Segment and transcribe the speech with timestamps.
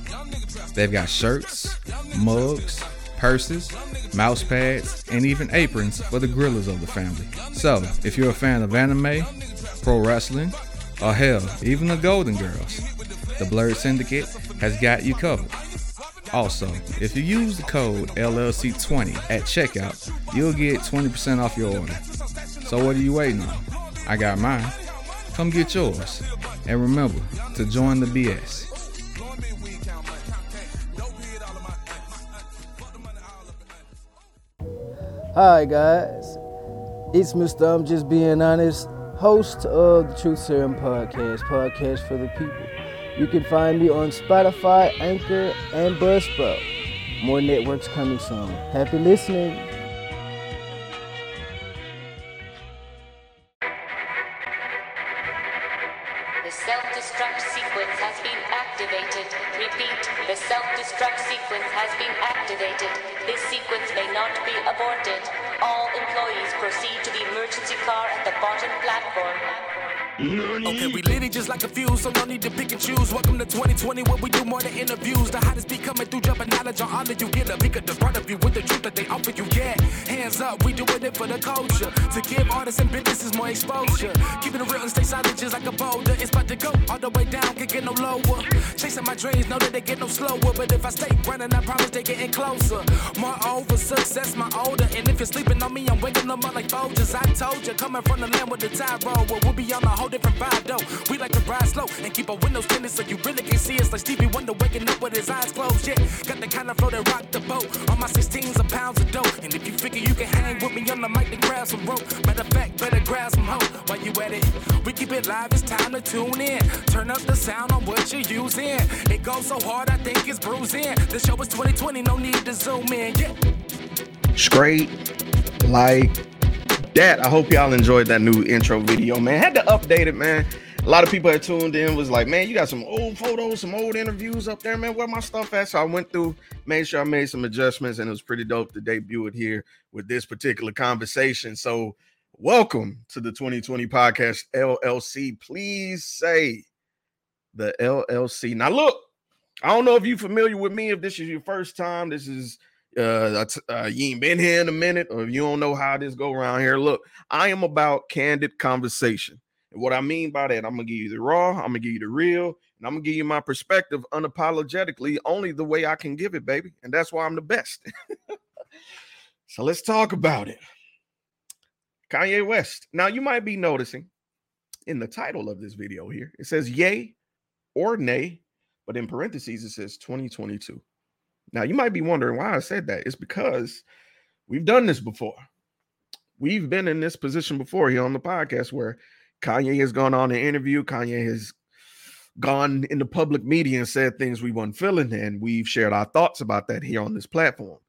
[0.75, 1.75] They've got shirts,
[2.15, 2.79] mugs,
[3.17, 3.71] purses,
[4.13, 7.25] mouse pads, and even aprons for the grillers of the family.
[7.55, 9.25] So, if you're a fan of anime,
[9.81, 10.53] pro wrestling,
[11.01, 12.81] or hell, even the Golden Girls,
[13.41, 15.49] the Blurred Syndicate has got you covered.
[16.31, 16.67] Also,
[17.01, 21.93] if you use the code LLC20 at checkout, you'll get 20% off your order.
[22.67, 23.57] So what are you waiting on?
[24.07, 24.71] I got mine.
[25.33, 26.21] Come get yours.
[26.67, 27.19] And remember
[27.55, 28.67] to join the BS.
[35.33, 36.37] Hi guys,
[37.15, 37.73] it's Mr.
[37.73, 42.70] I'm Just Being Honest, host of the Truth Serum Podcast, podcast for the people.
[43.21, 46.59] You can find me on Spotify, Anchor, and Buzzsprout.
[47.23, 48.47] More networks coming soon.
[48.73, 49.70] Happy listening.
[71.41, 73.11] Just like a fuse, so no need to pick and choose.
[73.11, 75.31] Welcome to 2020, where we do more than interviews.
[75.31, 77.49] The hottest be coming through, jumping knowledge on all that you get.
[77.49, 79.45] A peek at the front of you with the truth that they offer you.
[79.55, 79.73] Yeah,
[80.05, 81.89] hands up, we doing it for the culture.
[81.89, 84.13] To give artists and businesses more exposure.
[84.41, 86.15] Keeping it real and stay silent just like a boulder.
[86.19, 88.41] It's about to go all the way down, can't get no lower.
[88.77, 90.53] Chasing my dreams, know that they get no slower.
[90.55, 92.83] But if I stay running, I promise they getting closer.
[93.19, 94.87] Moreover, success my older.
[94.95, 97.15] And if you're sleeping on me, I'm waking them up like Folgers.
[97.15, 99.25] I told you, coming from the land with the tide roll.
[99.25, 101.09] Well, we'll be on a whole different vibe though.
[101.09, 103.77] We like to ride slow and keep our windows tinted so you really can see
[103.79, 105.87] us like Stevie Wonder waking up with his eyes closed.
[105.87, 105.95] Yeah,
[106.27, 107.65] got the kind of flow that rock the boat.
[107.89, 109.43] On my 16s of pounds of dope.
[109.43, 111.85] And if you figure you can hang with me on the mic, then grab some
[111.85, 112.03] rope.
[112.25, 114.85] Matter of fact, better grab some hope while you at it.
[114.85, 116.61] We keep it live, it's time to tune in.
[116.87, 118.79] Turn up the sound on what you're using.
[119.09, 120.95] It goes so hard, I think it's bruising.
[121.09, 123.15] The show is 2020, no need to zoom in.
[123.15, 123.33] Yeah.
[124.35, 124.89] Straight
[125.65, 126.11] like
[126.93, 127.19] that.
[127.23, 129.41] I hope y'all enjoyed that new intro video, man.
[129.41, 130.45] Had to update it, man.
[130.83, 133.59] A lot of people that tuned in was like, man, you got some old photos,
[133.59, 134.95] some old interviews up there, man.
[134.95, 135.69] Where my stuff at?
[135.69, 136.35] So I went through,
[136.65, 139.63] made sure I made some adjustments, and it was pretty dope to debut it here
[139.91, 141.55] with this particular conversation.
[141.55, 141.95] So,
[142.33, 145.39] welcome to the 2020 podcast LLC.
[145.39, 146.63] Please say
[147.53, 148.55] the LLC.
[148.55, 148.97] Now, look,
[149.61, 150.89] I don't know if you're familiar with me.
[150.89, 152.57] If this is your first time, this is
[152.97, 155.99] uh, uh you ain't been here in a minute, or if you don't know how
[155.99, 156.79] this go around here.
[156.79, 159.39] Look, I am about candid conversation.
[159.71, 161.93] And what I mean by that, I'm gonna give you the raw, I'm gonna give
[161.93, 165.95] you the real, and I'm gonna give you my perspective unapologetically, only the way I
[165.95, 166.73] can give it, baby.
[166.83, 167.81] And that's why I'm the best.
[169.47, 170.59] so let's talk about it.
[172.09, 172.87] Kanye West.
[172.91, 174.09] Now you might be noticing
[174.87, 177.15] in the title of this video here, it says yay
[177.75, 178.41] or nay,
[178.85, 180.81] but in parentheses, it says 2022.
[181.53, 183.03] Now you might be wondering why I said that.
[183.05, 183.83] It's because
[184.47, 185.35] we've done this before.
[186.39, 188.97] We've been in this position before here on the podcast where
[189.41, 190.83] Kanye has gone on an interview.
[190.83, 191.53] Kanye has
[192.39, 196.05] gone in the public media and said things we weren't feeling, and we've shared our
[196.05, 197.79] thoughts about that here on this platform.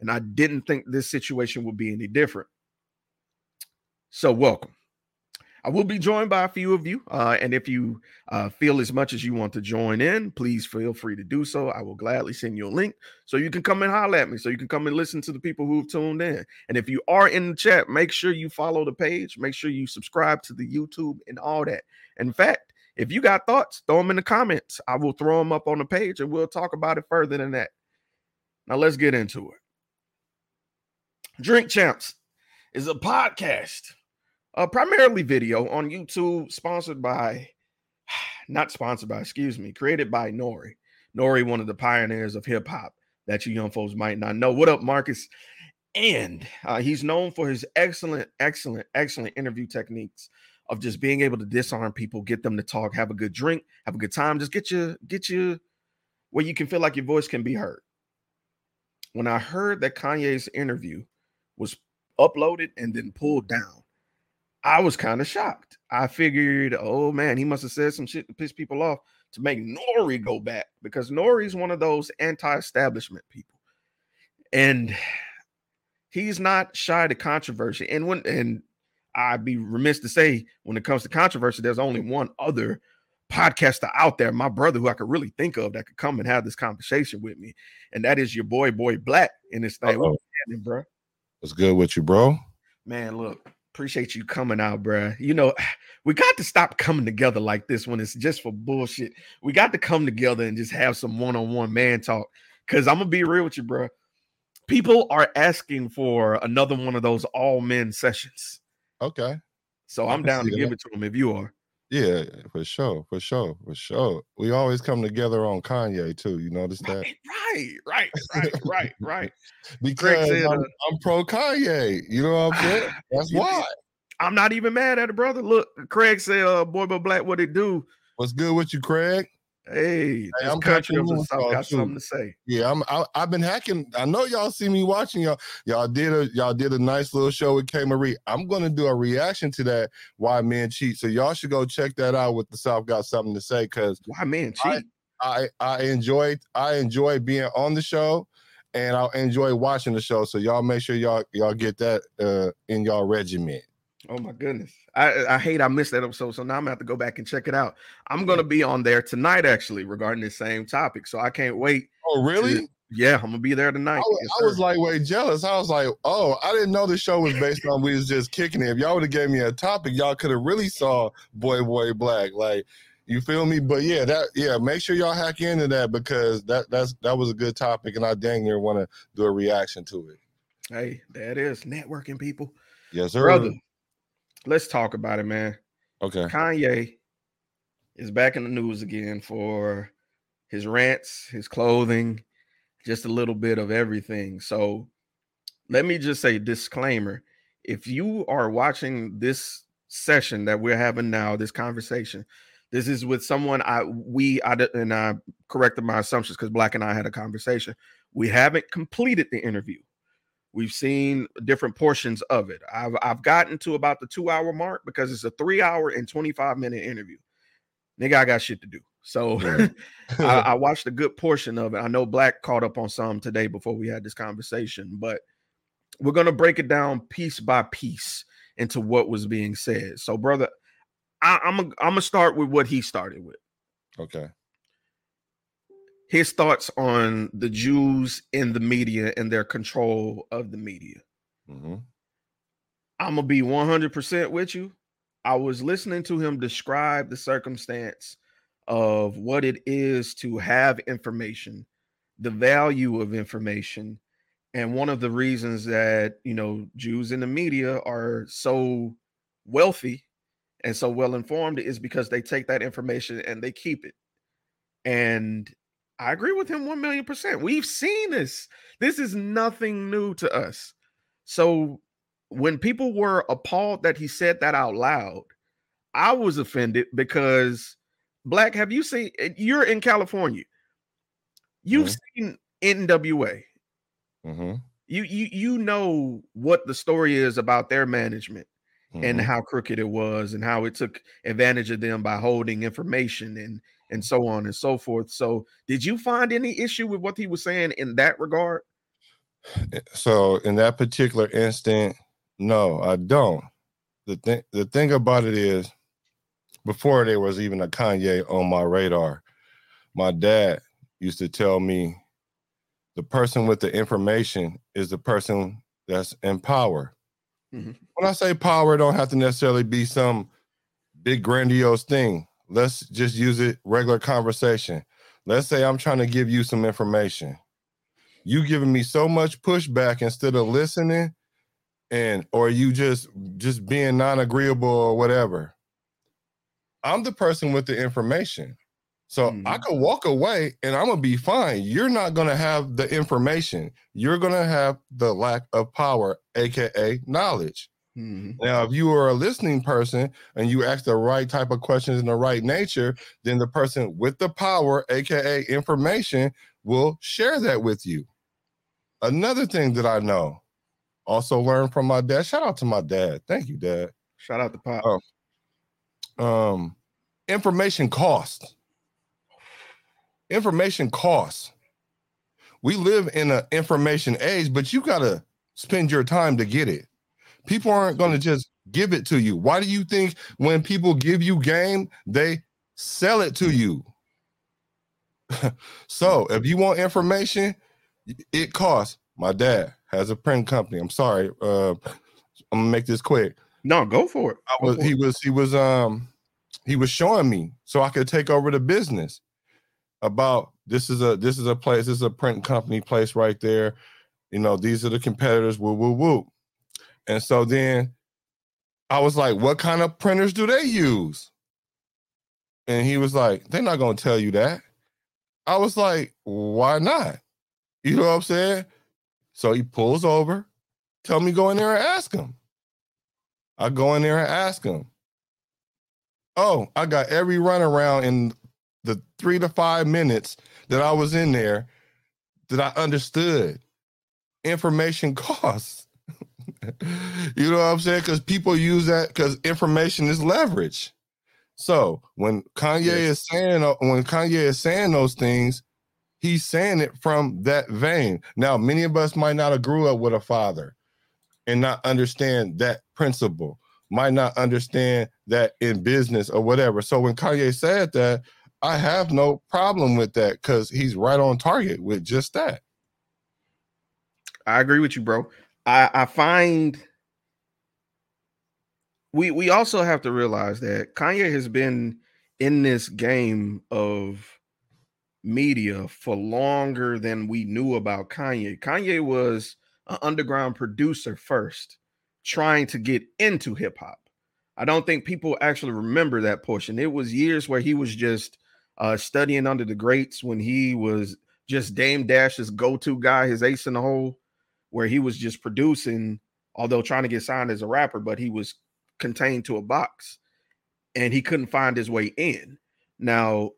[0.00, 2.48] And I didn't think this situation would be any different.
[4.10, 4.70] So, welcome.
[5.68, 7.02] I will be joined by a few of you.
[7.10, 10.64] Uh, and if you uh, feel as much as you want to join in, please
[10.64, 11.68] feel free to do so.
[11.68, 12.94] I will gladly send you a link
[13.26, 15.30] so you can come and holler at me, so you can come and listen to
[15.30, 16.42] the people who've tuned in.
[16.70, 19.68] And if you are in the chat, make sure you follow the page, make sure
[19.70, 21.82] you subscribe to the YouTube and all that.
[22.18, 24.80] In fact, if you got thoughts, throw them in the comments.
[24.88, 27.50] I will throw them up on the page and we'll talk about it further than
[27.50, 27.72] that.
[28.66, 31.42] Now, let's get into it.
[31.42, 32.14] Drink Champs
[32.72, 33.92] is a podcast
[34.58, 37.48] uh, primarily video on YouTube, sponsored by,
[38.48, 40.72] not sponsored by, excuse me, created by Nori.
[41.16, 42.92] N.O.R.E., one of the pioneers of hip hop
[43.26, 44.52] that you young folks might not know.
[44.52, 45.28] What up, Marcus?
[45.94, 50.28] And uh, he's known for his excellent, excellent, excellent interview techniques
[50.68, 53.62] of just being able to disarm people, get them to talk, have a good drink,
[53.86, 55.58] have a good time, just get you get you
[56.30, 57.80] where you can feel like your voice can be heard.
[59.12, 61.04] When I heard that Kanye's interview
[61.56, 61.76] was
[62.20, 63.82] uploaded and then pulled down,
[64.64, 65.78] I was kind of shocked.
[65.90, 68.98] I figured, oh man, he must have said some shit to piss people off
[69.32, 70.18] to make N.O.R.E.
[70.18, 73.58] go back because N.O.R.E.'s one of those anti-establishment people.
[74.52, 74.96] And
[76.10, 77.88] he's not shy to controversy.
[77.88, 78.62] And when and
[79.14, 82.80] I'd be remiss to say when it comes to controversy, there's only one other
[83.30, 86.26] podcaster out there, my brother, who I could really think of that could come and
[86.26, 87.54] have this conversation with me,
[87.92, 89.98] and that is your boy, boy Black, in this thing.
[89.98, 90.82] What's happening, bro?
[91.40, 92.38] What's good with you, bro?
[92.86, 93.46] Man, look,
[93.78, 95.14] appreciate you coming out, bro.
[95.20, 95.54] You know,
[96.04, 99.12] we got to stop coming together like this when it's just for bullshit.
[99.40, 102.26] We got to come together and just have some one-on-one man talk.
[102.66, 103.88] Cause I'm gonna be real with you, bro.
[104.66, 108.60] People are asking for another one of those all men sessions.
[109.00, 109.36] Okay.
[109.86, 111.54] So I'm down to see give it to them if you are.
[111.90, 114.22] Yeah, for sure, for sure, for sure.
[114.36, 116.38] We always come together on Kanye too.
[116.38, 117.06] You notice that?
[117.54, 119.32] Right, right, right, right, right.
[119.82, 122.02] Because said, I'm, I'm pro Kanye.
[122.08, 122.90] You know what I'm saying?
[123.10, 123.64] That's why.
[124.20, 125.42] I'm not even mad at it, brother.
[125.42, 127.86] Look, Craig said, uh, boy, but black, what it do?
[128.16, 129.28] What's good with you, Craig?
[129.70, 131.76] Hey, this I'm country of the South got too.
[131.76, 132.34] something to say.
[132.46, 132.82] Yeah, I'm.
[132.88, 133.86] I, I've been hacking.
[133.96, 135.38] I know y'all see me watching y'all.
[135.66, 138.16] Y'all did a y'all did a nice little show with K Marie.
[138.26, 139.90] I'm gonna do a reaction to that.
[140.16, 140.96] Why men cheat?
[140.96, 142.34] So y'all should go check that out.
[142.34, 144.86] With the South got something to say because Why man I- cheat?
[145.20, 148.26] I I enjoyed I enjoy being on the show,
[148.74, 150.24] and I enjoy watching the show.
[150.24, 153.64] So y'all make sure y'all y'all get that uh in y'all regiment.
[154.08, 154.72] Oh my goodness.
[154.94, 156.34] I, I hate I missed that episode.
[156.34, 157.74] So now I'm gonna have to go back and check it out.
[158.08, 161.06] I'm gonna be on there tonight actually regarding this same topic.
[161.06, 161.88] So I can't wait.
[162.06, 162.68] Oh really?
[162.90, 163.98] Yeah, I'm gonna be there tonight.
[163.98, 165.44] I was, Yes, I was like way jealous.
[165.44, 168.30] I was like, oh, I didn't know the show was based on we was just
[168.30, 168.70] kicking it.
[168.70, 171.92] If y'all would have gave me a topic, y'all could have really saw Boy Boy
[171.92, 172.32] Black.
[172.32, 172.64] Like,
[173.04, 173.60] you feel me?
[173.60, 177.30] But yeah, that yeah, make sure y'all hack into that because that that's that was
[177.30, 180.18] a good topic, and I dang near want to do a reaction to it.
[180.70, 182.54] hey, that is networking people.
[182.90, 183.22] Yes, sir.
[183.22, 183.52] Brother,
[184.46, 185.58] let's talk about it, man.
[186.02, 186.24] Okay.
[186.24, 186.96] Kanye
[187.96, 189.90] is back in the news again for
[190.48, 192.22] his rants, his clothing,
[192.86, 194.40] just a little bit of everything.
[194.40, 194.88] So
[195.68, 197.22] let me just say disclaimer.
[197.64, 202.24] If you are watching this session that we're having now, this conversation,
[202.70, 205.14] this is with someone I we I and I
[205.48, 207.74] corrected my assumptions because Black and I had a conversation.
[208.14, 209.78] We haven't completed the interview.
[210.58, 212.60] We've seen different portions of it.
[212.74, 216.08] I've I've gotten to about the two hour mark because it's a three hour and
[216.08, 217.16] 25 minute interview.
[218.00, 218.80] Nigga, I got shit to do.
[219.02, 219.38] So
[220.18, 221.78] I, I watched a good portion of it.
[221.78, 225.20] I know Black caught up on some today before we had this conversation, but
[226.00, 228.24] we're gonna break it down piece by piece
[228.56, 230.00] into what was being said.
[230.00, 230.48] So, brother,
[231.22, 233.36] I, I'm a, I'm gonna start with what he started with.
[233.96, 234.26] okay.
[236.08, 241.00] His thoughts on the Jews in the media and their control of the media.
[241.46, 241.88] hmm
[242.98, 244.72] I'm gonna be 100% with you.
[245.24, 248.16] I was listening to him describe the circumstance
[248.66, 251.66] of what it is to have information,
[252.18, 254.00] the value of information,
[254.54, 258.96] and one of the reasons that you know Jews in the media are so
[259.46, 260.04] wealthy
[260.64, 263.94] and so well informed is because they take that information and they keep it.
[264.84, 265.54] And
[265.98, 267.42] I agree with him 1 million percent.
[267.42, 268.48] We've seen this.
[268.80, 270.74] This is nothing new to us.
[271.24, 271.80] So
[272.28, 275.24] when people were appalled that he said that out loud,
[275.94, 277.76] I was offended because
[278.26, 280.44] Black, have you seen eh, you're in California?
[281.62, 283.44] You've seen NWA.
[284.24, 288.48] hmm You you you know what the story is about their management
[289.02, 289.22] and Mhm.
[289.22, 293.60] how crooked it was and how it took advantage of them by holding information and
[293.90, 295.10] and so on and so forth.
[295.10, 298.62] So, did you find any issue with what he was saying in that regard?
[299.94, 301.96] So in that particular instant,
[302.38, 303.44] no, I don't.
[304.06, 305.70] The thing the thing about it is
[306.64, 309.22] before there was even a Kanye on my radar,
[309.94, 310.60] my dad
[311.00, 311.96] used to tell me
[312.96, 316.94] the person with the information is the person that's in power.
[317.54, 317.76] Mhm.
[317.94, 320.28] When I say power, it don't have to necessarily be some
[321.02, 322.26] big grandiose thing.
[322.48, 324.84] Let's just use it regular conversation.
[325.26, 327.38] Let's say I'm trying to give you some information.
[328.24, 331.14] You giving me so much pushback instead of listening
[331.90, 335.54] and or you just just being non-agreeable or whatever.
[336.84, 338.56] I'm the person with the information.
[339.10, 339.62] So i Mhm.
[339.62, 341.62] could walk away and i'm gonna be fine.
[341.62, 343.70] You're not gonna have the information.
[343.94, 348.38] You're gonna have the lack of power aka knowledge Mhm.
[348.40, 352.00] Now, if you are a listening person and you ask the right type of questions
[352.00, 356.32] in the right nature, then the person with the power, aka information,
[356.64, 358.06] will share that with you.
[359.02, 360.42] Another thing that I know,
[361.06, 362.26] also learned from my dad.
[362.26, 363.22] Shout out to my dad.
[363.28, 363.92] Thank you, Dad.
[364.16, 364.84] Shout out to Pop.
[364.84, 365.00] Oh.
[366.24, 366.76] Um,
[367.28, 368.54] information costs.
[370.30, 371.52] Information costs.
[372.62, 375.24] We live in an information age, but you gotta
[375.54, 376.86] spend your time to get it.
[377.48, 379.36] People aren't gonna just give it to you.
[379.36, 382.42] Why do you think when people give you game, they
[382.76, 383.82] sell it to you?
[385.88, 387.54] so if you want information,
[388.32, 388.98] it costs.
[389.16, 390.78] My dad has a print company.
[390.78, 391.30] I'm sorry.
[391.40, 391.70] Uh,
[392.52, 393.36] I'm gonna make this quick.
[393.64, 394.38] No, go for it.
[394.48, 394.98] I was he it.
[394.98, 396.08] was he was um
[396.66, 399.20] he was showing me so I could take over the business
[400.02, 403.38] about this is a this is a place, this is a print company place right
[403.40, 403.74] there.
[404.30, 406.26] You know, these are the competitors, woo woo woo.
[407.08, 407.94] And so then
[408.90, 411.30] I was like, what kind of printers do they use?
[412.66, 414.62] And he was like, they're not gonna tell you that.
[415.46, 417.18] I was like, why not?
[417.84, 418.66] You know what I'm saying?
[419.34, 420.46] So he pulls over,
[421.04, 422.34] tell me go in there and ask him.
[423.58, 424.86] I go in there and ask him.
[426.36, 428.32] Oh, I got every runaround in
[428.84, 430.36] the three to five minutes
[430.68, 431.68] that I was in there
[432.50, 433.60] that I understood.
[434.44, 435.87] Information costs.
[437.36, 438.00] You know what I'm saying?
[438.00, 440.92] Because people use that because information is leverage.
[441.56, 443.10] So when Kanye Yes.
[443.10, 445.62] is saying uh, when Kanye is saying those things,
[446.20, 448.22] he's saying it from that vein.
[448.36, 450.76] Now, many of us might not have grew up with a father
[451.46, 453.58] and not understand that principle,
[453.90, 456.82] might not understand that in business or whatever.
[456.82, 458.22] So when Kanye said that,
[458.62, 462.60] I have no problem with that because he's right on target with just that.
[464.46, 465.28] I agree with you, bro.
[465.68, 466.82] I, I find
[469.12, 471.98] we we also have to realize that Kanye has been
[472.40, 474.38] in this game of
[475.22, 478.58] media for longer than we knew about Kanye.
[478.58, 479.56] Kanye was
[479.88, 481.76] an underground producer first,
[482.24, 483.98] trying to get into hip hop.
[484.56, 486.78] I don't think people actually remember that portion.
[486.78, 488.38] It was years where he was just
[488.78, 493.66] uh, studying under the greats when he was just Dame Dash's go-to guy, his ace
[493.66, 494.18] in the hole,
[494.70, 496.20] where he was just producing,
[496.54, 498.54] although trying to get signed as a rapper, but he was
[498.98, 500.18] contained to a box
[500.94, 502.58] and he couldn't find his way in.
[502.98, 503.52] Now,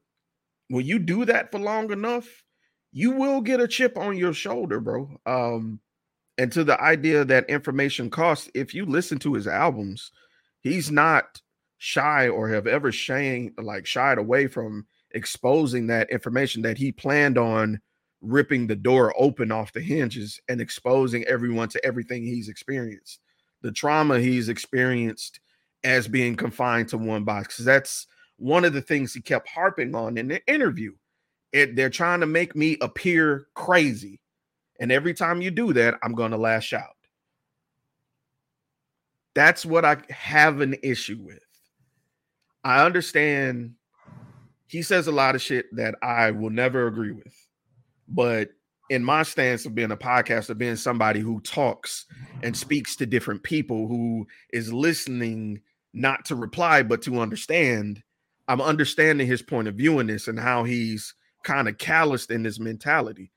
[0.69, 2.27] when you do that for long enough,
[2.93, 5.09] you will get a chip on your shoulder, bro.
[5.27, 5.81] Um,
[6.39, 10.11] and to the idea that information costs, if you listen to his albums,
[10.61, 11.41] he's not
[11.79, 17.39] shy or have ever shame like shied away from exposing that information that he planned
[17.39, 17.81] on
[18.21, 23.21] ripping the door open off the hinges and exposing everyone to everything he's experienced.
[23.63, 25.41] The trauma he's experienced
[25.85, 30.17] as being confined to one box that's one of the things he kept harping on
[30.19, 30.93] in the interview.
[31.53, 34.21] It, they're trying to make me appear crazy
[34.79, 36.97] and every time you do that i'm going to lash out.
[39.35, 41.45] That's what i have an issue with.
[42.63, 43.75] I understand
[44.67, 47.35] he says a lot of shit that I will never agree with.
[48.11, 48.51] But
[48.91, 52.07] in my stance of being a podcaster, being somebody who talks
[52.43, 55.61] and speaks to different people, who is listening
[55.93, 58.03] not to reply, but to understand,
[58.49, 61.15] I'm understanding his point of view in this and how he's
[61.45, 63.31] kind of calloused in his mentality.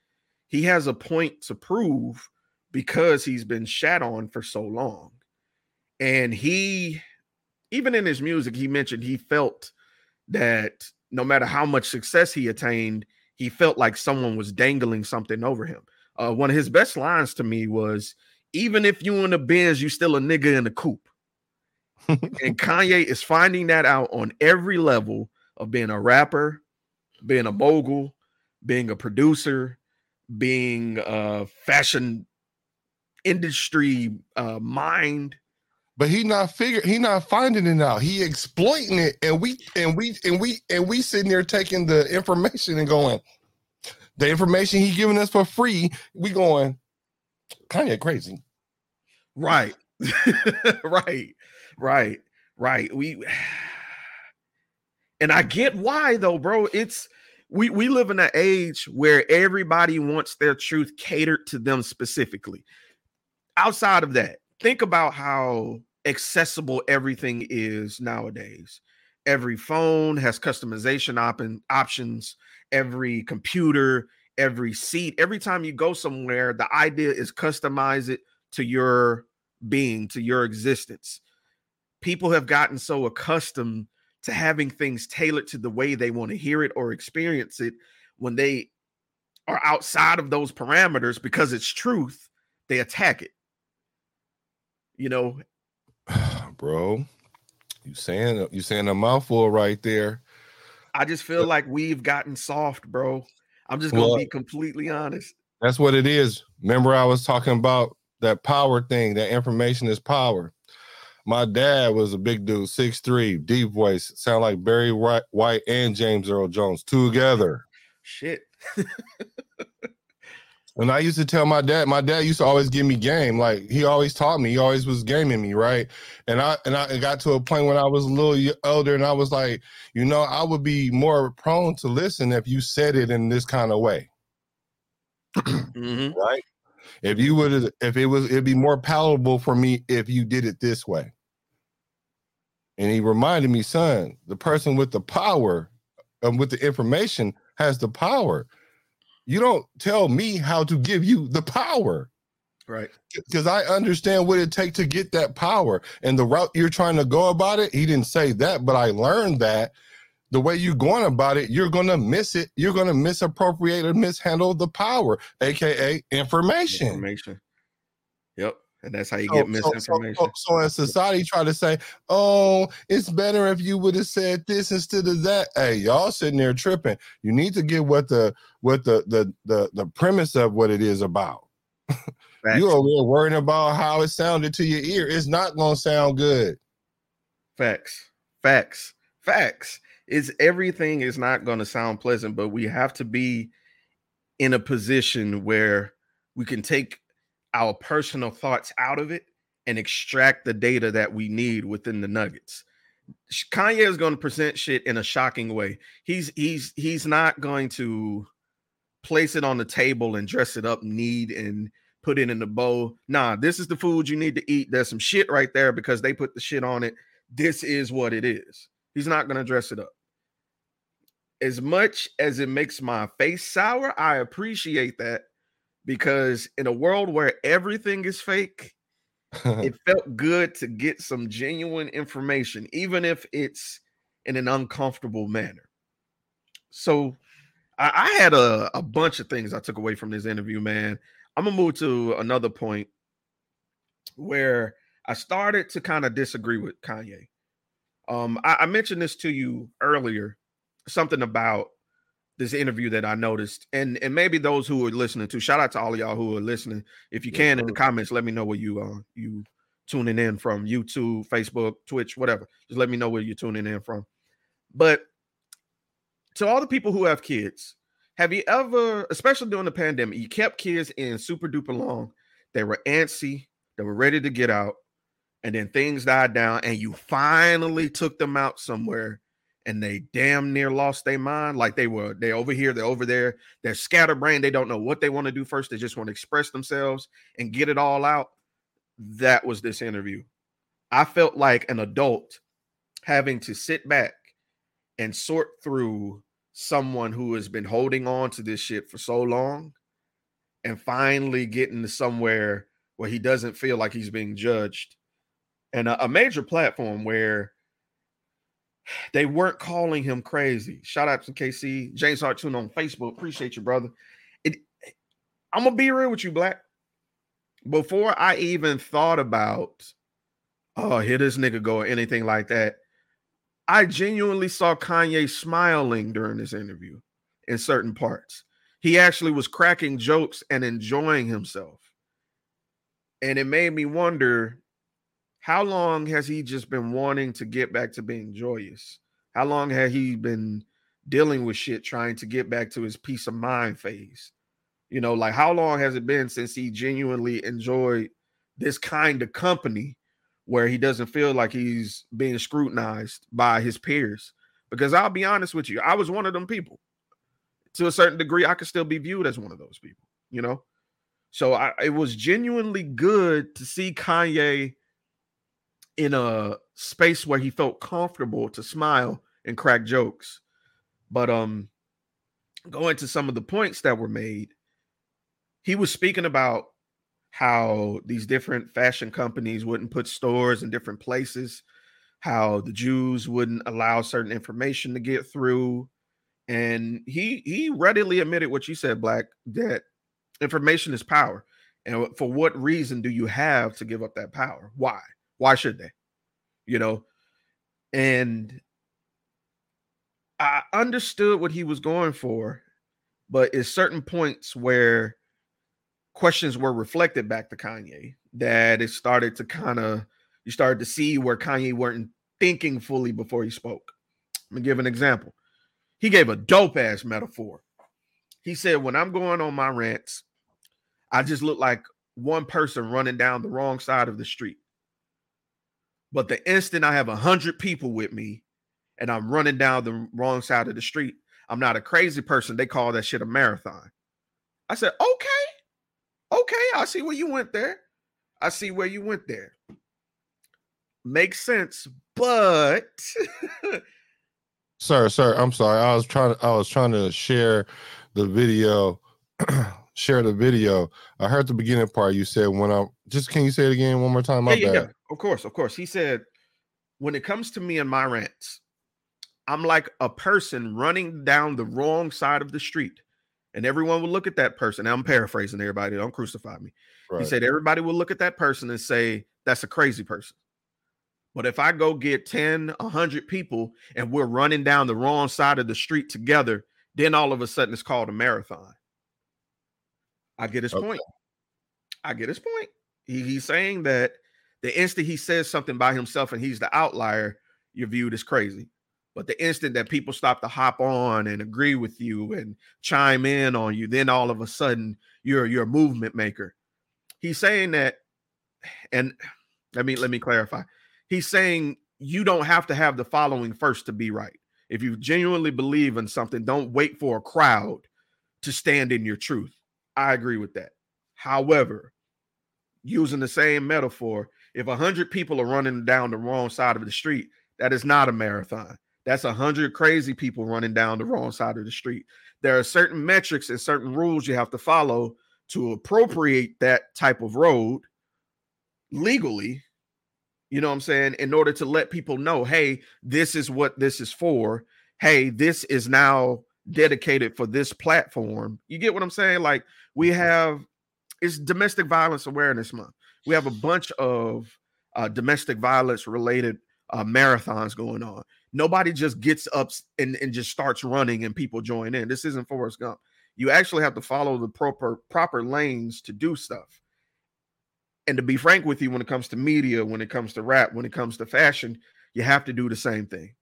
[0.48, 2.28] He has a point to prove
[2.72, 5.12] because he's been shat on for so long.
[6.00, 7.00] And he,
[7.70, 9.70] even in his music, he mentioned he felt
[10.28, 15.44] that no matter how much success he attained, he felt like someone was dangling something
[15.44, 15.82] over him.
[16.16, 18.14] Uh, one of his best lines to me was,
[18.52, 21.08] "Even if you in the Benz, you still a nigga in the coupe."
[22.08, 22.18] and
[22.58, 26.60] Kanye is finding that out on every level of being a rapper,
[27.24, 28.14] being a mogul,
[28.64, 29.78] being a producer,
[30.38, 32.26] being a fashion
[33.24, 35.36] industry uh, mind.
[35.96, 38.02] But he not figure he not finding it out.
[38.02, 42.04] He exploiting it, and we and we and we and we sitting there taking the
[42.12, 43.20] information and going,
[44.16, 45.90] the information he giving us for free.
[46.12, 46.78] We going,
[47.68, 48.42] Kanye crazy.
[49.36, 49.74] Right.
[50.84, 51.34] right.
[51.78, 52.18] Right.
[52.56, 52.94] Right.
[52.94, 53.24] We
[55.20, 56.66] and I get why though, bro.
[56.72, 57.08] It's
[57.48, 62.64] we we live in an age where everybody wants their truth catered to them specifically.
[63.56, 68.80] Outside of that, think about how accessible everything is nowadays.
[69.26, 72.36] Every phone has customization op- options,
[72.72, 75.14] every computer, every seat.
[75.18, 78.20] Every time you go somewhere, the idea is customize it
[78.52, 79.24] to your
[79.68, 81.20] being, to your existence.
[82.02, 83.86] People have gotten so accustomed
[84.24, 87.74] to having things tailored to the way they want to hear it or experience it
[88.18, 88.70] when they
[89.48, 92.28] are outside of those parameters because it's truth,
[92.68, 93.30] they attack it.
[94.96, 95.40] You know,
[96.56, 97.04] bro,
[97.84, 100.22] you saying you saying a mouthful right there.
[100.94, 103.26] I just feel like we've gotten soft, bro.
[103.68, 105.34] I'm just gonna well, be completely honest.
[105.60, 106.44] That's what it is.
[106.62, 109.14] Remember, I was talking about that power thing.
[109.14, 110.52] That information is power.
[111.26, 115.96] My dad was a big dude, six three, deep voice, sound like Barry White and
[115.96, 117.64] James Earl Jones together.
[118.02, 118.42] Shit.
[120.76, 123.38] and I used to tell my dad, my dad used to always give me game.
[123.38, 125.86] Like he always taught me, he always was gaming me, right?
[126.26, 129.04] And I and I got to a point when I was a little older and
[129.04, 129.62] I was like,
[129.94, 133.44] you know, I would be more prone to listen if you said it in this
[133.44, 134.08] kind of way.
[135.36, 136.18] mm-hmm.
[136.18, 136.44] Right?
[137.02, 140.44] If you would if it was it'd be more palatable for me if you did
[140.44, 141.12] it this way.
[142.78, 145.70] And he reminded me, son, the person with the power
[146.22, 148.48] and um, with the information has the power.
[149.26, 152.10] You don't tell me how to give you the power.
[152.66, 152.90] Right.
[153.14, 156.96] Because I understand what it takes to get that power and the route you're trying
[156.96, 157.72] to go about it.
[157.74, 159.72] He didn't say that, but I learned that
[160.30, 162.50] the way you're going about it, you're going to miss it.
[162.56, 166.88] You're going to misappropriate or mishandle the power, aka information.
[166.88, 167.40] Information.
[168.84, 170.16] And that's how you so, get misinformation.
[170.16, 174.06] So, so, so, as society try to say, oh, it's better if you would have
[174.06, 175.48] said this instead of that.
[175.56, 176.98] Hey, y'all sitting there tripping.
[177.22, 180.82] You need to get what the what the the the, the premise of what it
[180.82, 181.46] is about.
[182.56, 185.08] you are worrying about how it sounded to your ear.
[185.08, 186.56] It's not gonna sound good.
[187.56, 188.10] Facts.
[188.42, 188.94] Facts.
[189.22, 189.80] Facts.
[190.06, 193.50] Is everything is not gonna sound pleasant, but we have to be
[194.38, 195.94] in a position where
[196.34, 196.98] we can take
[197.54, 199.26] our personal thoughts out of it
[199.66, 202.64] and extract the data that we need within the nuggets.
[203.52, 205.78] Kanye is going to present shit in a shocking way.
[206.04, 208.26] He's he's he's not going to
[209.02, 211.70] place it on the table and dress it up neat and
[212.02, 212.96] put it in the bowl.
[213.08, 214.68] Nah, this is the food you need to eat.
[214.70, 216.94] There's some shit right there because they put the shit on it.
[217.30, 218.68] This is what it is.
[218.94, 219.90] He's not going to dress it up.
[221.42, 225.22] As much as it makes my face sour, I appreciate that
[225.84, 228.74] because in a world where everything is fake,
[229.44, 233.80] it felt good to get some genuine information, even if it's
[234.26, 235.68] in an uncomfortable manner.
[236.70, 237.16] So
[237.78, 240.98] I, I had a, a bunch of things I took away from this interview, man.
[241.36, 242.88] I'm gonna move to another point
[244.16, 244.74] where
[245.06, 247.28] I started to kind of disagree with Kanye.
[248.08, 250.36] Um, I, I mentioned this to you earlier,
[250.88, 251.68] something about
[252.36, 255.40] this interview that I noticed, and and maybe those who are listening to.
[255.40, 256.84] Shout out to all of y'all who are listening.
[257.10, 259.44] If you can in the comments, let me know where you uh you
[259.86, 262.48] tuning in from YouTube, Facebook, Twitch, whatever.
[262.68, 264.06] Just let me know where you're tuning in from.
[264.74, 265.02] But
[266.36, 267.76] to all the people who have kids,
[268.16, 272.12] have you ever, especially during the pandemic, you kept kids in super duper long?
[272.54, 274.74] They were antsy, they were ready to get out,
[275.42, 279.20] and then things died down, and you finally took them out somewhere
[279.66, 281.56] and they damn near lost their mind.
[281.56, 284.44] Like they were, they over here, they're over there, they're scatterbrained.
[284.44, 285.70] They don't know what they want to do first.
[285.70, 288.30] They just want to express themselves and get it all out.
[288.98, 290.22] That was this interview.
[290.90, 292.38] I felt like an adult
[293.04, 294.14] having to sit back
[294.98, 296.22] and sort through
[296.52, 299.72] someone who has been holding on to this shit for so long
[300.62, 304.94] and finally getting to somewhere where he doesn't feel like he's being judged.
[305.72, 307.53] And a, a major platform where
[309.12, 310.80] they weren't calling him crazy.
[310.82, 313.12] Shout out to KC James Hartune on Facebook.
[313.12, 313.90] Appreciate you, brother.
[314.44, 314.56] It,
[315.52, 316.60] I'm gonna be real with you, Black.
[317.68, 319.84] Before I even thought about,
[320.76, 322.76] oh, here this nigga go or anything like that,
[323.66, 327.00] I genuinely saw Kanye smiling during this interview
[327.48, 328.44] in certain parts.
[328.80, 331.80] He actually was cracking jokes and enjoying himself.
[333.22, 334.58] And it made me wonder
[335.44, 338.98] how long has he just been wanting to get back to being joyous?
[339.34, 340.64] How long had he been
[341.06, 344.32] dealing with shit trying to get back to his peace of mind phase?
[344.88, 348.08] You know, like how long has it been since he genuinely enjoyed
[348.56, 349.98] this kind of company
[350.46, 354.32] where he doesn't feel like he's being scrutinized by his peers?
[354.70, 356.80] Because I'll be honest with you, I was one of them people.
[357.74, 360.40] To a certain degree, I could still be viewed as one of those people, you
[360.40, 360.62] know?
[361.32, 364.72] So I, it was genuinely good to see Kanye
[365.96, 370.40] in a space where he felt comfortable to smile and crack jokes.
[371.10, 371.68] But um
[372.70, 374.50] going to some of the points that were made,
[375.62, 376.64] he was speaking about
[377.30, 381.62] how these different fashion companies wouldn't put stores in different places,
[382.20, 385.88] how the Jews wouldn't allow certain information to get through.
[386.48, 389.82] And he he readily admitted what you said, Black, that
[390.40, 391.44] information is power.
[391.86, 394.72] And for what reason do you have to give up that power?
[394.76, 395.00] Why?
[395.38, 395.90] Why should they?
[396.66, 397.04] You know,
[397.92, 398.60] and
[400.40, 402.62] I understood what he was going for,
[403.30, 405.16] but at certain points where
[406.14, 410.06] questions were reflected back to Kanye, that it started to kind of
[410.44, 413.92] you started to see where Kanye weren't thinking fully before he spoke.
[414.50, 415.34] Let me give an example.
[415.98, 417.62] He gave a dope ass metaphor.
[418.42, 420.22] He said, When I'm going on my rants,
[421.10, 421.82] I just look like
[422.14, 424.58] one person running down the wrong side of the street.
[426.14, 428.44] But the instant I have a hundred people with me
[428.98, 431.16] and I'm running down the wrong side of the street,
[431.48, 432.56] I'm not a crazy person.
[432.56, 433.90] They call that shit a marathon.
[434.68, 437.80] I said, okay, okay, I see where you went there.
[438.40, 439.56] I see where you went there.
[441.04, 442.86] Makes sense, but
[444.78, 445.80] sir, sir, I'm sorry.
[445.80, 447.66] I was trying to I was trying to share
[448.14, 449.00] the video
[449.94, 450.90] share the video.
[451.18, 452.14] I heard the beginning part.
[452.14, 454.44] You said when I'm just can you say it again one more time?
[454.44, 454.74] My yeah, bad.
[454.74, 455.76] yeah, of course, of course.
[455.76, 456.22] He said,
[456.98, 458.60] when it comes to me and my rants,
[459.46, 463.00] I'm like a person running down the wrong side of the street.
[463.52, 464.86] And everyone will look at that person.
[464.86, 465.06] I'm mm-hmm.
[465.06, 466.72] paraphrasing everybody, don't crucify me.
[467.10, 467.20] Right.
[467.20, 470.36] He said, everybody will look at that person and say, that's a crazy person.
[471.34, 475.58] But if I go get 10, 100 people and we're running down the wrong side
[475.58, 476.64] of the street together,
[476.94, 478.72] then all of a sudden it's called a marathon.
[480.38, 480.86] I get his okay.
[480.86, 481.00] point.
[482.04, 482.68] I get his point.
[483.04, 484.12] He, he's saying that
[484.64, 487.36] the instant he says something by himself and he's the outlier,
[487.74, 488.70] you're viewed as crazy.
[489.14, 493.26] But the instant that people stop to hop on and agree with you and chime
[493.26, 496.54] in on you, then all of a sudden you're you're a movement maker.
[497.18, 497.96] He's saying that,
[498.90, 499.12] and
[499.74, 500.62] let me let me clarify.
[501.08, 504.38] He's saying you don't have to have the following first to be right.
[504.70, 507.82] If you genuinely believe in something, don't wait for a crowd
[508.40, 509.54] to stand in your truth.
[509.94, 510.70] I agree with that.
[511.16, 511.92] However,
[512.82, 516.84] using the same metaphor, if a hundred people are running down the wrong side of
[516.84, 518.76] the street, that is not a marathon.
[519.04, 522.06] That's a hundred crazy people running down the wrong side of the street.
[522.42, 525.16] There are certain metrics and certain rules you have to follow
[525.48, 527.82] to appropriate that type of road
[528.92, 529.62] legally.
[530.50, 531.16] You know what I'm saying?
[531.18, 534.64] In order to let people know, hey, this is what this is for.
[535.00, 538.58] Hey, this is now dedicated for this platform.
[538.68, 539.40] You get what I'm saying?
[539.40, 539.64] Like
[539.94, 540.18] we mm-hmm.
[540.18, 540.64] have
[541.20, 542.94] it's domestic violence awareness month.
[543.26, 544.46] We have a bunch of
[544.96, 546.58] uh, domestic violence related
[546.90, 548.22] uh, marathons going on.
[548.52, 552.08] Nobody just gets up and, and just starts running and people join in.
[552.08, 552.98] This isn't Forrest Gump.
[553.36, 556.80] You actually have to follow the proper proper lanes to do stuff.
[558.06, 560.42] And to be frank with you, when it comes to media, when it comes to
[560.42, 561.78] rap, when it comes to fashion,
[562.12, 563.34] you have to do the same thing.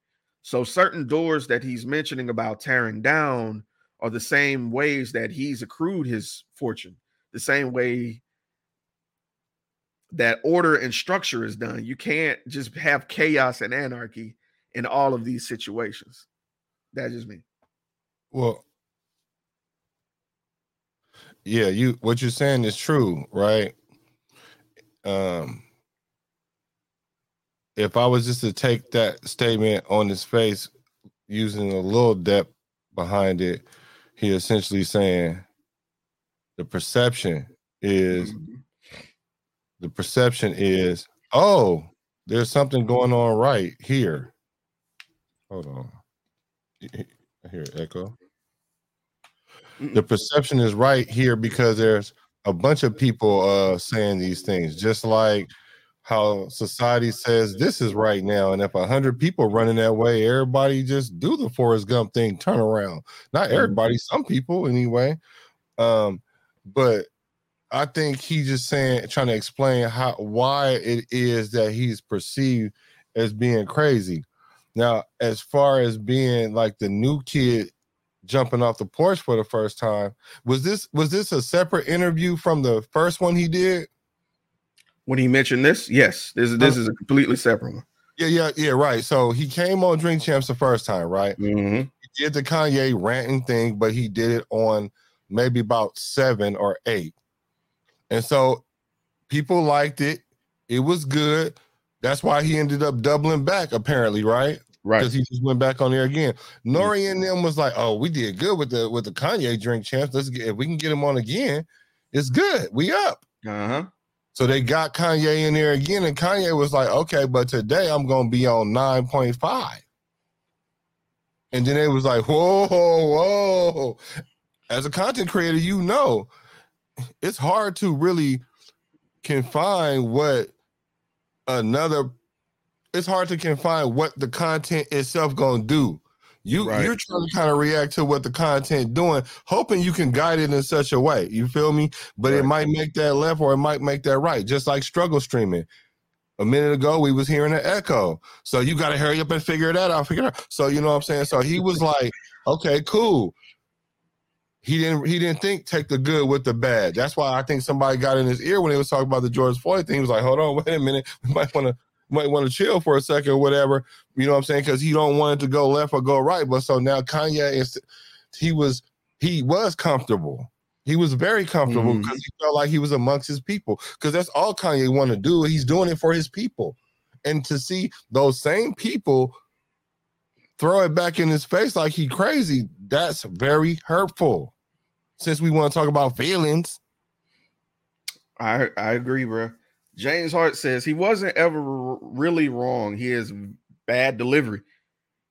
[0.42, 3.64] So certain doors that he's mentioning about tearing down
[4.00, 6.96] are the same ways that he's accrued his fortune,
[7.32, 8.21] the same way
[10.12, 11.84] that order and structure is done.
[11.84, 14.36] You can't just have chaos and anarchy
[14.74, 16.26] in all of these situations.
[16.92, 17.40] That's just me.
[18.30, 18.64] Well,
[21.44, 23.74] yeah, you what you're saying is true, right?
[25.04, 25.62] Um
[27.76, 30.68] if I was just to take that statement on his face
[31.26, 32.52] using a little depth
[32.94, 33.62] behind it,
[34.14, 35.42] he essentially saying
[36.58, 37.46] the perception
[37.80, 38.51] is mm-hmm.
[39.82, 41.84] The perception is oh
[42.26, 44.32] there's something going on right here
[45.50, 45.90] hold on
[46.82, 48.16] I hear echo
[49.78, 52.14] the perception is right here because there's
[52.46, 55.48] a bunch of people uh saying these things just like
[56.02, 58.52] how society says this is right now.
[58.52, 62.36] And if a hundred people running that way, everybody just do the Forrest Gump thing,
[62.36, 63.02] turn around.
[63.32, 63.56] Not mm-hmm.
[63.56, 65.16] everybody, some people anyway.
[65.78, 66.20] Um,
[66.66, 67.06] but
[67.72, 72.74] I think he's just saying, trying to explain how why it is that he's perceived
[73.16, 74.24] as being crazy.
[74.74, 77.70] Now, as far as being like the new kid
[78.24, 82.36] jumping off the porch for the first time, was this was this a separate interview
[82.36, 83.88] from the first one he did?
[85.04, 87.84] when he mentioned this, yes, this is this is a completely separate one.
[88.18, 89.02] Yeah, yeah, yeah, right.
[89.02, 91.36] So he came on Drink Champs the first time, right?
[91.38, 91.76] Mm-hmm.
[91.76, 94.90] He did the Kanye ranting thing, but he did it on
[95.30, 97.14] maybe about seven or eight.
[98.12, 98.62] And so
[99.30, 100.20] people liked it.
[100.68, 101.58] It was good.
[102.02, 104.58] That's why he ended up doubling back, apparently, right?
[104.84, 104.98] Right.
[104.98, 106.34] Because he just went back on there again.
[106.66, 107.06] N.O.R.E.
[107.06, 110.14] and them was like, "Oh, we did good with the with the Kanye drink champs.
[110.14, 111.64] Let's get if we can get him on again,
[112.12, 112.68] it's good.
[112.72, 113.84] We up." Uh huh.
[114.34, 118.06] So they got Kanye in there again, and Kanye was like, okay, but today I'm
[118.06, 119.78] gonna be on 9.5.
[121.52, 123.98] And then it was like, whoa, whoa.
[124.70, 126.28] As a content creator, you know,
[127.20, 128.40] it's hard to really
[129.22, 130.48] confine what
[131.48, 132.10] another
[132.94, 136.00] it's hard to confine what the content itself gonna do.
[136.44, 136.84] You Right.
[136.84, 140.40] you're trying to kind of react to what the content doing, hoping you can guide
[140.40, 141.28] it in such a way.
[141.30, 141.90] You feel me?
[142.18, 145.20] But it might make that left or it might make that right, just like struggle
[145.20, 145.64] streaming.
[146.38, 148.20] A minute ago, we was hearing an echo.
[148.42, 150.08] So you got to hurry up and figure that out.
[150.08, 150.46] Figure it out.
[150.50, 151.26] So you know what I'm saying.
[151.26, 152.10] So he was like,
[152.46, 153.34] "Okay, cool."
[154.62, 155.06] He didn't.
[155.06, 156.94] He didn't think take the good with the bad.
[156.94, 159.30] That's why I think somebody got in his ear when he was talking about the
[159.30, 159.96] George Floyd thing.
[159.96, 161.06] He was like, "Hold on, wait a minute.
[161.24, 161.76] We might want to
[162.10, 164.62] might want to chill for a second or whatever." You know what I'm saying?
[164.62, 166.48] Because he don't want it to go left or go right.
[166.48, 167.76] But so now Kanye is.
[168.38, 168.82] He was.
[169.18, 170.50] He was comfortable.
[170.84, 172.02] He was very comfortable mm-hmm.
[172.02, 173.80] because he felt like he was amongst his people.
[173.94, 175.42] Because that's all Kanye want to do.
[175.42, 176.76] He's doing it for his people,
[177.24, 179.34] and to see those same people
[180.62, 184.51] throw it back in his face like he crazy, that's very hurtful.
[185.22, 186.80] Since we want to talk about feelings,
[188.40, 189.52] I I agree, bro.
[189.96, 191.58] James Hart says he wasn't ever
[191.92, 192.96] r- really wrong.
[192.96, 193.32] He has
[193.86, 194.62] bad delivery.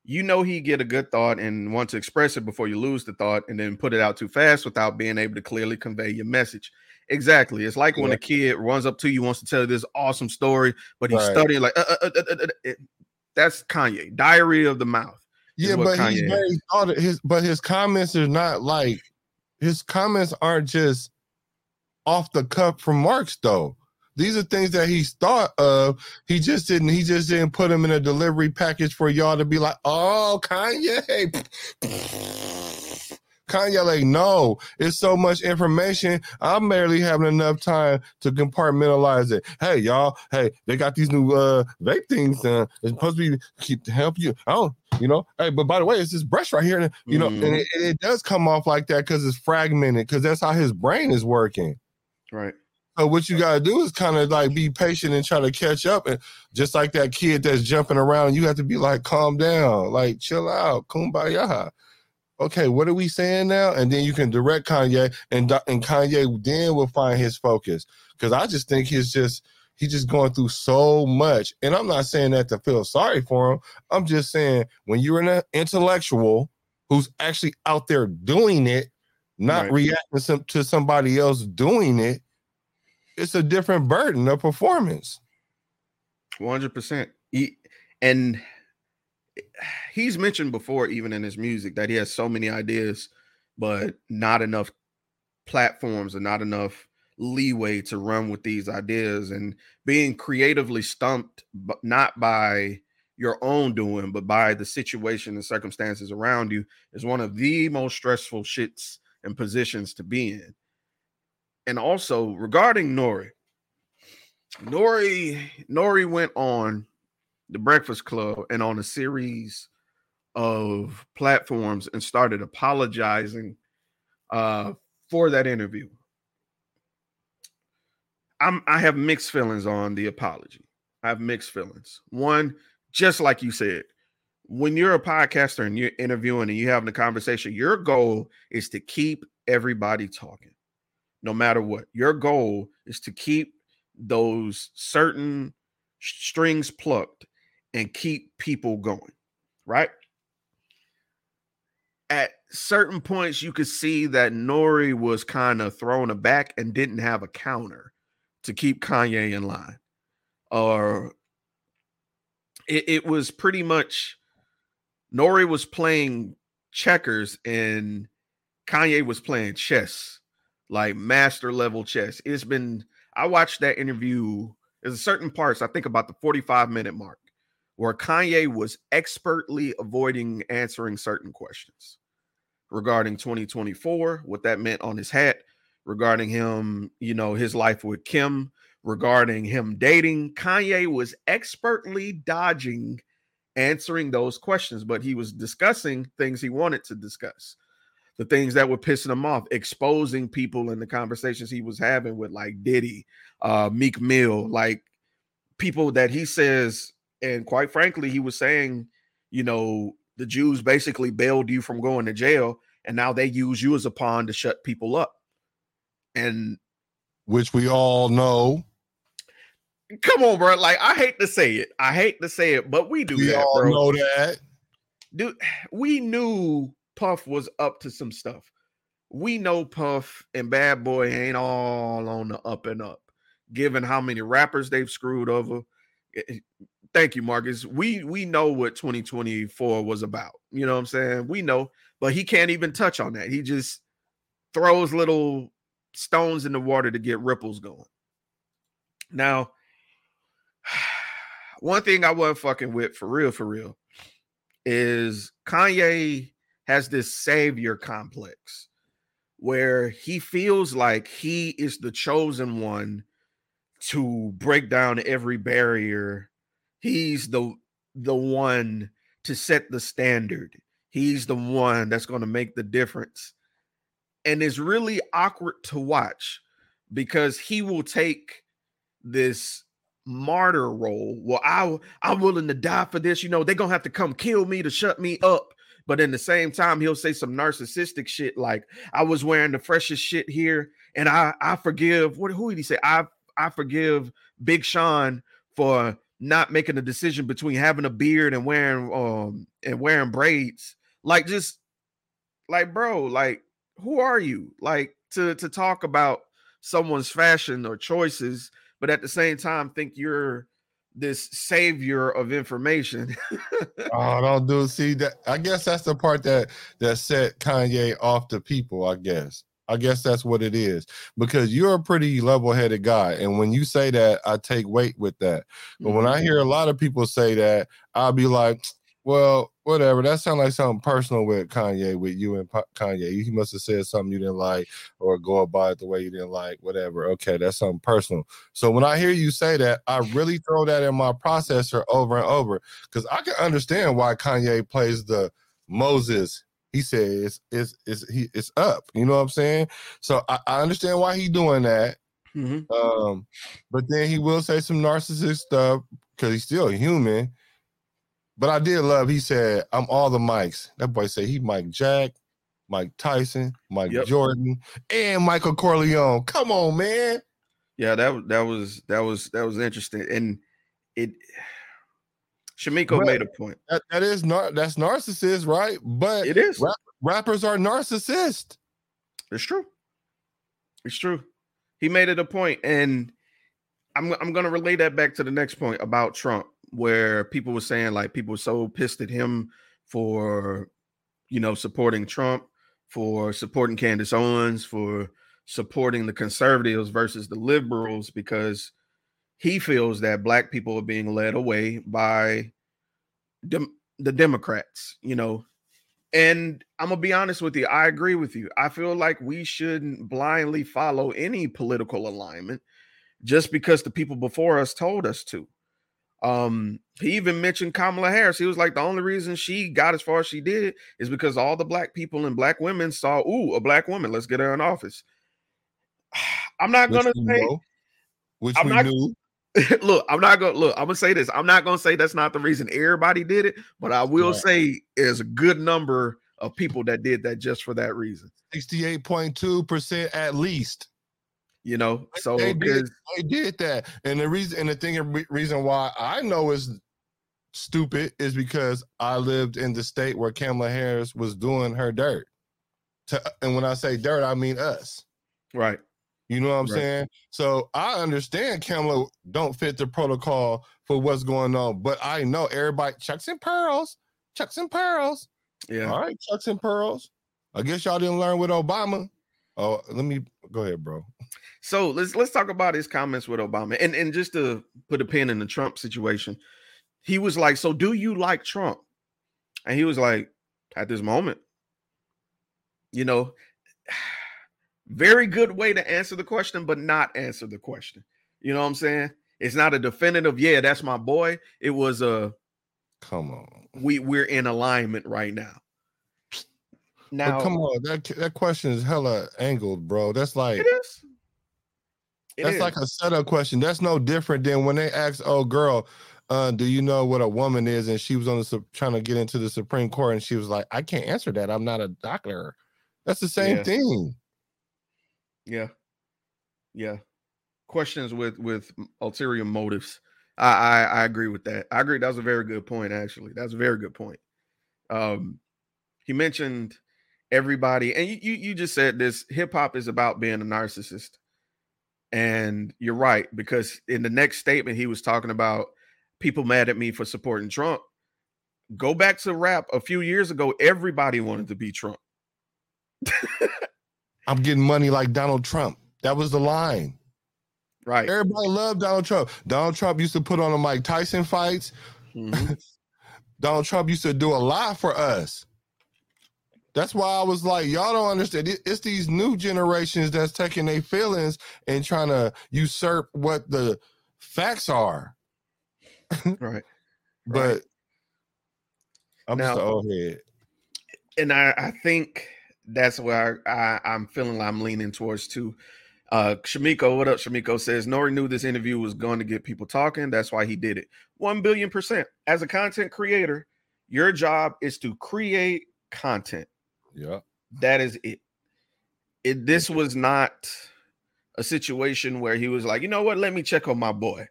[0.04, 3.04] You know he get a good thought and want to express it before you lose
[3.04, 6.10] the thought and then put it out too fast without being able to clearly convey
[6.10, 6.72] your message.
[7.10, 7.66] Exactly.
[7.66, 10.30] It's like when a kid runs up to you wants to tell you this awesome
[10.30, 11.32] story, but he's Right.
[11.32, 12.74] studying like uh, uh, uh, uh, uh, uh, uh.
[13.36, 14.16] that's Kanye.
[14.16, 15.20] Diary of the mouth.
[15.58, 19.02] yeah, but he's Kanye very thought his but his comments are not like
[19.62, 21.12] his comments aren't just
[22.06, 23.78] off the cuff from Marks though.
[24.17, 26.06] These are things that he's thought of.
[26.28, 26.89] He just didn't.
[26.89, 30.41] He just didn't put them in a delivery package for y'all to be like, "Oh,
[30.43, 31.47] Kanye."
[33.52, 36.22] Kanye, like, no, it's so much information.
[36.40, 39.46] I'm barely having enough time to compartmentalize it.
[39.60, 42.44] Hey, y'all, hey, they got these new uh vape things.
[42.46, 44.34] Uh, it's supposed to be keep to help you.
[44.48, 47.20] Oh, you know, hey, but by the way, it's this brush right here, and you
[47.20, 50.42] know, and it, and it does come off like that because it's fragmented, because that's
[50.42, 51.78] how his brain is working.
[52.32, 52.54] Right.
[52.98, 55.86] So what you gotta do is kind of like be patient and try to catch
[55.86, 56.20] up, and
[56.54, 60.20] just like that kid that's jumping around, you have to be like, calm down, like
[60.20, 61.72] chill out, kumbaya.
[62.42, 63.72] Okay, what are we saying now?
[63.72, 67.86] And then you can direct Kanye, and and Kanye then will find his focus.
[68.14, 72.06] Because I just think he's just he's just going through so much, and I'm not
[72.06, 73.60] saying that to feel sorry for him.
[73.92, 76.50] I'm just saying when you're an intellectual
[76.90, 78.90] who's actually out there doing it,
[79.38, 79.72] not Right.
[79.72, 82.22] reacting some, to somebody else doing it,
[83.18, 85.20] it's a different burden of performance.
[86.40, 87.12] One hundred percent.
[88.02, 88.42] And
[89.94, 93.10] he's mentioned before, even in his music, that he has so many ideas,
[93.58, 94.72] but not enough
[95.46, 101.78] platforms and not enough leeway to run with these ideas and being creatively stumped, but
[101.84, 102.80] not by
[103.17, 107.70] your own doing, but by the situation and circumstances around you is one of the
[107.70, 110.54] most stressful shits and positions to be in.
[111.67, 113.30] And also regarding N.O.R.E.,
[114.65, 115.52] N.O.R.E.
[115.70, 116.06] N.O.R.E.
[116.06, 116.88] went on
[117.52, 119.68] the Breakfast Club and on a series
[120.36, 123.58] of platforms and started apologizing
[124.32, 124.74] uh,
[125.10, 125.90] for that interview.
[128.40, 130.66] I'm I have mixed feelings on the apology.
[131.04, 132.02] I have mixed feelings.
[132.10, 132.56] One,
[132.92, 133.84] just like you said,
[134.44, 138.70] when you're a podcaster and you're interviewing and you're having a conversation, your goal is
[138.70, 140.52] to keep everybody talking,
[141.22, 141.86] no matter what.
[141.94, 143.54] Your goal is to keep
[143.98, 145.54] those certain
[146.00, 147.26] strings plucked
[147.74, 149.12] and keep people going,
[149.66, 149.90] right?
[152.10, 154.94] At certain points, you could see that N.O.R.E.
[154.94, 157.94] was kind of thrown aback and didn't have a counter
[158.44, 159.80] to keep Kanye in line.
[160.52, 161.14] Or
[162.68, 164.18] it, it was pretty much
[165.14, 165.46] N.O.R.E.
[165.46, 166.36] was playing
[166.72, 168.08] checkers and
[168.68, 170.20] Kanye was playing chess,
[170.70, 172.22] like master level chess.
[172.26, 172.84] It's been
[173.16, 174.50] I watched that interview.
[174.82, 177.21] There's certain parts I think about the 45 minute mark
[177.76, 181.98] where Kanye was expertly avoiding answering certain questions
[182.70, 185.38] regarding 2024, what that meant on his hat,
[185.86, 188.52] regarding him, you know, his life with Kim,
[188.84, 190.34] regarding him dating.
[190.36, 193.00] Kanye was expertly dodging
[193.56, 197.58] answering those questions, but he was discussing things he wanted to discuss
[198.18, 202.18] the things that were pissing him off, exposing people in the conversations he was having
[202.18, 203.06] with like Diddy,
[203.42, 204.84] uh, Meek Mill, like
[205.58, 208.88] people that he says, and quite frankly, he was saying,
[209.30, 213.62] you know, the Jews basically bailed you from going to jail, and now they use
[213.62, 215.14] you as a pawn to shut people up.
[216.16, 216.58] And
[217.26, 218.64] which we all know.
[220.02, 220.56] Come on, bro.
[220.56, 221.72] Like I hate to say it.
[221.80, 223.72] I hate to say it, but we do We that, all bro.
[223.72, 224.40] know that.
[225.16, 225.36] Dude,
[225.72, 228.50] we knew Puff was up to some stuff.
[229.10, 233.02] We know Puff and Bad Boy ain't all on the up and up,
[233.54, 235.62] given how many rappers they've screwed over.
[236.94, 237.66] Thank you, Marcus.
[237.66, 240.34] We we know what 2024 was about.
[240.52, 241.28] You know what I'm saying?
[241.28, 243.30] We know, but he can't even touch on that.
[243.30, 243.82] He just
[244.54, 245.54] throws little
[245.94, 247.86] stones in the water to get ripples going.
[249.12, 249.52] Now,
[251.62, 253.78] one thing I wasn't fucking with for real, for real,
[254.66, 256.32] is Kanye
[256.68, 258.68] has this savior complex
[259.38, 263.04] where he feels like he is the chosen one
[263.80, 266.31] to break down every barrier.
[266.82, 267.54] He's the
[267.96, 268.89] the one
[269.24, 270.56] to set the standard.
[270.89, 273.34] He's the one that's going to make the difference.
[274.26, 276.41] And it's really awkward to watch
[276.94, 278.44] because he will take
[279.04, 279.63] this
[280.06, 281.17] martyr role.
[281.22, 283.24] Well, I I'm willing to die for this.
[283.24, 285.54] You know, they're gonna have to come kill me to shut me up.
[285.88, 288.63] But in the same time, he'll say some narcissistic shit like,
[288.94, 292.63] I was wearing the freshest shit here, and I I forgive what who did he
[292.63, 292.78] say?
[292.84, 293.06] I
[293.38, 294.12] I forgive
[294.44, 295.24] Big Sean
[295.56, 300.76] for not making a decision between having a beard and wearing um and wearing braids.
[301.04, 301.58] Like just
[302.48, 303.42] like bro, like
[303.78, 304.54] who are you?
[304.62, 306.22] Like to to talk about
[306.62, 310.48] someone's fashion or choices, but at the same time think you're
[310.94, 313.16] this savior of information.
[313.94, 315.16] Oh, don't do see that.
[315.28, 318.88] I guess that's the part that that set Kanye off the people.
[318.88, 319.44] I guess.
[319.72, 320.86] I guess that's what it is
[321.18, 325.18] because you're a pretty level-headed guy, and when you say that, I take weight with
[325.20, 325.46] that.
[325.80, 326.24] But when I mm-hmm.
[326.24, 328.66] hear a lot of people say that, I'll be like,
[329.06, 333.24] "Well, whatever." That sounds like something personal with Kanye, with you and Kanye.
[333.24, 334.68] He must have said something you didn't like,
[335.00, 336.58] or go about it the way you didn't like.
[336.62, 337.06] Whatever.
[337.12, 338.28] Okay, that's something personal.
[338.52, 342.18] So when I hear you say that, I really throw that in my processor over
[342.18, 345.32] and over because I can understand why Kanye plays the
[345.70, 346.44] Moses.
[346.74, 348.86] He says it's it's he it's up.
[348.94, 349.68] You know what I'm saying?
[350.00, 351.98] So I, I understand why he doing that.
[352.36, 352.66] Mhm.
[352.72, 353.28] Um,
[353.72, 355.84] but then he will say some narcissist stuff
[356.16, 357.32] because he's still human.
[358.38, 359.10] But I did love.
[359.10, 362.14] He said, "I'm all the mics." That boy said he Mike Jack,
[362.70, 364.06] Mike Tyson, Mike Yep.
[364.06, 366.24] Jordan, and Michael Corleone.
[366.24, 367.22] Come on, man.
[367.78, 370.06] Yeah, that was that was that was that was interesting.
[370.10, 370.40] And
[370.96, 371.12] it
[372.62, 373.58] Shamiko made a point.
[373.69, 375.80] That, that is nar- that's narcissist, right?
[375.84, 376.60] But It is.
[376.60, 378.58] rap- rappers are narcissists.
[379.32, 379.65] It's true.
[380.86, 381.24] It's true.
[381.80, 383.12] He made it a point, and
[383.95, 387.62] I'm I'm gonna relay that back to the next point about Trump, where people were
[387.62, 389.50] saying like people were so pissed at him
[389.86, 390.69] for
[391.30, 392.43] you know supporting Trump,
[392.89, 395.10] for supporting Candace Owens, for
[395.45, 398.71] supporting the conservatives versus the liberals, because
[399.42, 402.52] he feels that black people are being led away by
[403.48, 405.44] dem- the Democrats, you know,
[406.14, 407.66] and I'm gonna be honest with you.
[407.66, 408.50] I agree with you.
[408.56, 412.62] I feel like we shouldn't blindly follow any political alignment
[413.24, 415.48] just because the people before us told us to.
[416.22, 418.38] Um, he even mentioned Kamala Harris.
[418.38, 421.36] He was like, the only reason she got as far as she did is because
[421.36, 424.12] all the black people and black women saw, ooh, a black woman.
[424.12, 425.04] Let's get her in office.
[426.60, 427.60] I'm not Which gonna say know,
[428.38, 429.16] which I'm we not- knew.
[429.82, 431.30] look, I'm not gonna look, I'm gonna say this.
[431.34, 434.42] I'm not gonna say that's not the reason everybody did it, but I will Right.
[434.42, 438.32] say there's a good number of people that did that just for that reason.
[438.54, 440.88] 68.2% at least.
[441.64, 443.88] You know, so they did, they did that.
[444.04, 446.80] And the reason and the thing reason why I know is
[447.54, 452.26] stupid is because I lived in the state where Kamala Harris was doing her dirt.
[453.08, 455.04] To, and when I say dirt, I mean us.
[455.54, 455.78] right,
[456.32, 456.76] You know what I'm Right.
[456.76, 457.08] saying?
[457.32, 462.46] So I understand Kamala don't fit the protocol for what's going on, but I know
[462.46, 463.98] everybody chucks and pearls,
[464.34, 465.28] chucks and pearls.
[465.67, 465.91] yeah.
[465.91, 467.10] All right, chucks and pearls.
[467.54, 469.10] I guess y'all didn't learn with Obama.
[469.58, 470.22] Oh, let me
[470.54, 471.04] go ahead, bro.
[471.62, 473.76] So let's let's talk about his comments with Obama.
[473.82, 476.38] And and just to put a pin in the Trump situation,
[477.01, 478.80] he was like, So do you like Trump?
[479.66, 480.30] And he was like,
[480.78, 481.39] At this moment,
[482.93, 483.34] you know,
[484.92, 488.04] very good way to answer the question, but not answer the question.
[488.42, 489.12] You know what I'm saying?
[489.39, 491.39] It's not a definitive, yeah, that's my boy.
[491.60, 492.34] It was a
[493.02, 493.68] Come on.
[493.74, 495.54] we we're in alignment right now.
[496.32, 496.46] But
[497.12, 500.14] Now come on, that that question is hella angled, bro.
[500.14, 501.04] That's like it is.
[502.38, 502.62] It that's is.
[502.62, 503.60] like a setup question.
[503.60, 505.88] That's no different than when they asked, "Oh, girl,
[506.30, 509.02] uh, do you know what a woman is?" And she was on the trying to
[509.02, 511.50] get into the Supreme Court, and she was like, "I can't answer that.
[511.50, 512.56] I'm not a doctor."
[513.06, 513.64] That's the same Yeah.
[513.64, 514.16] thing.
[515.46, 515.70] Yeah.
[516.74, 516.98] Yeah.
[517.68, 518.72] questions with with
[519.02, 520.02] ulterior motives.
[520.38, 521.68] I, I I agree with that.
[521.72, 522.00] I agree.
[522.00, 522.94] That's a very good point.
[522.94, 524.20] Actually, that's a very good point.
[524.89, 525.39] Um,
[526.06, 526.76] he mentioned
[527.32, 529.26] everybody, and you you, you just said this.
[529.30, 531.12] Hip hop is about being a narcissist,
[532.12, 535.68] and you're right because in the next statement he was talking about
[536.20, 537.82] people mad at me for supporting Trump.
[538.78, 540.54] Go back to rap a few years ago.
[540.60, 541.98] Everybody wanted to be Trump.
[544.28, 545.78] I'm getting money like Donald Trump.
[546.03, 546.97] That was the line.
[547.86, 548.09] Right.
[548.09, 549.30] Everybody loved Donald Trump.
[549.47, 551.72] Donald Trump used to put on the Mike Tyson fights.
[552.15, 552.61] Mhm.
[553.39, 555.45] Donald Trump used to do a lot for us.
[556.74, 558.47] That's why I was like, y'all don't understand.
[558.47, 563.78] It's these new generations that's taking their feelings and trying to usurp what the
[564.19, 565.15] facts are.
[566.39, 566.63] right.
[567.26, 567.63] But
[569.28, 570.19] I'm Now- just an old head.
[571.17, 572.28] and I, I think
[572.74, 575.55] that's where I, I'm feeling like I'm leaning towards too.
[576.11, 577.17] Uh Shamiko, what up?
[577.17, 580.09] Shamiko says N.O.R.E knew this interview was going to get people talking.
[580.09, 580.88] That's why he did it.
[581.17, 582.07] One billion percent.
[582.28, 583.47] As a content creator,
[583.88, 586.47] your job is to create content.
[586.93, 587.19] Yeah.
[587.61, 588.19] That is it.
[589.24, 590.49] It this was not
[591.38, 594.28] a situation where he was like, you know what, let me check on my boy.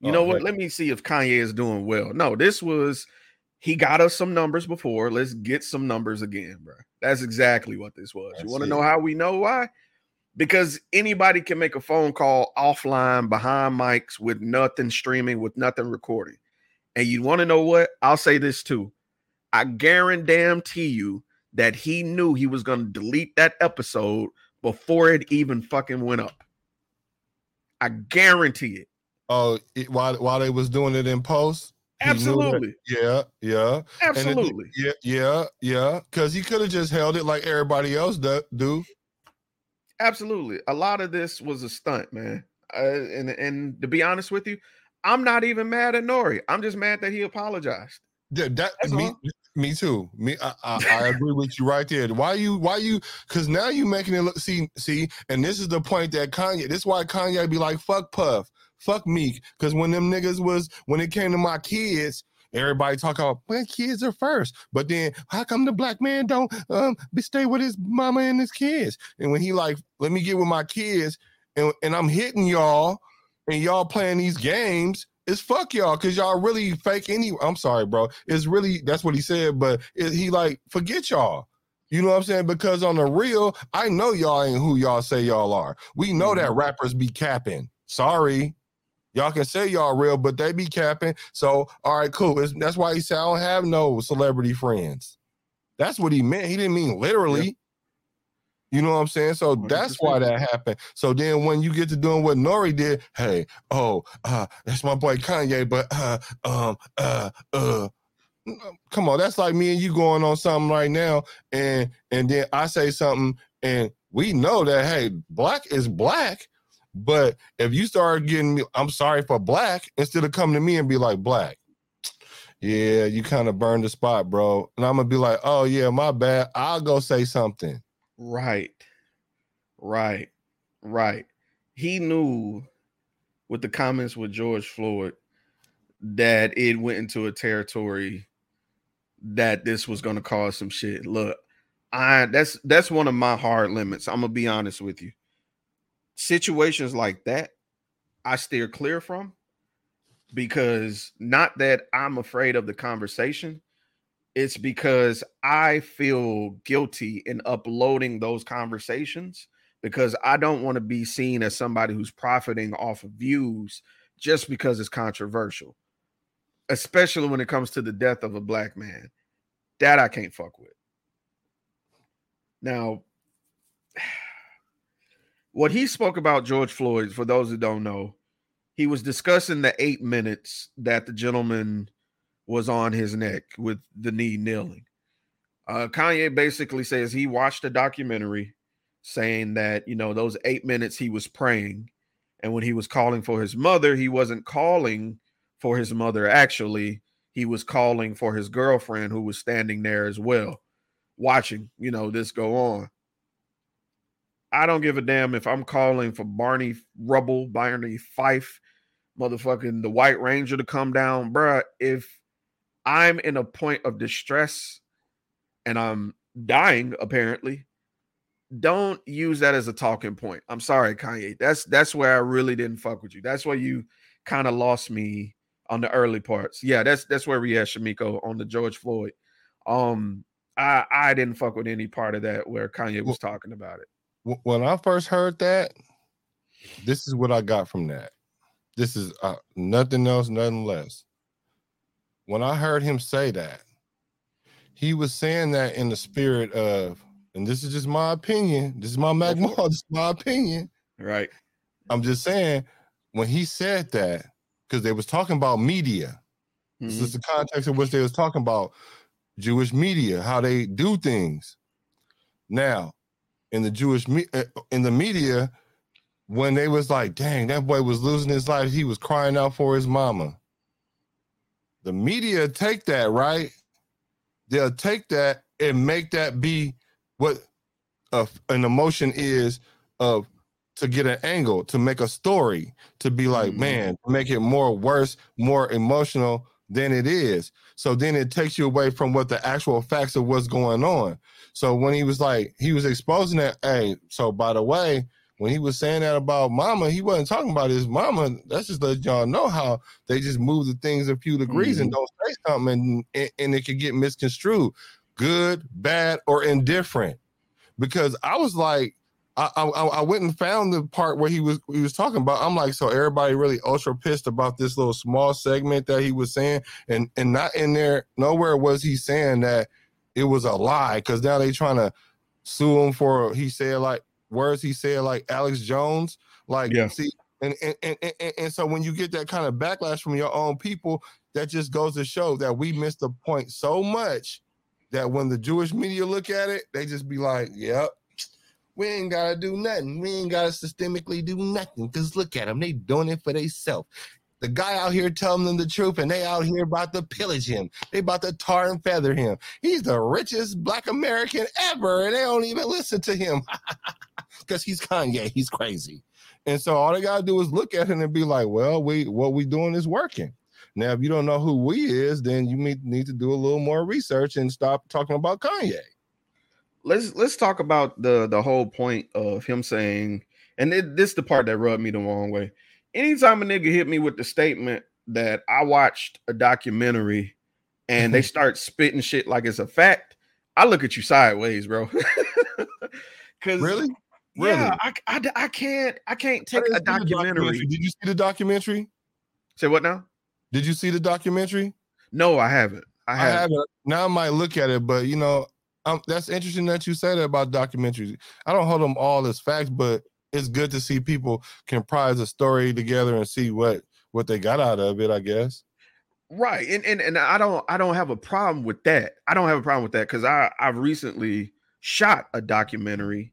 [0.00, 0.34] You Oh, know what?
[0.34, 0.42] heck.
[0.42, 2.12] Let me see if Kanye is doing well.
[2.12, 3.06] No, this was
[3.64, 5.10] he got us some numbers before.
[5.10, 6.74] Let's get some numbers again, bro.
[7.00, 8.34] That's exactly what this was.
[8.42, 9.70] you want to know how we know why?
[10.36, 15.88] Because anybody can make a phone call offline behind mics with nothing streaming, with nothing
[15.88, 16.36] recording.
[16.94, 17.88] And you want to know what?
[18.02, 18.92] I'll say this too.
[19.54, 24.28] I guarantee you that he knew he was going to delete that episode
[24.60, 26.44] before it even fucking went up.
[27.80, 28.88] I guarantee it.
[29.30, 31.73] Oh, it, while while they was doing it in post.
[32.02, 32.74] He knew that- Absolutely.
[32.88, 33.74] Yeah, yeah.
[33.76, 34.70] And it- Absolutely.
[34.76, 36.00] yeah, yeah, yeah.
[36.10, 38.42] Because he could have just held it like everybody else do.
[38.54, 38.84] do.
[40.00, 40.58] Absolutely.
[40.68, 42.44] A lot of this was a stunt, man.
[42.76, 44.58] Uh, and and to be honest with you,
[45.04, 46.40] I'm not even mad at N.O.R.E.
[46.48, 48.00] I'm just mad that he apologized.
[48.32, 49.20] That me, all.
[49.54, 50.10] me too.
[50.16, 52.08] Me, I, I, I agree with you right there.
[52.08, 53.00] Why you, why you?
[53.28, 54.36] Because now you making it look.
[54.38, 56.66] See, see, and this is the point that Kanye.
[56.68, 58.50] This is why Kanye be like, "Fuck Puff,
[58.84, 62.24] fuck Meek." Because when them niggas was when it came to my kids.
[62.52, 66.52] Everybody talk about my kids are first, but then how come the black man don't
[66.70, 68.96] um be stay with his mama and his kids?
[69.18, 71.18] And when he like, let me get with my kids,
[71.56, 72.98] and, and I'm hitting y'all,
[73.50, 77.32] and y'all playing these games, it's fuck y'all because y'all really fake any.
[77.40, 78.08] I'm sorry, bro.
[78.26, 81.48] It's really that's what he said, but it, he like forget y'all.
[81.90, 82.46] You know what I'm saying?
[82.46, 85.76] Because on the real, I know y'all ain't who y'all say y'all are.
[85.94, 87.70] We know that rappers be capping.
[87.86, 88.54] Sorry.
[89.14, 91.14] Y'all can say y'all real, but they be capping.
[91.32, 92.38] So, all right, cool.
[92.40, 95.18] It's, that's why he said, I don't have no celebrity friends.
[95.78, 96.46] That's what he meant.
[96.46, 97.56] He didn't mean literally.
[98.70, 99.34] You know what I'm saying?
[99.34, 100.78] So that's why that happened.
[100.94, 104.96] So then when you get to doing what N.O.R.E did, hey, oh, uh, that's my
[104.96, 107.88] boy Kanye, but uh, um, uh, uh,
[108.90, 112.46] come on, that's like me and you going on something right now, and and then
[112.52, 116.48] I say something, and we know that hey, black is black,
[116.94, 120.76] but if you start getting me, I'm sorry for black, instead of coming to me
[120.76, 121.58] and be like black,
[122.60, 125.90] yeah, you kind of burned the spot, bro, and I'm gonna be like, oh yeah,
[125.90, 127.82] my bad, I'll go say something.
[128.16, 128.70] Right.
[129.78, 130.28] Right.
[130.82, 131.26] Right.
[131.74, 132.62] He knew
[133.48, 135.14] with the comments with George Floyd
[136.00, 138.26] that it went into a territory
[139.22, 141.06] that this was to cause some shit.
[141.06, 141.36] Look,
[141.92, 144.08] I that's that's one of my hard limits.
[144.08, 145.12] I'm to be honest with you.
[146.16, 147.50] Situations like that
[148.24, 149.32] I steer clear from
[150.32, 153.60] because not that I'm afraid of the conversation,
[154.34, 159.46] it's because I feel guilty in uploading those conversations
[159.82, 163.82] because I don't want to be seen as somebody who's profiting off of views
[164.18, 165.76] just because it's controversial,
[166.68, 169.10] especially when it comes to the death of a black man.
[169.80, 170.72] That I can't fuck with.
[172.62, 173.02] Now,
[175.54, 178.16] what he spoke about George Floyd, for those who don't know,
[178.76, 181.88] he was discussing the eight minutes that the gentleman
[182.48, 184.84] was on his neck with the knee kneeling.
[185.68, 188.54] Uh, Kanye basically says he watched a documentary
[189.02, 191.88] saying that, you know, those eight minutes he was praying.
[192.42, 195.20] And when he was calling for his mother, he wasn't calling
[195.60, 196.28] for his mother.
[196.28, 197.00] Actually,
[197.30, 200.60] he was calling for his girlfriend who was standing there as well,
[201.16, 202.90] watching, you know, this go on.
[204.54, 208.60] I don't give a damn if I'm calling for Barney Rubble, Barney Fife,
[209.18, 211.62] motherfucking the White Ranger to come down, bruh.
[211.80, 212.08] If
[212.86, 214.80] I'm in a point of distress
[215.66, 216.14] and I'm
[216.46, 217.66] dying, apparently,
[218.60, 220.44] don't use that as a talking point.
[220.48, 221.36] I'm sorry, Kanye.
[221.38, 223.22] That's that's where I really didn't fuck with you.
[223.22, 223.84] That's where you
[224.24, 225.34] kind of lost me
[225.68, 226.62] on the early parts.
[226.62, 229.12] Yeah, that's that's where we had Shamiko on the George Floyd.
[229.66, 230.24] Um,
[230.56, 233.88] I I didn't fuck with any part of that where Kanye was talking about it.
[234.24, 235.74] Wh- When I first heard that,
[236.84, 238.12] this is what I got from that.
[238.76, 241.04] This is uh, nothing else, nothing less.
[242.26, 243.62] When I heard him say that,
[244.74, 247.02] he was saying that in the spirit of,
[247.34, 248.74] and this is just my opinion.
[248.80, 249.48] This is my magma.
[249.56, 250.70] This is my opinion.
[250.98, 251.30] Right.
[251.90, 252.64] I'm just saying
[253.12, 254.26] when he said that
[254.68, 256.20] because they was talking about media.
[256.80, 257.02] This Mhm.
[257.02, 258.72] is the context in which they was talking about
[259.38, 261.56] Jewish media, how they do things.
[262.48, 262.92] Now,
[263.54, 265.50] in the Jewish me- uh, in the media,
[266.26, 268.72] when they was like, "Dang, that boy was losing his life.
[268.72, 270.36] He was crying out for his mama."
[271.84, 273.50] The media take that right.
[274.48, 276.74] They'll take that and make that be
[277.18, 277.42] what
[278.12, 279.60] a, an emotion is
[280.00, 280.26] of
[280.76, 283.58] to get an angle, to make a story, to be like, Mhm.
[283.58, 287.52] man, make it more worse, more emotional than it is.
[287.76, 291.18] So then it takes you away from what the actual facts of what's going on.
[291.54, 295.06] So when he was like, he was exposing that, hey, so by the way,
[295.38, 298.36] when he was saying that about mama, he wasn't talking about his mama.
[298.46, 301.92] That's just let y'all know how they just move the things a few degrees and
[301.92, 301.96] mm-hmm.
[301.96, 304.72] don't say something and, and, and it could get misconstrued,
[305.14, 307.18] good, bad, or indifferent.
[307.78, 308.96] Because I was like,
[309.36, 312.40] I, I I went and found the part where he was he was talking about.
[312.40, 316.32] I'm like, so everybody really ultra pissed about this little small segment that he was
[316.32, 319.68] saying, and and not in there nowhere was he saying that
[320.14, 321.92] it was a lie because now they trying to
[322.44, 326.88] sue him for he said like words he said like Alex Jones, like Yeah.
[326.88, 327.10] see,
[327.40, 330.34] and and, and and and so when you get that kind of backlash from your
[330.34, 331.02] own people,
[331.34, 334.42] that just goes to show that we missed the point so much
[334.90, 337.90] that when the Jewish media look at it, they just be like, "Yep,
[338.76, 340.00] we ain't gotta do nothing.
[340.00, 341.88] We ain't gotta systemically do nothing.
[341.90, 343.88] Cause look at them, they doing it for themselves.
[344.44, 347.48] The guy out here telling them the truth, and they out here about to pillage
[347.48, 347.70] him.
[347.90, 349.38] They about to tar and feather him.
[349.62, 353.40] He's the richest black American ever, and they don't even listen to him
[354.40, 355.32] because he's Kanye.
[355.32, 356.02] He's crazy.
[356.44, 359.04] And so all they gotta do is look at him and be like, "Well, we
[359.06, 360.34] what we doing is working."
[360.76, 363.60] Now, if you don't know who we is, then you need to do a little
[363.60, 365.80] more research and stop talking about Kanye.
[366.82, 370.22] let's let's talk about the the whole point of him saying,
[370.58, 372.52] and it, this is the part that rubbed me the wrong way.
[372.94, 377.34] Anytime a nigga hit me with the statement that I watched a documentary
[377.88, 380.16] and they start spitting shit like it's a fact,
[380.56, 381.88] I look at you sideways, bro.
[383.40, 383.88] Because Really?
[384.36, 387.58] yeah, I, I, I can't I can't take a see documentary.
[387.66, 388.88] Did you see the documentary?
[389.56, 390.04] Say what now?
[390.50, 391.74] Did you see the documentary?
[392.10, 392.84] No, I haven't.
[393.06, 393.40] I I haven't.
[393.40, 393.70] haven't.
[393.84, 395.46] Now I might look at it, but you know,
[395.84, 398.16] um, that's interesting that you say that about documentaries.
[398.46, 400.02] I don't hold them all as facts, but
[400.34, 403.82] it's good to see people comprise a story together and see what
[404.12, 405.10] what they got out of it.
[405.10, 405.62] I guess.
[406.30, 406.66] Right.
[406.68, 409.14] And, and and I don't I don't have a problem with that.
[409.28, 413.32] I don't have a problem with that because I I've recently shot a documentary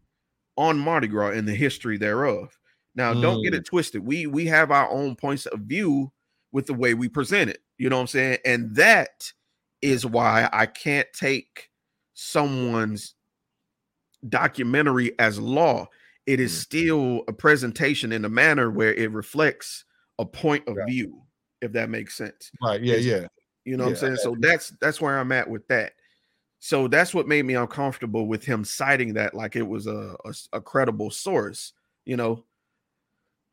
[0.58, 2.58] on Mardi Gras and the history thereof.
[2.94, 3.66] Now, don't get it mm.
[3.66, 4.06] twisted.
[4.06, 6.12] We we have our own points of view
[6.52, 7.60] with the way we present it.
[7.78, 8.38] You know what I'm saying?
[8.46, 9.32] And that
[9.82, 11.70] is why I can't take
[12.14, 13.16] someone's
[14.28, 15.88] documentary as law.
[16.28, 19.84] It is still a presentation in a manner where it reflects
[20.20, 21.22] a point of view,
[21.62, 22.52] if that makes sense.
[22.62, 22.82] Right.
[22.82, 22.94] Yeah.
[22.96, 23.28] It's- Yeah.
[23.66, 24.16] You know what I'm saying?
[24.18, 25.94] So that's that's where I'm at with that.
[26.60, 30.16] So that's what made me uncomfortable with him citing that like it was a
[30.54, 31.74] a credible source.
[32.06, 32.46] You know,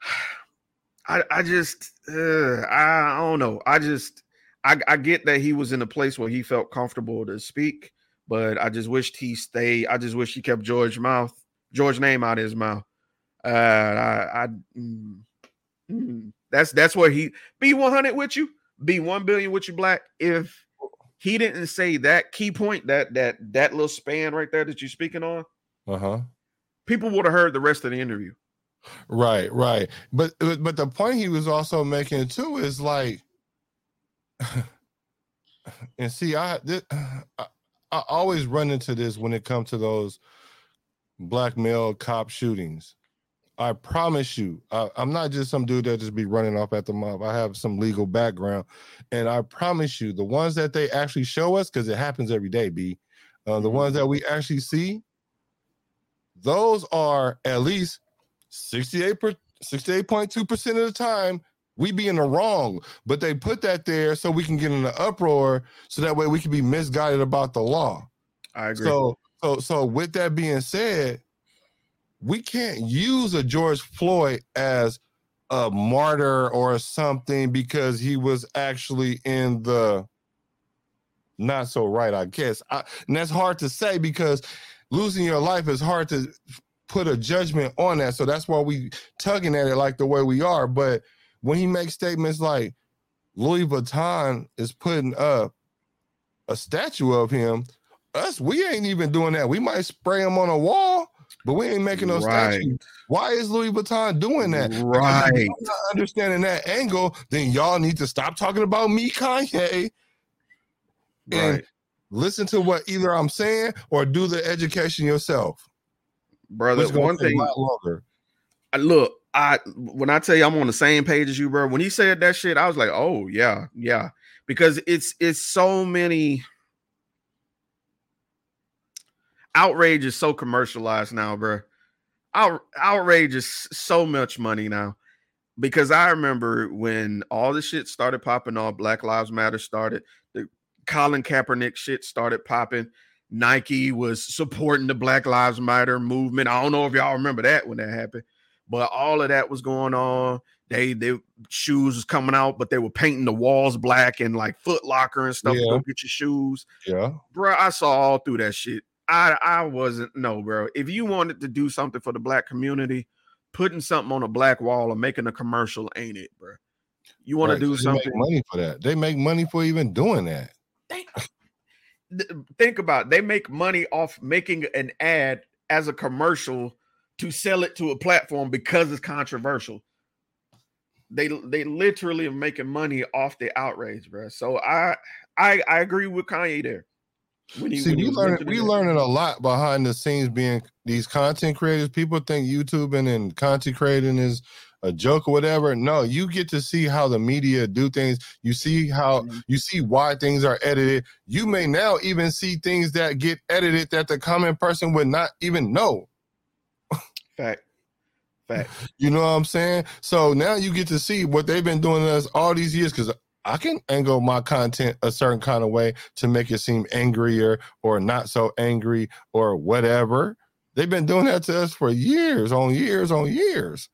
[1.09, 3.61] I I just uh, I, I don't know.
[3.67, 4.23] I just
[4.65, 7.93] I I get that he was in a place where he felt comfortable to speak,
[8.29, 9.87] but I just wished he stayed.
[9.87, 11.33] I just wish he kept George mouth
[11.73, 12.85] George name out of his mouth.
[13.45, 14.47] Uh, I I
[14.77, 15.21] mm,
[15.91, 18.51] mm, that's that's where he be 100 with you,
[18.85, 20.03] be 1 billion with you, black.
[20.19, 20.65] If
[21.19, 24.89] he didn't say that key point, that that that little span right there that you're
[24.89, 25.45] speaking on,
[25.87, 26.21] Uh huh.
[26.87, 28.33] people would have heard the rest of the interview.
[29.09, 29.89] Right, right.
[30.13, 33.23] But but but the point he was also making too is like,
[35.99, 37.47] and see, I, this, I
[37.91, 40.21] I always run into this when it comes to those
[41.19, 42.95] black male cop shootings.
[43.59, 46.87] I promise you, I, I'm not just some dude that just be running off at
[46.87, 47.23] the mob.
[47.23, 48.65] I have some legal background,
[49.11, 52.49] and I promise you, the ones that they actually show us, because it happens every
[52.49, 52.99] day, B,
[53.47, 55.03] uh, the ones that we actually see,
[56.37, 58.01] those are at least
[58.51, 59.35] 68 per
[59.73, 61.41] 68.2% of the time
[61.77, 64.83] we be in the wrong but they put that there so we can get in
[64.83, 68.09] the uproar so that way we can be misguided about the law
[68.55, 68.87] I agree.
[68.87, 71.21] so so so with that being said
[72.21, 74.99] we can't use a George Floyd as
[75.51, 80.05] a martyr or something because he was actually in the
[81.39, 82.63] not so right, I guess.
[82.71, 84.43] I, and that's hard to say because
[84.91, 86.33] losing your life is hard to
[86.89, 88.15] put a judgment on that.
[88.15, 90.67] So that's why we tugging at it like the way we are.
[90.67, 91.03] But
[91.41, 92.75] when he makes statements like
[93.37, 95.53] Louis Vuitton is putting up
[96.49, 97.65] a statue of him,
[98.19, 99.49] us, we ain't even doing that.
[99.49, 101.07] We might spray them on a wall,
[101.45, 102.53] but we ain't making no Right.
[102.53, 102.77] statue.
[103.09, 104.71] Why is Louis Vuitton doing that?
[104.75, 105.33] Right.
[105.61, 109.91] not understanding that angle, then y'all need to stop talking about me, Kanye,
[111.33, 111.65] and Right.
[112.11, 115.63] listen to what either I'm saying or do the education yourself.
[116.51, 118.03] Brother, one thing longer.
[118.73, 121.69] I- look, I when I tell you I'm on the same page as you, bro.
[121.69, 124.11] When he said that shit, I was like, oh yeah, yeah,
[124.47, 126.43] because it's it's so many
[129.59, 131.61] outrage is so commercialized now, bro.
[132.35, 134.97] Out, outrage is so much money now.
[135.59, 140.49] Because I remember when all the shit started popping off, Black Lives Matter started, the
[140.87, 142.89] Colin Kaepernick shit started popping.
[143.31, 146.49] Nike was supporting the Black Lives Matter movement.
[146.49, 148.23] I don't know if y'all remember that when that happened,
[148.69, 150.41] but all of that was going on.
[150.69, 154.61] They they shoes was coming out, but they were painting the walls black and like
[154.61, 155.57] Foot Locker and stuff.
[155.57, 155.71] Yeah.
[155.71, 157.15] Go get your shoes, Yeah.
[157.33, 157.57] bro.
[157.59, 158.85] I saw all through that shit.
[159.09, 160.69] I I wasn't no, bro.
[160.75, 163.07] If you wanted to do something for the black community,
[163.53, 166.55] putting something on a black wall or making a commercial ain't it, bro.
[167.25, 168.83] You want Right, to do something money for that.
[168.83, 170.53] They make money for even doing that.
[172.17, 173.11] th- think about it.
[173.11, 176.77] they make money off making an ad as a commercial
[177.19, 179.83] to sell it to a platform because it's controversial.
[181.11, 184.29] They they literally are making money off the outrage, bro.
[184.29, 184.97] So I
[185.37, 186.87] I I agree with Kanye there.
[187.57, 190.63] When he, See, when he we learn we learning a lot behind the scenes being
[190.85, 191.89] these content creators.
[191.89, 194.43] People think YouTubing and content creating is
[194.83, 195.75] a joke or whatever.
[195.75, 198.19] No, you get to see how the media do things.
[198.43, 199.43] You see how Mhm.
[199.49, 201.05] you see why things are edited.
[201.27, 205.31] You may now even see things that get edited that the common person would not
[205.41, 206.09] even know.
[207.37, 207.63] fact.
[208.49, 208.71] Fact.
[208.99, 209.85] You know what I'm saying?
[210.01, 212.93] So now you get to see what they've been doing to us all these years
[212.93, 213.13] because
[213.49, 217.59] I can angle my content a certain kind of way to make it seem angrier
[217.83, 220.37] or not so angry or whatever.
[220.75, 223.89] They've been doing that to us for years on years on years.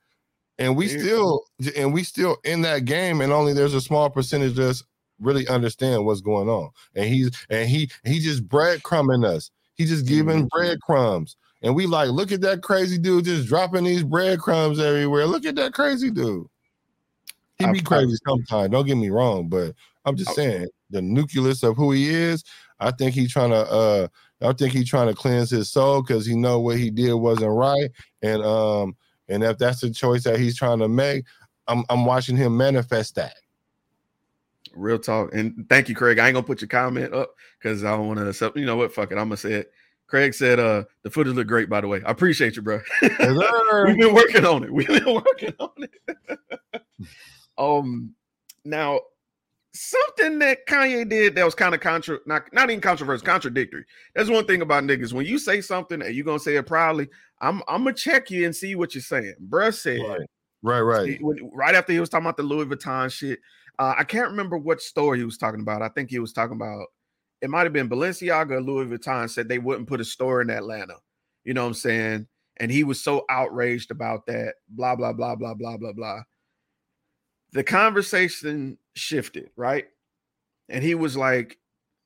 [0.58, 1.44] And we still
[1.76, 4.82] and we still in that game, and only there's a small percentage of us
[5.20, 6.70] really understand what's going on.
[6.94, 9.50] And he's and he he just breadcrumbing us.
[9.76, 10.48] He just giving Mhm.
[10.50, 11.36] breadcrumbs.
[11.62, 15.26] And we like, look at that crazy dude just dropping these breadcrumbs everywhere.
[15.26, 16.46] Look at that crazy dude.
[17.66, 18.70] He be I- crazy sometimes.
[18.70, 22.44] Don't get me wrong, but I'm just saying the nucleus of who he is.
[22.80, 23.66] I think he's trying to.
[23.70, 24.08] uh
[24.42, 27.52] I think he's trying to cleanse his soul because he know what he did wasn't
[27.52, 27.90] right,
[28.22, 28.96] and um
[29.28, 31.24] and if that's the choice that he's trying to make,
[31.66, 33.36] I'm I'm watching him manifest that.
[34.74, 35.32] Real talk.
[35.32, 36.18] And thank you, Craig.
[36.18, 38.56] I ain't gonna put your comment up because I don't want to accept.
[38.56, 38.92] You know what?
[38.92, 39.18] Fuck it.
[39.18, 39.72] I'm gonna say it.
[40.08, 42.80] Craig said, "Uh, the footage look great." By the way, I appreciate you, bro.
[43.00, 43.18] Yes.
[43.86, 44.72] We've been working on it.
[44.72, 46.82] We've been working on it.
[47.58, 48.14] um,
[48.64, 49.00] now
[49.74, 53.84] something that Kanye did that was kind of contra, not not even controversial, contradictory.
[54.14, 55.12] That's one thing about niggas.
[55.12, 57.08] When you say something and you're gonna say it proudly,
[57.40, 59.34] I'm I'm gonna check you and see what you're saying.
[59.48, 60.20] Bruh said Right.
[60.62, 61.22] Right, right.
[61.22, 63.38] when- right after he was talking about the Louis Vuitton shit.
[63.78, 65.82] Uh, I can't remember what store he was talking about.
[65.82, 66.86] I think he was talking about
[67.42, 70.48] it might have been Balenciaga or Louis Vuitton said they wouldn't put a store in
[70.48, 70.94] Atlanta.
[71.44, 72.26] You know what I'm saying?
[72.58, 74.54] And he was so outraged about that.
[74.68, 76.22] Blah blah blah blah blah blah blah.
[77.54, 79.86] The conversation shifted, right?
[80.68, 81.56] And he was like,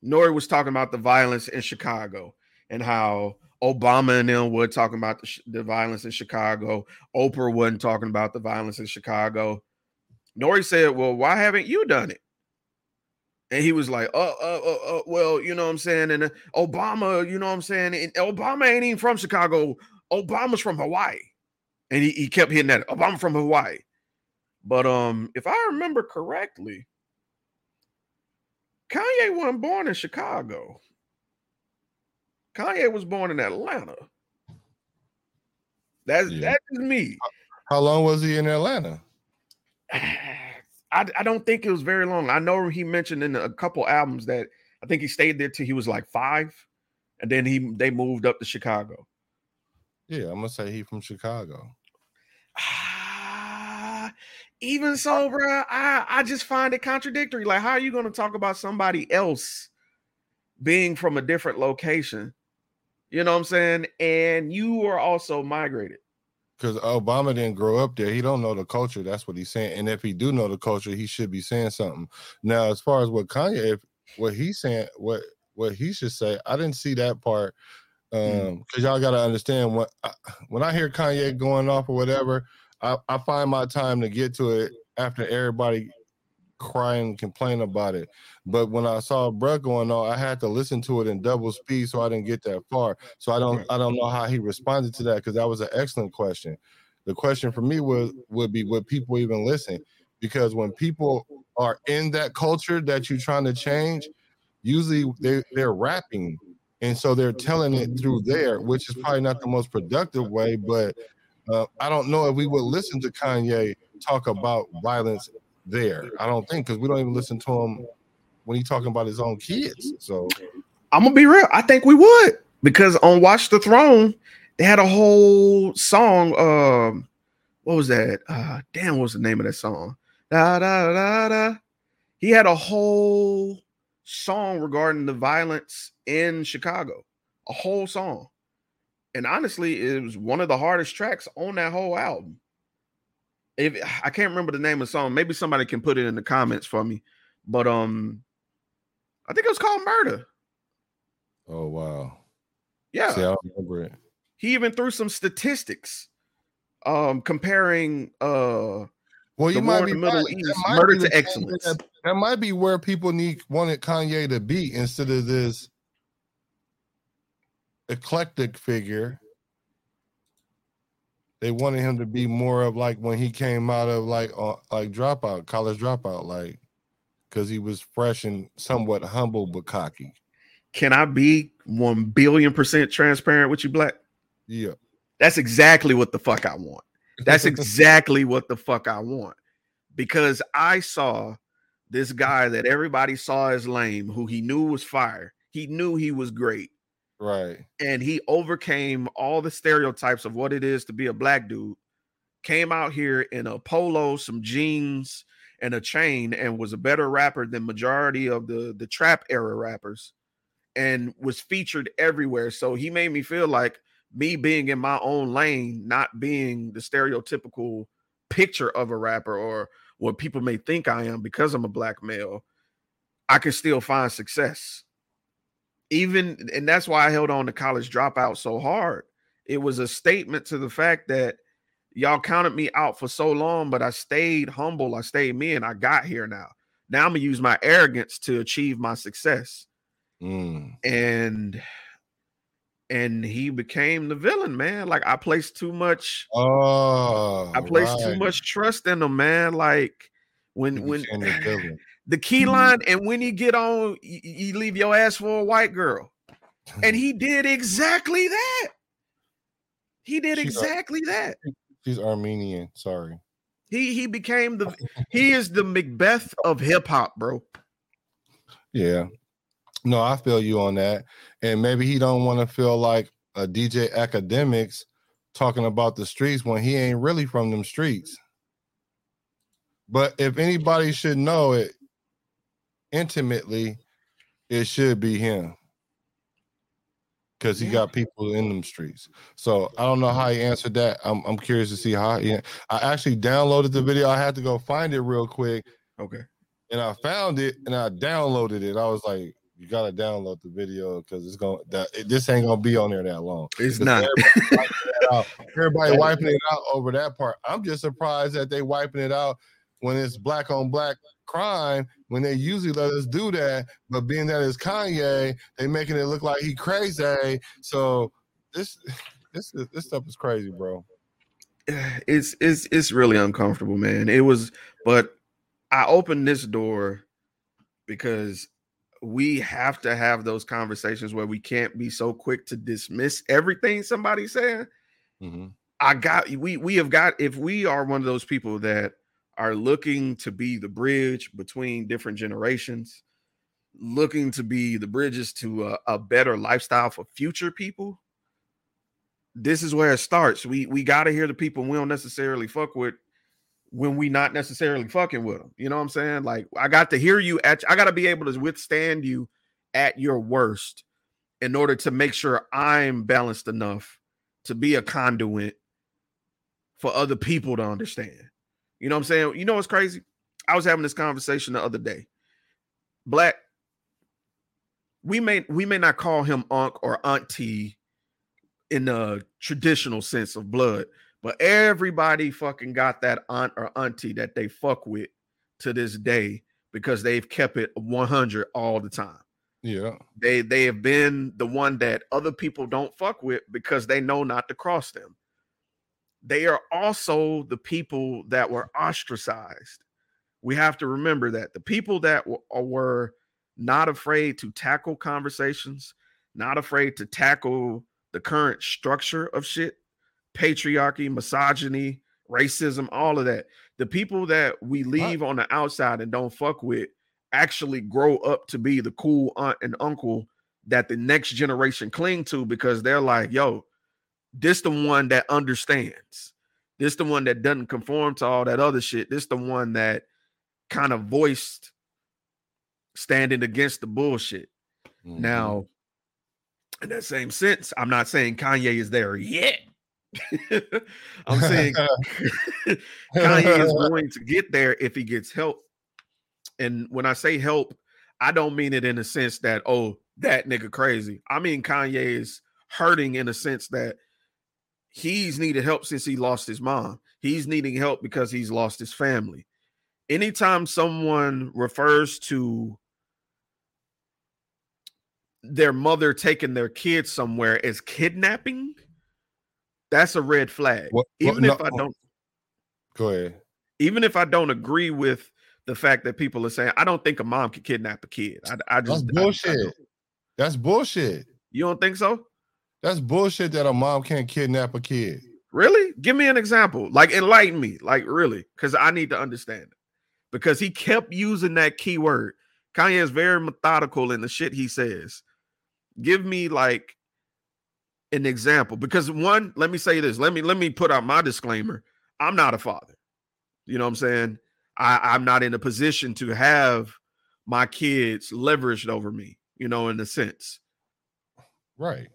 [0.04, 2.34] N.O.R.E was talking about the violence in Chicago
[2.70, 6.86] and how Obama and them were talking about the, sh- the violence in Chicago.
[7.16, 9.62] Oprah wasn't talking about the violence in Chicago.
[10.40, 12.20] N.O.R.E said, Well, why haven't you done it?
[13.50, 16.10] And he was like, uh, uh, uh, uh well, you know what I'm saying?
[16.10, 17.94] And uh, Obama, you know what I'm saying?
[17.94, 19.76] And Obama ain't even from Chicago.
[20.12, 21.18] Obama's from Hawaii.
[21.90, 23.78] And he, he kept hitting that Obama from Hawaii.
[24.64, 26.86] But um, if I remember correctly,
[28.90, 30.80] Kanye wasn't born in Chicago.
[32.54, 33.96] Kanye was born in Atlanta.
[36.06, 36.52] That's Yeah.
[36.52, 37.18] that is me.
[37.66, 39.00] How long was he in Atlanta?
[39.92, 42.30] I, I don't think it was very long.
[42.30, 44.48] I know he mentioned in a couple albums that
[44.82, 46.54] I think he stayed there till he was like five,
[47.20, 49.06] and then he they moved up to Chicago.
[50.08, 51.76] Yeah, I'm gonna say he from Chicago.
[54.60, 57.44] Even so, bro, I I just find it contradictory.
[57.44, 59.68] Like, how are you going to talk about somebody else
[60.62, 62.34] being from a different location?
[63.10, 63.86] You know what I'm saying?
[64.00, 65.98] And you are also migrated.
[66.58, 68.10] because Obama didn't grow up there.
[68.10, 69.02] He don't know the culture.
[69.02, 69.78] That's what he's saying.
[69.78, 72.08] And if he do know the culture, he should be saying something.
[72.42, 73.80] Now, as far as what Kanye, if
[74.16, 75.22] what he's saying, what
[75.54, 77.54] what he should say, I didn't see that part.
[78.12, 78.48] Mm.
[78.48, 79.90] Um, because y'all gotta understand what
[80.48, 82.44] when I hear Kanye going off or whatever,
[82.80, 85.90] I, I find my time to get to it after everybody
[86.58, 88.08] crying, complain about it.
[88.44, 91.52] But when I saw Bruh going on, I had to listen to it in double
[91.52, 92.96] speed, so I didn't get that far.
[93.18, 95.68] So I don't I don't know how he responded to that because that was an
[95.72, 96.56] excellent question.
[97.06, 99.82] The question for me was would be would people even listen?
[100.20, 101.26] Because when people
[101.56, 104.08] are in that culture that you're trying to change,
[104.62, 106.36] usually they they're rapping,
[106.80, 110.56] and so they're telling it through there, which is probably not the most productive way.
[110.56, 110.96] But
[111.50, 115.28] uh, I don't know if we would listen to Kanye talk about violence
[115.66, 116.10] there.
[116.18, 117.86] I don't think because we don't even listen to him
[118.44, 119.94] when he's talking about his own kids.
[119.98, 120.28] So
[120.92, 121.46] I'm gonna be real.
[121.52, 124.14] I think we would because on Watch the Throne
[124.56, 126.38] they had a whole song.
[126.38, 127.08] Um,
[127.62, 128.20] what was that?
[128.28, 129.96] Uh, damn, what was the name of that song?
[130.30, 131.54] Da da da da.
[132.18, 133.60] He had a whole
[134.04, 137.04] song regarding the violence in Chicago.
[137.48, 138.28] A whole song,
[139.14, 142.40] and honestly, it was one of the hardest tracks on that whole album.
[143.56, 146.14] If I can't remember the name of the song, maybe somebody can put it in
[146.14, 147.02] the comments for me.
[147.46, 148.22] But um,
[149.28, 150.26] I think it was called Murder.
[151.48, 152.18] oh wow.
[152.92, 153.12] Yeah.
[153.12, 153.92] See, I don't remember it.
[154.36, 156.08] he even threw some statistics
[156.86, 158.84] um comparing uh
[159.36, 160.34] Well, the you war might in be the Middle right.
[160.38, 161.64] East, might murder to excellence.
[161.64, 165.68] That, that might be where people need wanted Kanye to be instead of this
[167.88, 169.20] eclectic figure.
[171.40, 174.56] They wanted him to be more of like when he came out of like uh,
[174.72, 176.58] like dropout, college dropout, like
[177.30, 180.14] because he was fresh and somewhat humble but cocky.
[180.72, 183.94] can I be one billion percent transparent with you, Black?
[184.46, 184.72] Yeah,
[185.20, 186.84] That's exactly what the fuck I want.
[187.24, 189.36] That's exactly what the fuck I want.
[189.94, 191.36] Because I saw
[191.90, 195.34] this guy that everybody saw as lame, who he knew was fire.
[195.50, 196.70] He knew he was great.
[197.20, 197.58] Right.
[197.80, 201.76] and he overcame all the stereotypes of what it is to be a black dude
[202.42, 205.24] came out here in a polo some jeans
[205.60, 209.54] and a chain and was a better rapper than majority of the the trap era
[209.54, 210.12] rappers
[210.76, 213.80] and was featured everywhere so he made me feel like
[214.14, 217.86] me being in my own lane not being the stereotypical
[218.30, 222.02] picture of a rapper or what people may think I am because I'm a black
[222.02, 222.44] male
[223.28, 224.84] I can still find success
[225.90, 229.04] even and that's why I held on to college dropout so hard.
[229.46, 231.36] It was a statement to the fact that
[231.92, 234.94] y'all counted me out for so long, but I stayed humble.
[234.94, 236.48] I stayed me, and I got here now.
[236.90, 239.66] Now I'm gonna use my arrogance to achieve my success.
[240.22, 240.76] Mm.
[240.84, 241.62] And
[242.90, 244.88] and he became the villain, man.
[244.88, 249.54] Like I placed too much, Oh, I placed too much trust in him, man.
[249.54, 250.10] Like
[250.54, 251.04] when He when
[252.08, 252.50] the key mm-hmm.
[252.50, 256.10] line, and when you get on, you, you leave your ass for a white girl.
[256.82, 256.96] And mm-hmm.
[256.96, 258.68] he did exactly that.
[260.02, 261.36] He did She's exactly that.
[261.84, 262.70] She's Armenian.
[262.74, 263.18] Sorry.
[263.68, 264.74] He he became the
[265.10, 267.42] he is the Macbeth of hip hop, bro.
[268.72, 269.06] Yeah.
[269.84, 271.04] No, I feel you on that.
[271.42, 274.84] And maybe he don't want to feel like a DJ Akademiks
[275.34, 278.16] talking about the streets when he ain't really from them streets.
[279.88, 281.72] But if anybody should know it
[282.92, 283.78] intimately,
[284.48, 285.54] it should be him.
[287.38, 287.72] Because he Yeah.
[287.72, 289.08] got people in them streets.
[289.36, 290.98] So I don't know how he answered that.
[291.04, 294.08] I'm, I'm curious to see how he I actually downloaded the video.
[294.08, 295.64] I had to go find it real quick
[296.00, 296.22] Okay.
[296.70, 298.76] and I found it and I downloaded it.
[298.76, 302.46] I was like, you gotta download the video because it's gonna that it, this ain't
[302.46, 303.48] gonna be on there that long.
[303.58, 304.04] It's not.
[304.04, 305.26] Everybody wiping it out,
[305.56, 307.36] everybody wiping it out over that part.
[307.44, 309.36] I'm just surprised that they wiping it out
[309.80, 310.96] when it's black on black
[311.28, 313.66] crime when they usually let us do that.
[313.88, 317.38] But being that it's Kanye, they making it look like he crazy.
[317.62, 318.10] So
[318.52, 318.76] this
[319.32, 320.84] this this stuff is crazy, bro.
[322.06, 324.08] It's it's it's really uncomfortable, man.
[324.08, 324.50] It was,
[324.86, 325.18] but
[325.70, 327.02] I opened this door
[327.86, 328.48] because
[329.02, 333.82] we have to have those conversations where we can't be so quick to dismiss everything
[333.82, 334.66] somebody's saying.
[335.22, 335.52] Mhm.
[335.80, 338.94] I got we we have got if we are one of those people that
[339.38, 343.04] are looking to be the bridge between different generations,
[343.80, 348.00] looking to be the bridges to a, a better lifestyle for future people.
[349.34, 350.44] This is where it starts.
[350.44, 352.94] We we got to hear the people we don't necessarily fuck with
[353.70, 355.52] when we not necessarily fucking with them.
[355.56, 356.24] You know what I'm saying?
[356.24, 359.28] Like I got to hear you at I got to be able to withstand you
[359.74, 360.82] at your worst
[361.40, 363.98] in order to make sure I'm balanced enough
[364.46, 365.56] to be a conduit
[366.78, 368.28] for other people to understand.
[368.80, 369.36] You know what I'm saying?
[369.36, 370.02] You know what's crazy?
[370.46, 372.06] I was having this conversation the other day.
[373.06, 373.36] Black,
[375.02, 377.78] we may we may not call him unc or auntie
[378.70, 380.86] in the traditional sense of blood,
[381.22, 385.08] but everybody fucking got that aunt or auntie that they fuck with
[385.60, 389.18] to this day because they've kept it 100 all the time.
[389.62, 389.96] Yeah.
[390.16, 394.24] They they have been the one that other people don't fuck with because they know
[394.24, 395.16] not to cross them.
[396.28, 399.82] They are also the people that were ostracized.
[400.42, 403.14] We have to remember that the people that w- uh, were
[403.56, 405.94] not afraid to tackle conversations,
[406.34, 409.78] not afraid to tackle the current structure of shit,
[410.36, 412.00] patriarchy, misogyny,
[412.30, 413.46] racism, all of that.
[413.78, 416.90] The people that we leave on the outside and don't fuck with
[417.32, 420.26] actually grow up to be the cool aunt and uncle
[420.66, 423.64] that the next generation cling to because they're like, yo,
[424.38, 426.32] this the one that understands.
[426.78, 429.10] This the one that doesn't conform to all that other shit.
[429.10, 430.04] This the one that
[430.70, 431.72] kind of voiced
[432.94, 434.48] standing against the bullshit.
[435.04, 435.18] Mhm.
[435.18, 435.66] Now,
[436.82, 439.60] in that same sense, I'm not saying Kanye is there yet.
[441.26, 441.74] I'm saying
[443.16, 445.62] Kanye is going to get there if he gets help.
[446.58, 447.76] And when I say help,
[448.20, 451.22] I don't mean it in a sense that, oh, that nigga crazy.
[451.28, 453.96] I mean, Kanye is hurting in a sense that
[454.90, 457.00] he's needed help since he lost his mom.
[457.20, 459.46] He's needing help because he's lost his family.
[460.08, 462.78] Anytime someone refers to
[465.42, 468.74] their mother taking their kids somewhere as kidnapping,
[469.90, 470.88] that's a red flag.
[470.90, 471.96] What- what- Even if no, I don't
[472.96, 473.40] Go ahead.
[473.78, 475.30] even if I don't agree with
[475.66, 478.40] the fact that people are saying, I don't think a mom could kidnap a kid.
[478.46, 479.74] I, I That's just I- I bullshit.
[480.36, 481.26] That's bullshit.
[481.50, 482.26] you don't think so?
[482.82, 485.20] That's bullshit that a mom can't kidnap a kid.
[485.52, 485.92] Really?
[486.00, 486.88] Give me an example.
[486.90, 487.78] Like enlighten me.
[487.80, 489.76] Like really, because I need to understand it.
[490.30, 492.34] Because he kept using that keyword.
[492.74, 495.22] Kanye is very methodical in the shit he says.
[496.00, 496.96] Give me like
[498.12, 498.76] an example.
[498.76, 500.18] Because one, let me say this.
[500.18, 501.82] Let me let me put out my disclaimer.
[502.20, 502.94] I'm not a father.
[503.66, 504.38] You know what I'm saying?
[504.76, 506.92] I, I'm not in a position to have
[507.46, 510.60] my kids leveraged over me, you know, in a sense.
[511.76, 512.08] Right.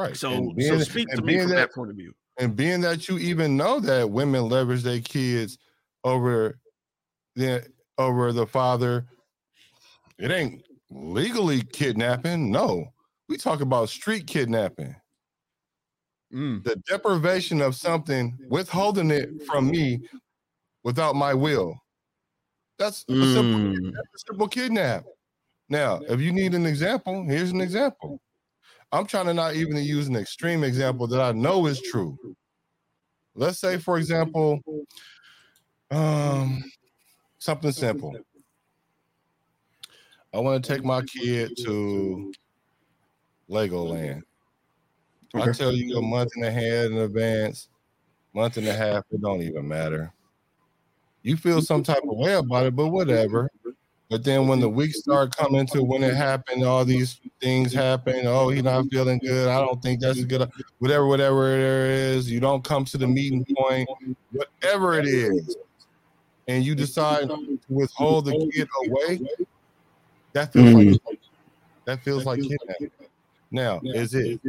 [0.00, 0.16] Right.
[0.16, 2.14] So, And so speak to me being from that, that point of view.
[2.38, 5.58] and being that you even know that women leverage their kids
[6.04, 6.58] over
[7.36, 7.66] the
[7.98, 9.06] over the father,
[10.18, 12.50] it ain't legally kidnapping.
[12.50, 12.86] No,
[13.28, 14.96] we talk about street kidnapping.
[16.32, 16.64] Mm.
[16.64, 20.00] The deprivation of something, withholding it from me
[20.82, 21.76] without my will.
[22.78, 23.92] That's a simple, Mm.
[23.92, 25.04] that's a simple kidnap.
[25.68, 28.18] Now, if you need an example, here's an example.
[28.92, 32.18] I'm trying to not even use an extreme example that I know is true.
[33.34, 34.60] Let's say, for example,
[35.90, 36.64] um,
[37.38, 38.16] something simple.
[40.34, 42.32] I want to take my kid to
[43.48, 44.22] Legoland.
[45.34, 47.68] I tell you a month and a half in advance,
[48.32, 50.12] month and a half, it don't even matter.
[51.22, 53.50] You feel some type of way about it, but whatever.
[54.10, 58.26] But then when the weeks start coming to when it happened, all these things happen.
[58.26, 59.46] Oh, he's not feeling good.
[59.48, 60.50] I don't think that's a good.
[60.80, 63.88] Whatever, whatever it is, you don't come to the meeting point.
[64.32, 65.56] Whatever it is,
[66.48, 69.20] and you decide to withhold the kid away.
[70.32, 71.20] That feels like
[71.84, 72.90] that feels like kidnapping.
[73.52, 74.40] Now, is it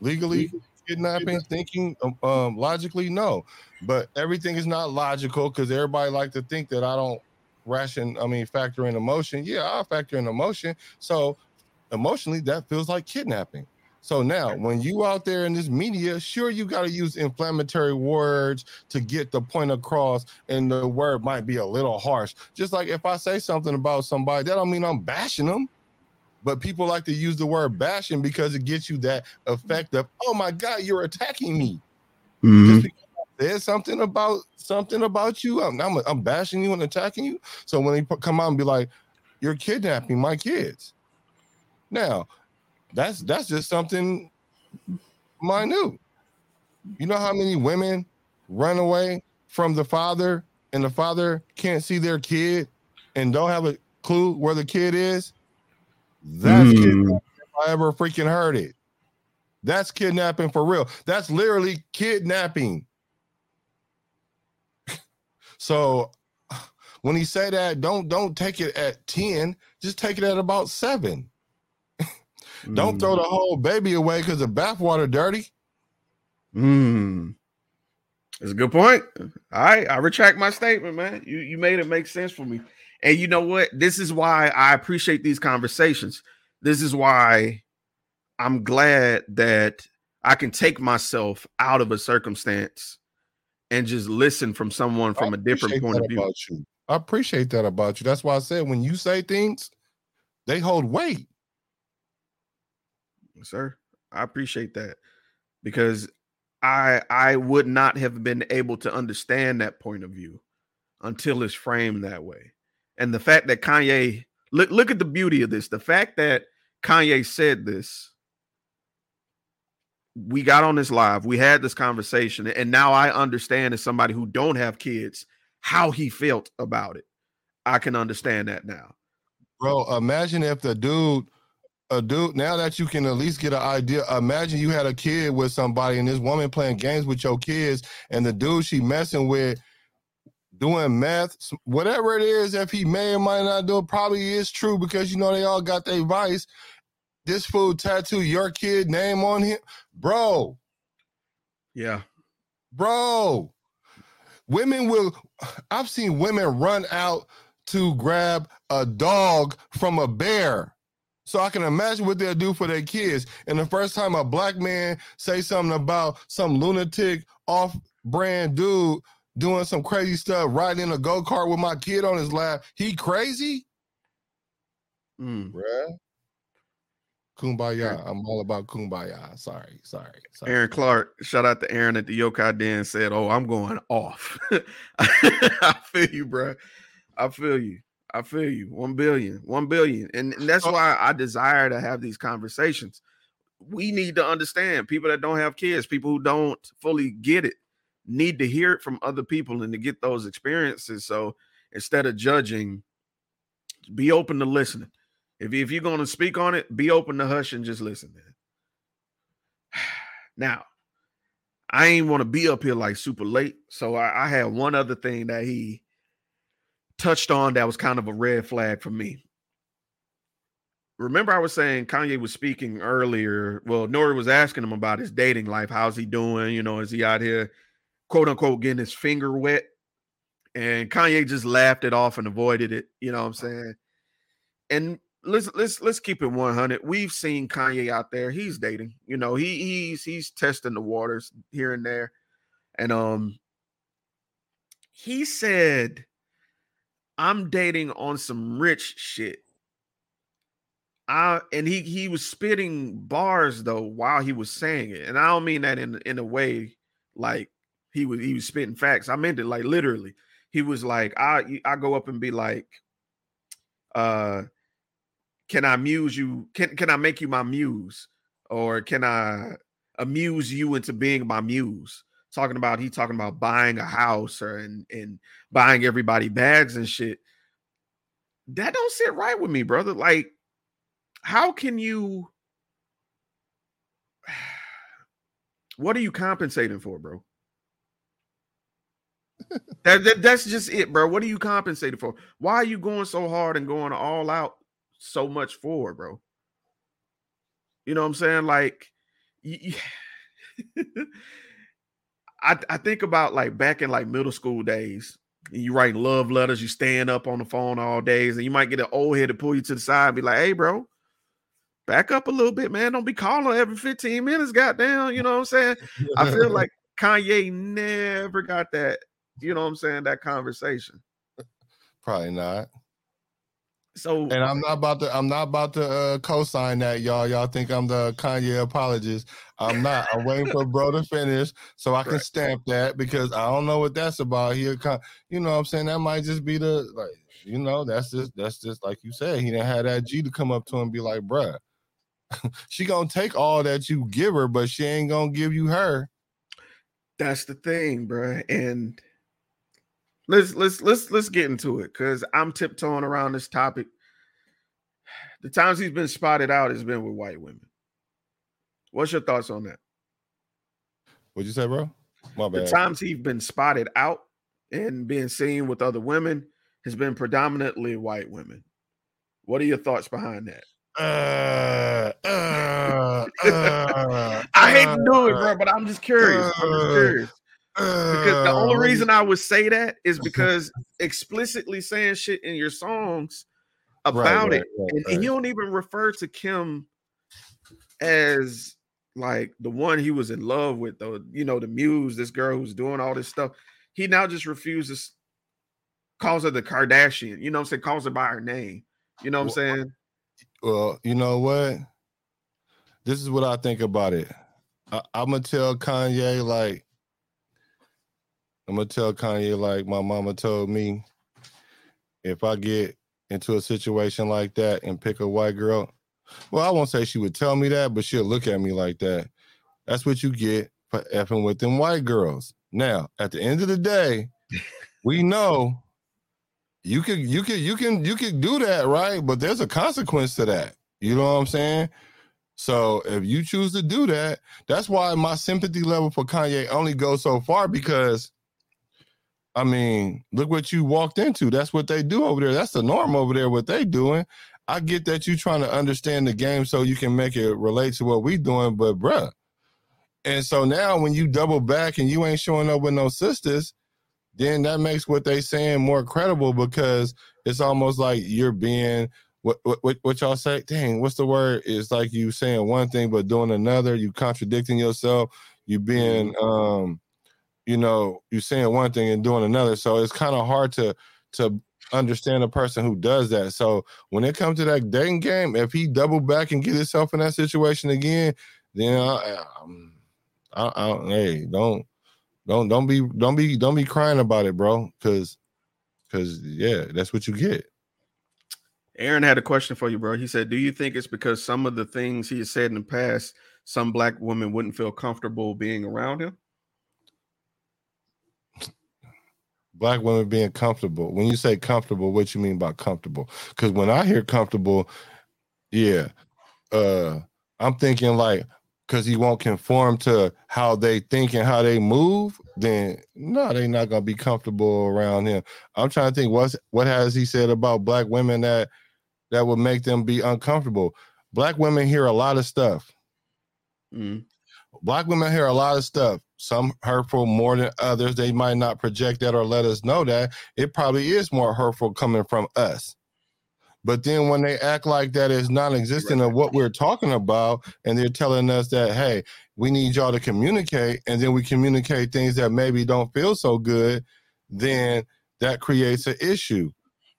[0.00, 0.52] legally
[0.86, 1.40] kidnapping?
[1.40, 3.46] Thinking um, um, logically, no.
[3.80, 7.20] But everything is not logical because everybody like to think that I don't
[7.66, 8.16] ration.
[8.20, 9.44] I mean, factor in emotion.
[9.44, 10.76] Yeah, I factor in emotion.
[10.98, 11.36] So
[11.92, 13.66] emotionally, that feels like kidnapping.
[14.06, 17.92] So now, when you out there in this media, sure you got to use inflammatory
[17.92, 22.36] words to get the point across, and the word might be a little harsh.
[22.54, 25.68] Just like if I say something about somebody, that don't mean I'm bashing them.
[26.44, 30.06] But people like to use the word bashing because it gets you that effect of,
[30.24, 31.80] oh my God, you're attacking me.
[32.44, 32.80] Just mm-hmm.
[32.82, 33.05] because
[33.38, 37.38] Said something about something about you, I'm, I'm, I'm bashing you and attacking you.
[37.66, 38.88] So when they come out and be like,
[39.40, 40.94] you're kidnapping my kids.
[41.90, 42.26] Now,
[42.94, 44.30] that's that's just something
[45.42, 45.98] minute.
[46.98, 48.06] You know how many women
[48.48, 52.68] run away from the father and the father can't see their kid
[53.14, 55.32] and don't have a clue where the kid is?
[56.22, 56.82] That's Mm.
[56.82, 58.74] kidnapping if I ever freaking heard it.
[59.62, 60.88] That's kidnapping for real.
[61.04, 62.85] That's literally kidnapping.
[65.58, 66.10] So
[67.02, 70.68] when he say that, don't don't take it at 10, just take it at about
[70.68, 71.30] seven.
[72.74, 75.46] Don't throw the whole baby away because the bathwater dirty.
[76.52, 77.36] Mm.
[78.40, 79.04] That's a good point.
[79.20, 81.22] All right, I retract my statement, man.
[81.24, 82.60] You you made it make sense for me.
[83.02, 83.68] And you know what?
[83.72, 86.22] This is why I appreciate these conversations.
[86.60, 87.62] This is why
[88.38, 89.86] I'm glad that
[90.24, 92.98] I can take myself out of a circumstance
[93.70, 96.18] and just listen from someone from a different point of view.
[96.18, 96.64] About you.
[96.88, 98.04] I appreciate that about you.
[98.04, 99.70] That's why I said when you say things,
[100.46, 101.26] they hold weight.
[103.42, 103.74] SiRR,
[104.12, 104.96] I appreciate that
[105.62, 106.08] because
[106.62, 110.40] I I would not have been able to understand that point of view
[111.02, 112.52] until it's framed that way.
[112.98, 115.68] And the fact that Kanye look look at the beauty of this.
[115.68, 116.44] The fact that
[116.82, 118.10] Kanye said this
[120.16, 124.14] we got on this live, we had this conversation, and now I understand as somebody
[124.14, 125.26] who don't have kids
[125.60, 127.04] how he felt about it.
[127.66, 128.94] I can understand that now.
[129.60, 131.26] Bro, imagine if the dude,
[131.90, 134.94] a dude, now that you can at least get an idea, imagine you had a
[134.94, 138.80] kid with somebody and this woman playing games with your kids, and the dude she
[138.80, 139.60] messing with
[140.58, 144.50] doing meth, whatever it is, if he may or might not do it, probably is
[144.50, 146.46] true because you know they all got their vice
[147.26, 149.58] this fool tattoo your kid name on him,
[149.94, 150.56] bro.
[151.74, 152.02] Yeah,
[152.72, 153.52] bro.
[154.48, 155.14] Women will.
[155.70, 157.26] I've seen women run out
[157.68, 160.72] to grab a dog from a bear.
[161.26, 163.26] So I can imagine what they'll do for their kids.
[163.48, 169.00] And the first time a black man say something about some lunatic off-brand dude
[169.36, 172.94] doing some crazy stuff, riding in a go-kart with my kid on his lap, he
[172.94, 173.66] crazy?
[175.20, 175.50] Mm.
[175.50, 175.96] Bruh.
[177.36, 178.02] Kumbaya.
[178.06, 179.38] I'm all about kumbaya.
[179.38, 180.52] Sorry, sorry, sorry.
[180.52, 184.38] Aaron Clark, shout out to Aaron at the Yokai Den said, Oh, I'm going off.
[184.98, 186.54] I feel you, bro.
[187.16, 187.80] I feel you.
[188.14, 188.68] I feel you.
[188.70, 190.08] One billion, one billion.
[190.14, 190.72] And, and that's oh.
[190.72, 193.02] why I desire to have these conversations.
[193.60, 197.54] We need to understand people that don't have kids, people who don't fully get it,
[198.06, 201.04] need to hear it from other people and to get those experiences.
[201.04, 201.36] So
[201.72, 202.82] instead of judging,
[203.94, 204.90] be open to listening
[205.38, 208.12] if, if you're going to speak on it, be open to hush and just listen,
[208.14, 208.34] man.
[210.38, 210.64] Now,
[211.70, 213.56] I ain't want to be up here like super late.
[213.70, 215.80] So I, I had one other thing that he
[216.98, 219.24] touched on that was kind of a red flag for me.
[220.98, 223.62] Remember, I was saying Kanye was speaking earlier.
[223.66, 225.68] Well, N.O.R.E was asking him about his dating life.
[225.68, 226.54] How's he doing?
[226.54, 227.52] You know, is he out here,
[228.08, 229.64] quote unquote, getting his finger wet?
[230.54, 232.86] And Kanye just laughed it off and avoided it.
[233.00, 233.74] You know what I'm saying?
[234.70, 238.30] And let's let's let's keep it 100 we've seen kanye out there.
[238.30, 242.12] He's dating you know he he's he's testing the waters here and there.
[242.78, 243.38] And um
[244.92, 246.04] he said
[247.18, 249.40] i'm dating on some rich shit.
[251.08, 255.02] I and he he was spitting bars though while he was saying it.
[255.02, 256.76] And i don't mean that in in a way
[257.14, 257.50] like
[257.92, 259.08] he was he was spitting facts.
[259.08, 260.14] I meant it like literally.
[260.50, 262.66] He was like i i go up and be like
[263.94, 264.44] uh
[265.48, 266.48] can I muse you?
[266.54, 268.08] Can can I make you my muse?
[268.50, 269.54] Or can I
[269.98, 272.04] amuse you into being my muse?
[272.34, 275.18] Talking about he talking about buying a house or and and
[275.52, 277.20] buying everybody bags and shit.
[278.48, 279.92] That don't sit right with me, brother.
[279.92, 280.32] Like,
[281.22, 282.28] how can you
[285.76, 287.22] what are you compensating for, bro?
[289.84, 291.06] that, that, that's just it, bro.
[291.06, 292.14] What are you compensating for?
[292.38, 294.56] Why are you going so hard and going all out
[294.98, 296.20] so much for, bro.
[297.84, 298.44] You know what I'm saying?
[298.44, 298.86] Like,
[302.42, 305.16] I I think about like back in like middle school days.
[305.52, 308.70] You write love letters, you stand up on the phone all days, and you might
[308.70, 310.88] get an old head to pull you to the side and be like, "Hey, bro,
[311.86, 312.92] back up a little bit, man.
[312.92, 315.76] Don't be calling every 15 minutes, goddamn." You know what I'm saying?
[316.16, 318.98] I feel like Kanye never got that.
[319.40, 320.04] You know what I'm saying?
[320.04, 321.00] That conversation.
[322.02, 322.68] Probably not.
[323.96, 327.26] So and I'm not about to I'm not about to uh, co-sign that y'all.
[327.26, 329.28] Y'all think I'm the Kanye apologist.
[329.58, 330.06] I'm not.
[330.12, 332.20] I'm waiting for bro to finish so I can right.
[332.20, 334.54] stamp that because I don't know what that's about.
[334.54, 334.76] Here,
[335.30, 337.08] you know, what I'm saying that might just be the like,
[337.42, 339.40] you know, that's just that's just like you said.
[339.40, 341.56] He didn't have that G to come up to him and be like, bruh,
[342.68, 346.10] she gonna take all that you give her, but she ain't gonna give you her.
[347.18, 348.42] That's the thing, bruh.
[348.50, 349.00] And
[350.28, 353.86] let's let's let's let's get into it because I'm tiptoeing around this topic.
[355.42, 357.66] The times he's been spotted out has been with white women.
[358.90, 359.78] What's your thoughts on that?
[361.34, 361.90] What'd you say, bro?
[362.36, 362.66] My bad.
[362.66, 364.22] The times he's been spotted out
[364.72, 366.46] and being seen with other women
[366.84, 368.64] has been predominantly white women.
[369.44, 370.64] What are your thoughts behind that?
[370.98, 376.44] Uh, uh, uh, I hate to do it, bro, but I'm just curious.
[376.56, 377.30] I'm just uh, curious.
[377.76, 382.70] Because the only reason I would say that is because explicitly saying shit in your
[382.70, 383.44] songs
[384.06, 385.14] about right, it, right, and, right.
[385.14, 386.86] and you don't even refer to Kim
[388.00, 388.76] as
[389.14, 391.20] like the one he was in love with, though.
[391.32, 393.52] You know, the muse, this girl who's doing all this stuff.
[393.92, 395.12] He now just refuses,
[396.18, 397.40] calls her the Kardashian.
[397.40, 397.82] You know what I'm saying?
[397.82, 398.84] Calls her by her name.
[399.22, 399.92] You know what I'm saying?
[400.62, 401.78] Well, you know what?
[403.04, 404.30] This is what I think about it.
[404.92, 406.85] I, I'm gonna tell Kanye like
[408.68, 411.04] I'm gonna tell Kanye like my mama told me.
[412.24, 412.96] If I get
[413.30, 415.88] into a situation like that and pick a white girl,
[416.50, 418.98] well, I won't say she would tell me that, but she'll look at me like
[418.98, 419.28] that.
[419.86, 422.54] That's what you get for effing with them white girls.
[422.72, 424.28] Now, at the end of the day,
[425.04, 425.82] we know
[426.82, 429.24] you can you can you can you can do that, right?
[429.24, 430.74] But there's a consequence to that.
[431.00, 431.88] You know what I'm saying?
[432.56, 436.94] So if you choose to do that, that's why my sympathy level for Kanye only
[436.94, 438.32] goes so far because
[439.56, 441.50] I mean, look what you walked into.
[441.50, 442.52] That's what they do over there.
[442.52, 444.26] That's the norm over there, what they doing.
[444.68, 447.94] I get that you trying to understand the game so you can make it relate
[447.94, 449.32] to what we doing, but bruh.
[450.26, 453.72] And so now when you double back and you ain't showing up with no sisters,
[454.34, 457.14] then that makes what they saying more credible because
[457.46, 459.08] it's almost like you're being
[459.40, 460.62] what what what, what y'all say?
[460.66, 461.62] Dang, what's the word?
[461.64, 463.94] It's like you saying one thing but doing another.
[463.94, 465.30] You contradicting yourself.
[465.64, 467.00] You being um,
[467.66, 469.76] you know, you're saying one thing and doing another.
[469.76, 470.94] So it's kind of hard to
[471.32, 471.60] to
[471.92, 473.52] understand a person who does that.
[473.52, 477.12] So when it comes to that dating game, if he double back and get himself
[477.12, 478.34] in that situation again,
[478.74, 479.92] then I, um,
[480.52, 481.84] I, I, hey, don't
[482.46, 484.90] don't don't be don't be don't be crying about it, bro.
[485.00, 485.36] Cause
[486.10, 487.66] cause yeah, that's what you get.
[488.98, 490.16] Aaron had a question for you, bro.
[490.16, 492.76] He said, "Do you think it's because some of the things he has said in
[492.76, 496.38] the past, some black women wouldn't feel comfortable being around him?"
[499.78, 501.12] Black women being comfortable.
[501.12, 503.28] When you say comfortable, what you mean by comfortable?
[503.50, 504.88] Because when I hear comfortable,
[505.70, 506.08] yeah,
[506.72, 507.20] uh,
[507.60, 508.46] I'm thinking like
[508.86, 513.68] because he won't conform to how they think and how they move, then no, they're
[513.68, 515.42] not gonna be comfortable around him.
[515.74, 518.68] I'm trying to think what's what has he said about black women that
[519.30, 520.94] that would make them be uncomfortable.
[521.32, 522.92] Black women hear a lot of stuff.
[523.92, 524.24] Mm.
[524.82, 526.20] Black women hear a lot of stuff.
[526.36, 528.14] Some hurtful more than others.
[528.14, 530.32] They might not project that or let us know that.
[530.56, 532.94] It probably is more hurtful coming from us.
[533.84, 537.96] But then when they act like that is non-existent of what we're talking about, and
[537.96, 539.22] they're telling us that, hey,
[539.54, 543.58] we need y'all to communicate, and then we communicate things that maybe don't feel so
[543.58, 544.04] good,
[544.50, 545.04] then
[545.40, 546.72] that creates an issue.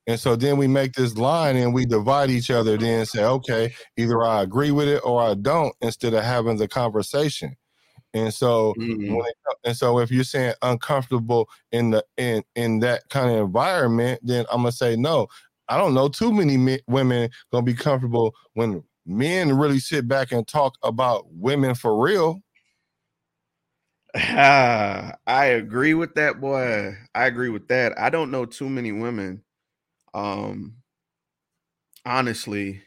[0.08, 3.74] And so then we make this line and we divide each other, then say, okay,
[3.96, 7.56] either I agree with it or I don't, instead of having the conversation.
[8.18, 9.08] And so Mm.
[9.08, 13.38] when it, and so if you're saying uncomfortable in the in in that kind of
[13.46, 15.28] environment, then I'm gonna say no.
[15.70, 20.32] I don't know too many men, women gonna be comfortable when men really sit back
[20.32, 22.42] and talk about women for real.
[24.16, 26.96] Ah, I agree with that, boy.
[27.14, 27.98] I agree with that.
[28.00, 29.44] I don't know too many women,
[30.14, 30.78] um,
[32.06, 32.84] honestly,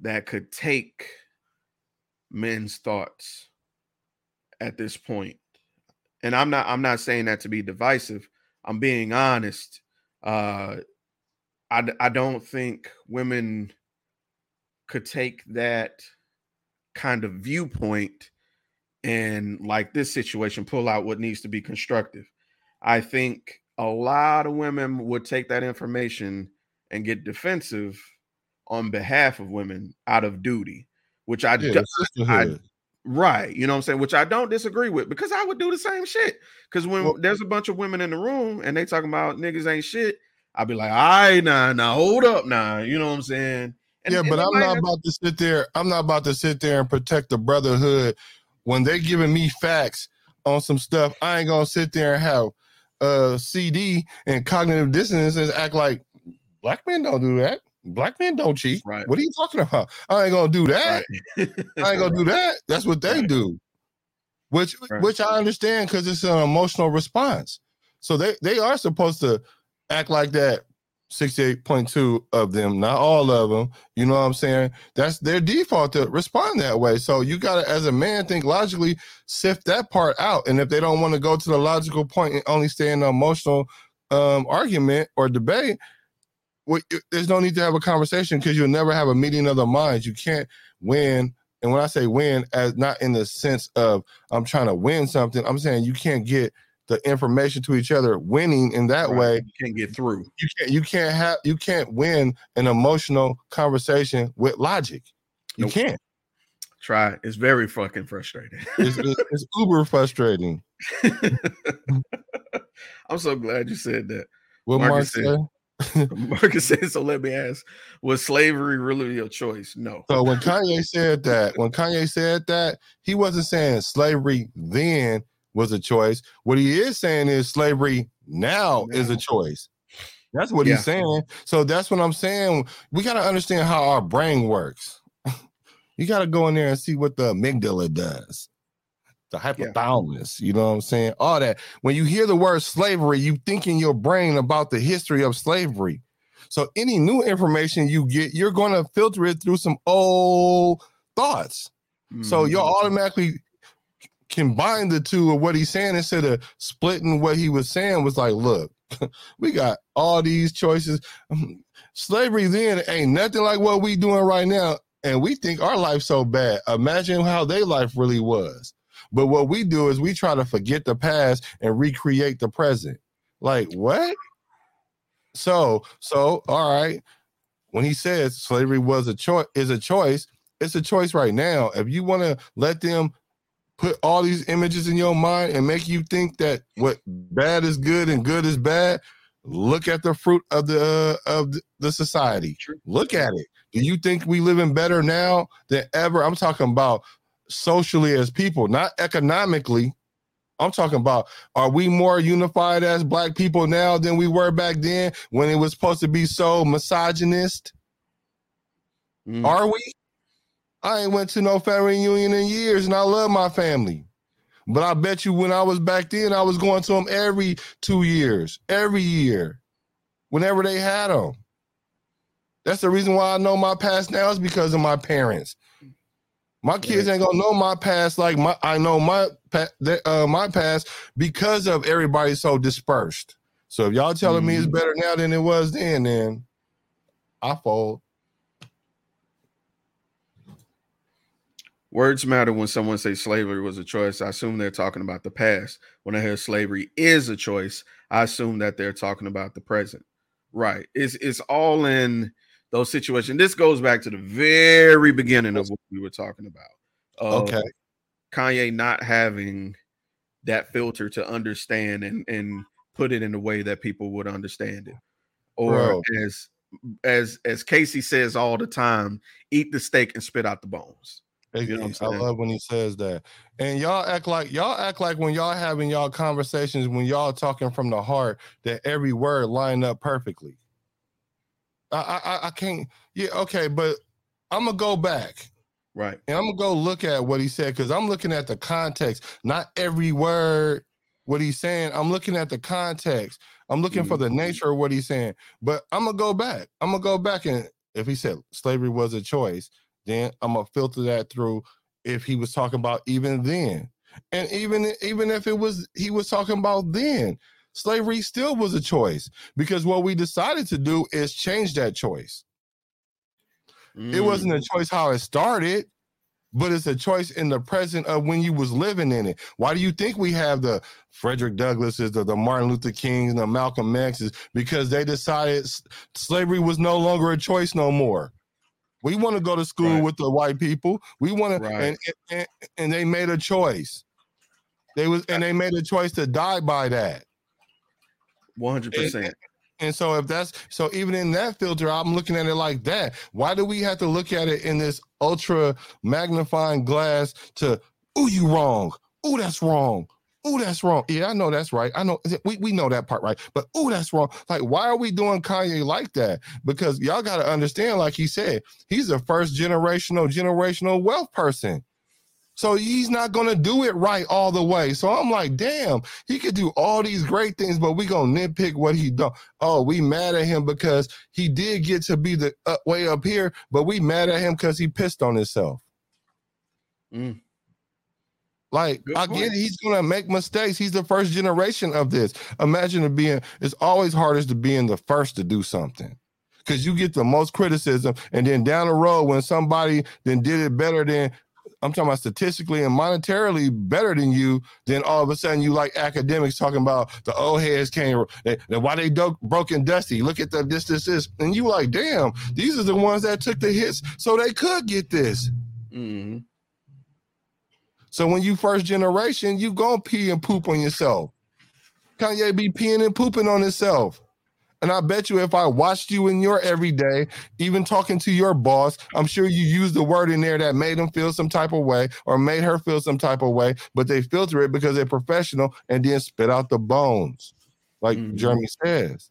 [0.00, 1.08] that could take
[2.30, 3.49] men's thoughts
[4.60, 5.36] at this point.
[6.22, 8.28] And I'm not I'm not saying that to be divisive.
[8.64, 9.80] I'm being honest.
[10.22, 10.76] Uh
[11.70, 13.72] I I don't think women
[14.88, 16.02] could take that
[16.94, 18.30] kind of viewpoint
[19.04, 22.26] and like this situation pull out what needs to be constructive.
[22.82, 26.50] I think a lot of women would take that information
[26.90, 27.98] and get defensive
[28.66, 30.86] on behalf of women out of duty,
[31.24, 32.60] which I, Yeah, do- sisterhood.
[33.04, 35.70] Right, you know what I'm saying, which I don't disagree with because I would do
[35.70, 36.38] the same shit.
[36.70, 39.36] Because when Well- there's a bunch of women in the room and they talking about
[39.36, 40.18] niggas ain't shit,
[40.54, 43.74] I'd be like, all right, nah, nah, hold up, nah, you know what I'm saying?
[44.04, 45.68] And- yeah, and but I'm not about to sit there.
[45.74, 48.16] I'm not about to sit there and protect the brotherhood
[48.64, 50.08] when they giving me facts
[50.44, 51.14] on some stuff.
[51.20, 52.48] I ain't gonna sit there and have
[53.00, 56.02] uh CD and cognitive dissonance and act like
[56.62, 57.60] black men don't do that.
[57.84, 58.82] Black men don't cheat.
[58.84, 59.08] Right.
[59.08, 59.90] What are you talking about?
[60.08, 61.04] I ain't gonna do that.
[61.36, 61.48] right.
[61.78, 62.56] I ain't gonna do that.
[62.68, 63.28] That's what they Right.
[63.28, 63.58] do.
[64.50, 67.60] Which which I understand because it's an emotional response.
[68.00, 69.40] So they they are supposed to
[69.90, 70.64] act like that.
[71.12, 73.70] 68.2 of them, not all of them.
[73.96, 74.70] You know what I'm saying?
[74.94, 76.98] That's their default to respond that way.
[76.98, 78.96] So you gotta, as a man, think logically,
[79.26, 80.46] sift that part out.
[80.46, 83.00] And if they don't want to go to the logical point and only stay in
[83.00, 83.66] the emotional
[84.12, 85.78] um argument or debate,
[86.70, 86.80] well,
[87.10, 89.66] there's no need to have a conversation because you'll never have a meeting of the
[89.66, 90.06] minds.
[90.06, 90.46] You can't
[90.80, 91.34] win.
[91.62, 95.08] And when I say win, as not in the sense of I'm trying to win
[95.08, 96.54] something, I'm saying you can't get
[96.86, 99.18] the information to each other, winning in that Right.
[99.18, 99.34] way.
[99.44, 100.24] You can't get through.
[100.38, 105.02] You can't you can't have you can't win an emotional conversation with logic.
[105.56, 105.72] You Nope.
[105.72, 106.00] can't.
[106.80, 107.18] Try.
[107.24, 108.60] It's very fucking frustrating.
[108.78, 110.62] It's, it's, it's uber frustrating.
[113.10, 114.28] I'm so glad you said that.
[114.66, 115.48] What Marcus Mark said.
[116.10, 117.64] Marcus said, so let me ask,
[118.02, 119.74] was slavery really your choice?
[119.76, 120.04] No.
[120.10, 125.22] So when Kanye said that, when Kanye said that, he wasn't saying slavery then
[125.54, 126.22] was a choice.
[126.44, 129.68] What he is saying is slavery now is a choice.
[130.32, 130.76] That's what Yeah.
[130.76, 131.22] he's saying.
[131.44, 132.68] So that's what I'm saying.
[132.92, 135.00] We got to understand how our brain works.
[135.96, 138.48] you got to go in there and see what the amygdala does.
[139.30, 141.14] The hypothalamus, you know what I'm saying?
[141.20, 141.58] All that.
[141.82, 145.36] When you hear the word slavery, you think in your brain about the history of
[145.36, 146.02] slavery.
[146.48, 150.82] So any new information you get, you're going to filter it through some old
[151.14, 151.70] thoughts.
[152.22, 152.50] So Mhm.
[152.50, 153.34] you'll automatically
[154.28, 158.16] combine the two of what he's saying instead of splitting what he was saying was
[158.16, 158.72] like, look,
[159.38, 161.00] we got all these choices.
[161.94, 164.78] Slavery then ain't nothing like what we doing right now.
[165.02, 166.60] And we think our life so bad.
[166.68, 168.74] Imagine how their life really was.
[169.12, 172.98] But what we do is we try to forget the past and recreate the present.
[173.40, 174.16] Like what?
[175.34, 177.02] So, so all right.
[177.70, 180.26] When he says slavery was a choice is a choice,
[180.60, 181.70] it's a choice right now.
[181.70, 183.12] If you want to let them
[183.78, 187.76] put all these images in your mind and make you think that what bad is
[187.76, 189.00] good and good is bad,
[189.44, 192.56] look at the fruit of the uh, of the- society.
[192.84, 193.46] Look at it.
[193.72, 196.22] Do you think we living better now than ever?
[196.22, 197.02] I'm talking about
[197.50, 199.92] socially as people, not economically.
[200.58, 204.76] I'm talking about are we more unified as black people now than we were back
[204.76, 207.72] then when it was supposed to be so misogynist?
[209.26, 209.46] Mm.
[209.46, 209.80] Are we?
[210.82, 214.06] I ain't went to no family reunion in years, and I love my family.
[214.66, 217.56] But I bet you when I was back then, I was going to them every
[217.80, 219.60] two years, every year,
[220.28, 221.32] whenever they had them.
[222.64, 225.56] That's the reason why I know my past now is because of my parents.
[226.62, 229.28] My kids ain't gonna know my past like my I know my
[230.04, 233.36] uh, my past because of everybody so dispersed.
[233.68, 236.44] So if y'all telling me it's better now than it was then, then
[237.40, 238.02] I fold.
[241.92, 244.20] Words matter when someone says slavery was a choice.
[244.20, 245.80] I assume they're talking about the past.
[246.04, 250.04] When I hear slavery is a choice, I assume that they're talking about the present.
[250.52, 250.86] Right.
[250.94, 252.32] It's it's all in
[252.72, 253.38] those situations.
[253.38, 257.42] This goes back to the very beginning of what we were talking about.
[257.42, 257.62] Okay.
[258.32, 259.74] Kanye not having
[260.44, 262.64] that filter to understand and and
[262.94, 264.94] put it in a way that people would understand it.
[265.56, 266.02] Or Bro.
[266.24, 266.48] as
[267.04, 269.20] as as Casey says all the time,
[269.50, 271.22] eat the steak and spit out the bones.
[271.52, 273.24] You know what I'm I love when he says that.
[273.58, 277.72] And y'all act like y'all act like when y'all having y'all conversations, when y'all talking
[277.72, 280.59] from the heart, that every word line up perfectly.
[281.92, 282.88] I I, I- I can't.
[283.14, 283.96] Yeah, okay, but
[284.50, 285.50] I'm gonna go back
[285.94, 286.18] Right.
[286.28, 289.24] and I'm gonna go look at what he said because I'm looking at the context,
[289.44, 290.84] not every word
[291.24, 291.92] what he's saying.
[291.94, 293.40] I'm looking at the context.
[293.68, 294.24] I'm looking for mm-hmm.
[294.24, 295.34] the nature of what he's saying.
[295.62, 296.68] But I'm gonna go back.
[296.80, 299.70] I'm gonna go back and if he said slavery was a choice,
[300.06, 301.62] then I'm gonna filter that through
[302.04, 303.88] if he was talking about even then.
[304.32, 307.38] And even even if it was he was talking about then,
[307.72, 312.44] slavery still was a choice because what we decided to do is change that choice.
[313.96, 314.24] It mm.
[314.24, 315.86] wasn't a choice how it started,
[316.52, 319.38] but it's a choice in the present of when you was living in it.
[319.56, 320.80] Why do you think we have the
[321.10, 324.32] Frederick Douglasses, the, the Martin Luther Kings, and the Malcolm X's?
[324.54, 325.66] Because they decided
[326.14, 328.32] slavery was no longer a choice no more.
[329.02, 330.02] We want to go to school Right.
[330.02, 331.00] with the white people.
[331.20, 331.96] We want to, and,
[332.30, 334.04] and and they made a choice.
[334.94, 337.24] They was and they made a choice to die by that.
[338.60, 339.34] One hundred percent.
[339.78, 343.14] And so if that's so even in that filter, I'm looking at it like that.
[343.32, 347.80] Why do we have to look at it in this ultra magnifying glass to
[348.16, 348.92] oh you wrong.
[349.24, 350.06] Oh, that's wrong.
[350.44, 351.04] Oh, that's wrong.
[351.08, 351.92] Yeah, I know that's right.
[351.94, 353.38] I know we, we know that part, right?
[353.54, 354.30] But oh, that's wrong.
[354.50, 356.40] Like, why are we doing Kanye like that?
[356.64, 361.82] Because y'all gotta understand, like he said, he's a first generational, generational wealth person.
[362.60, 364.92] So he's not gonna do it right all the way.
[364.92, 368.74] So I'm like, damn, he could do all these great things, but we gonna nitpick
[368.74, 369.30] what he done.
[369.62, 373.24] Oh, we mad at him because he did get to be the uh, way up
[373.24, 375.80] here, but we mad at him because he pissed on himself.
[377.14, 377.40] Mm.
[378.72, 379.38] Like Good I point.
[379.38, 380.76] get it, he's gonna make mistakes.
[380.76, 382.34] He's the first generation of this.
[382.60, 386.14] Imagine it being it's always hardest to being the first to do something.
[386.58, 390.60] Because you get the most criticism, and then down the road, when somebody then did
[390.60, 391.32] it better than
[391.82, 395.72] I'm talking about statistically and monetarily better than you, then all of a sudden you
[395.72, 400.20] like Akademiks talking about the old heads came, they, why they do- broken dusty.
[400.20, 401.28] Look at the this, this, this.
[401.38, 404.86] And you like, damn, these are the ones that took the hits so they could
[404.86, 405.50] get this.
[405.90, 406.38] Mm-hmm.
[408.10, 411.30] So when you first generation, you gonna pee and poop on yourself.
[412.18, 414.20] Kanye be peeing and pooping on himself.
[414.82, 417.26] And I bet you if I watched you in your everyday,
[417.58, 420.98] even talking to your boss, I'm sure you used the word in there that made
[420.98, 424.08] him feel some type of way or made her feel some type of way, but
[424.08, 427.52] they filter it because they're professional and then spit out the bones,
[428.00, 428.36] like Mhm.
[428.36, 429.30] Jeremy says.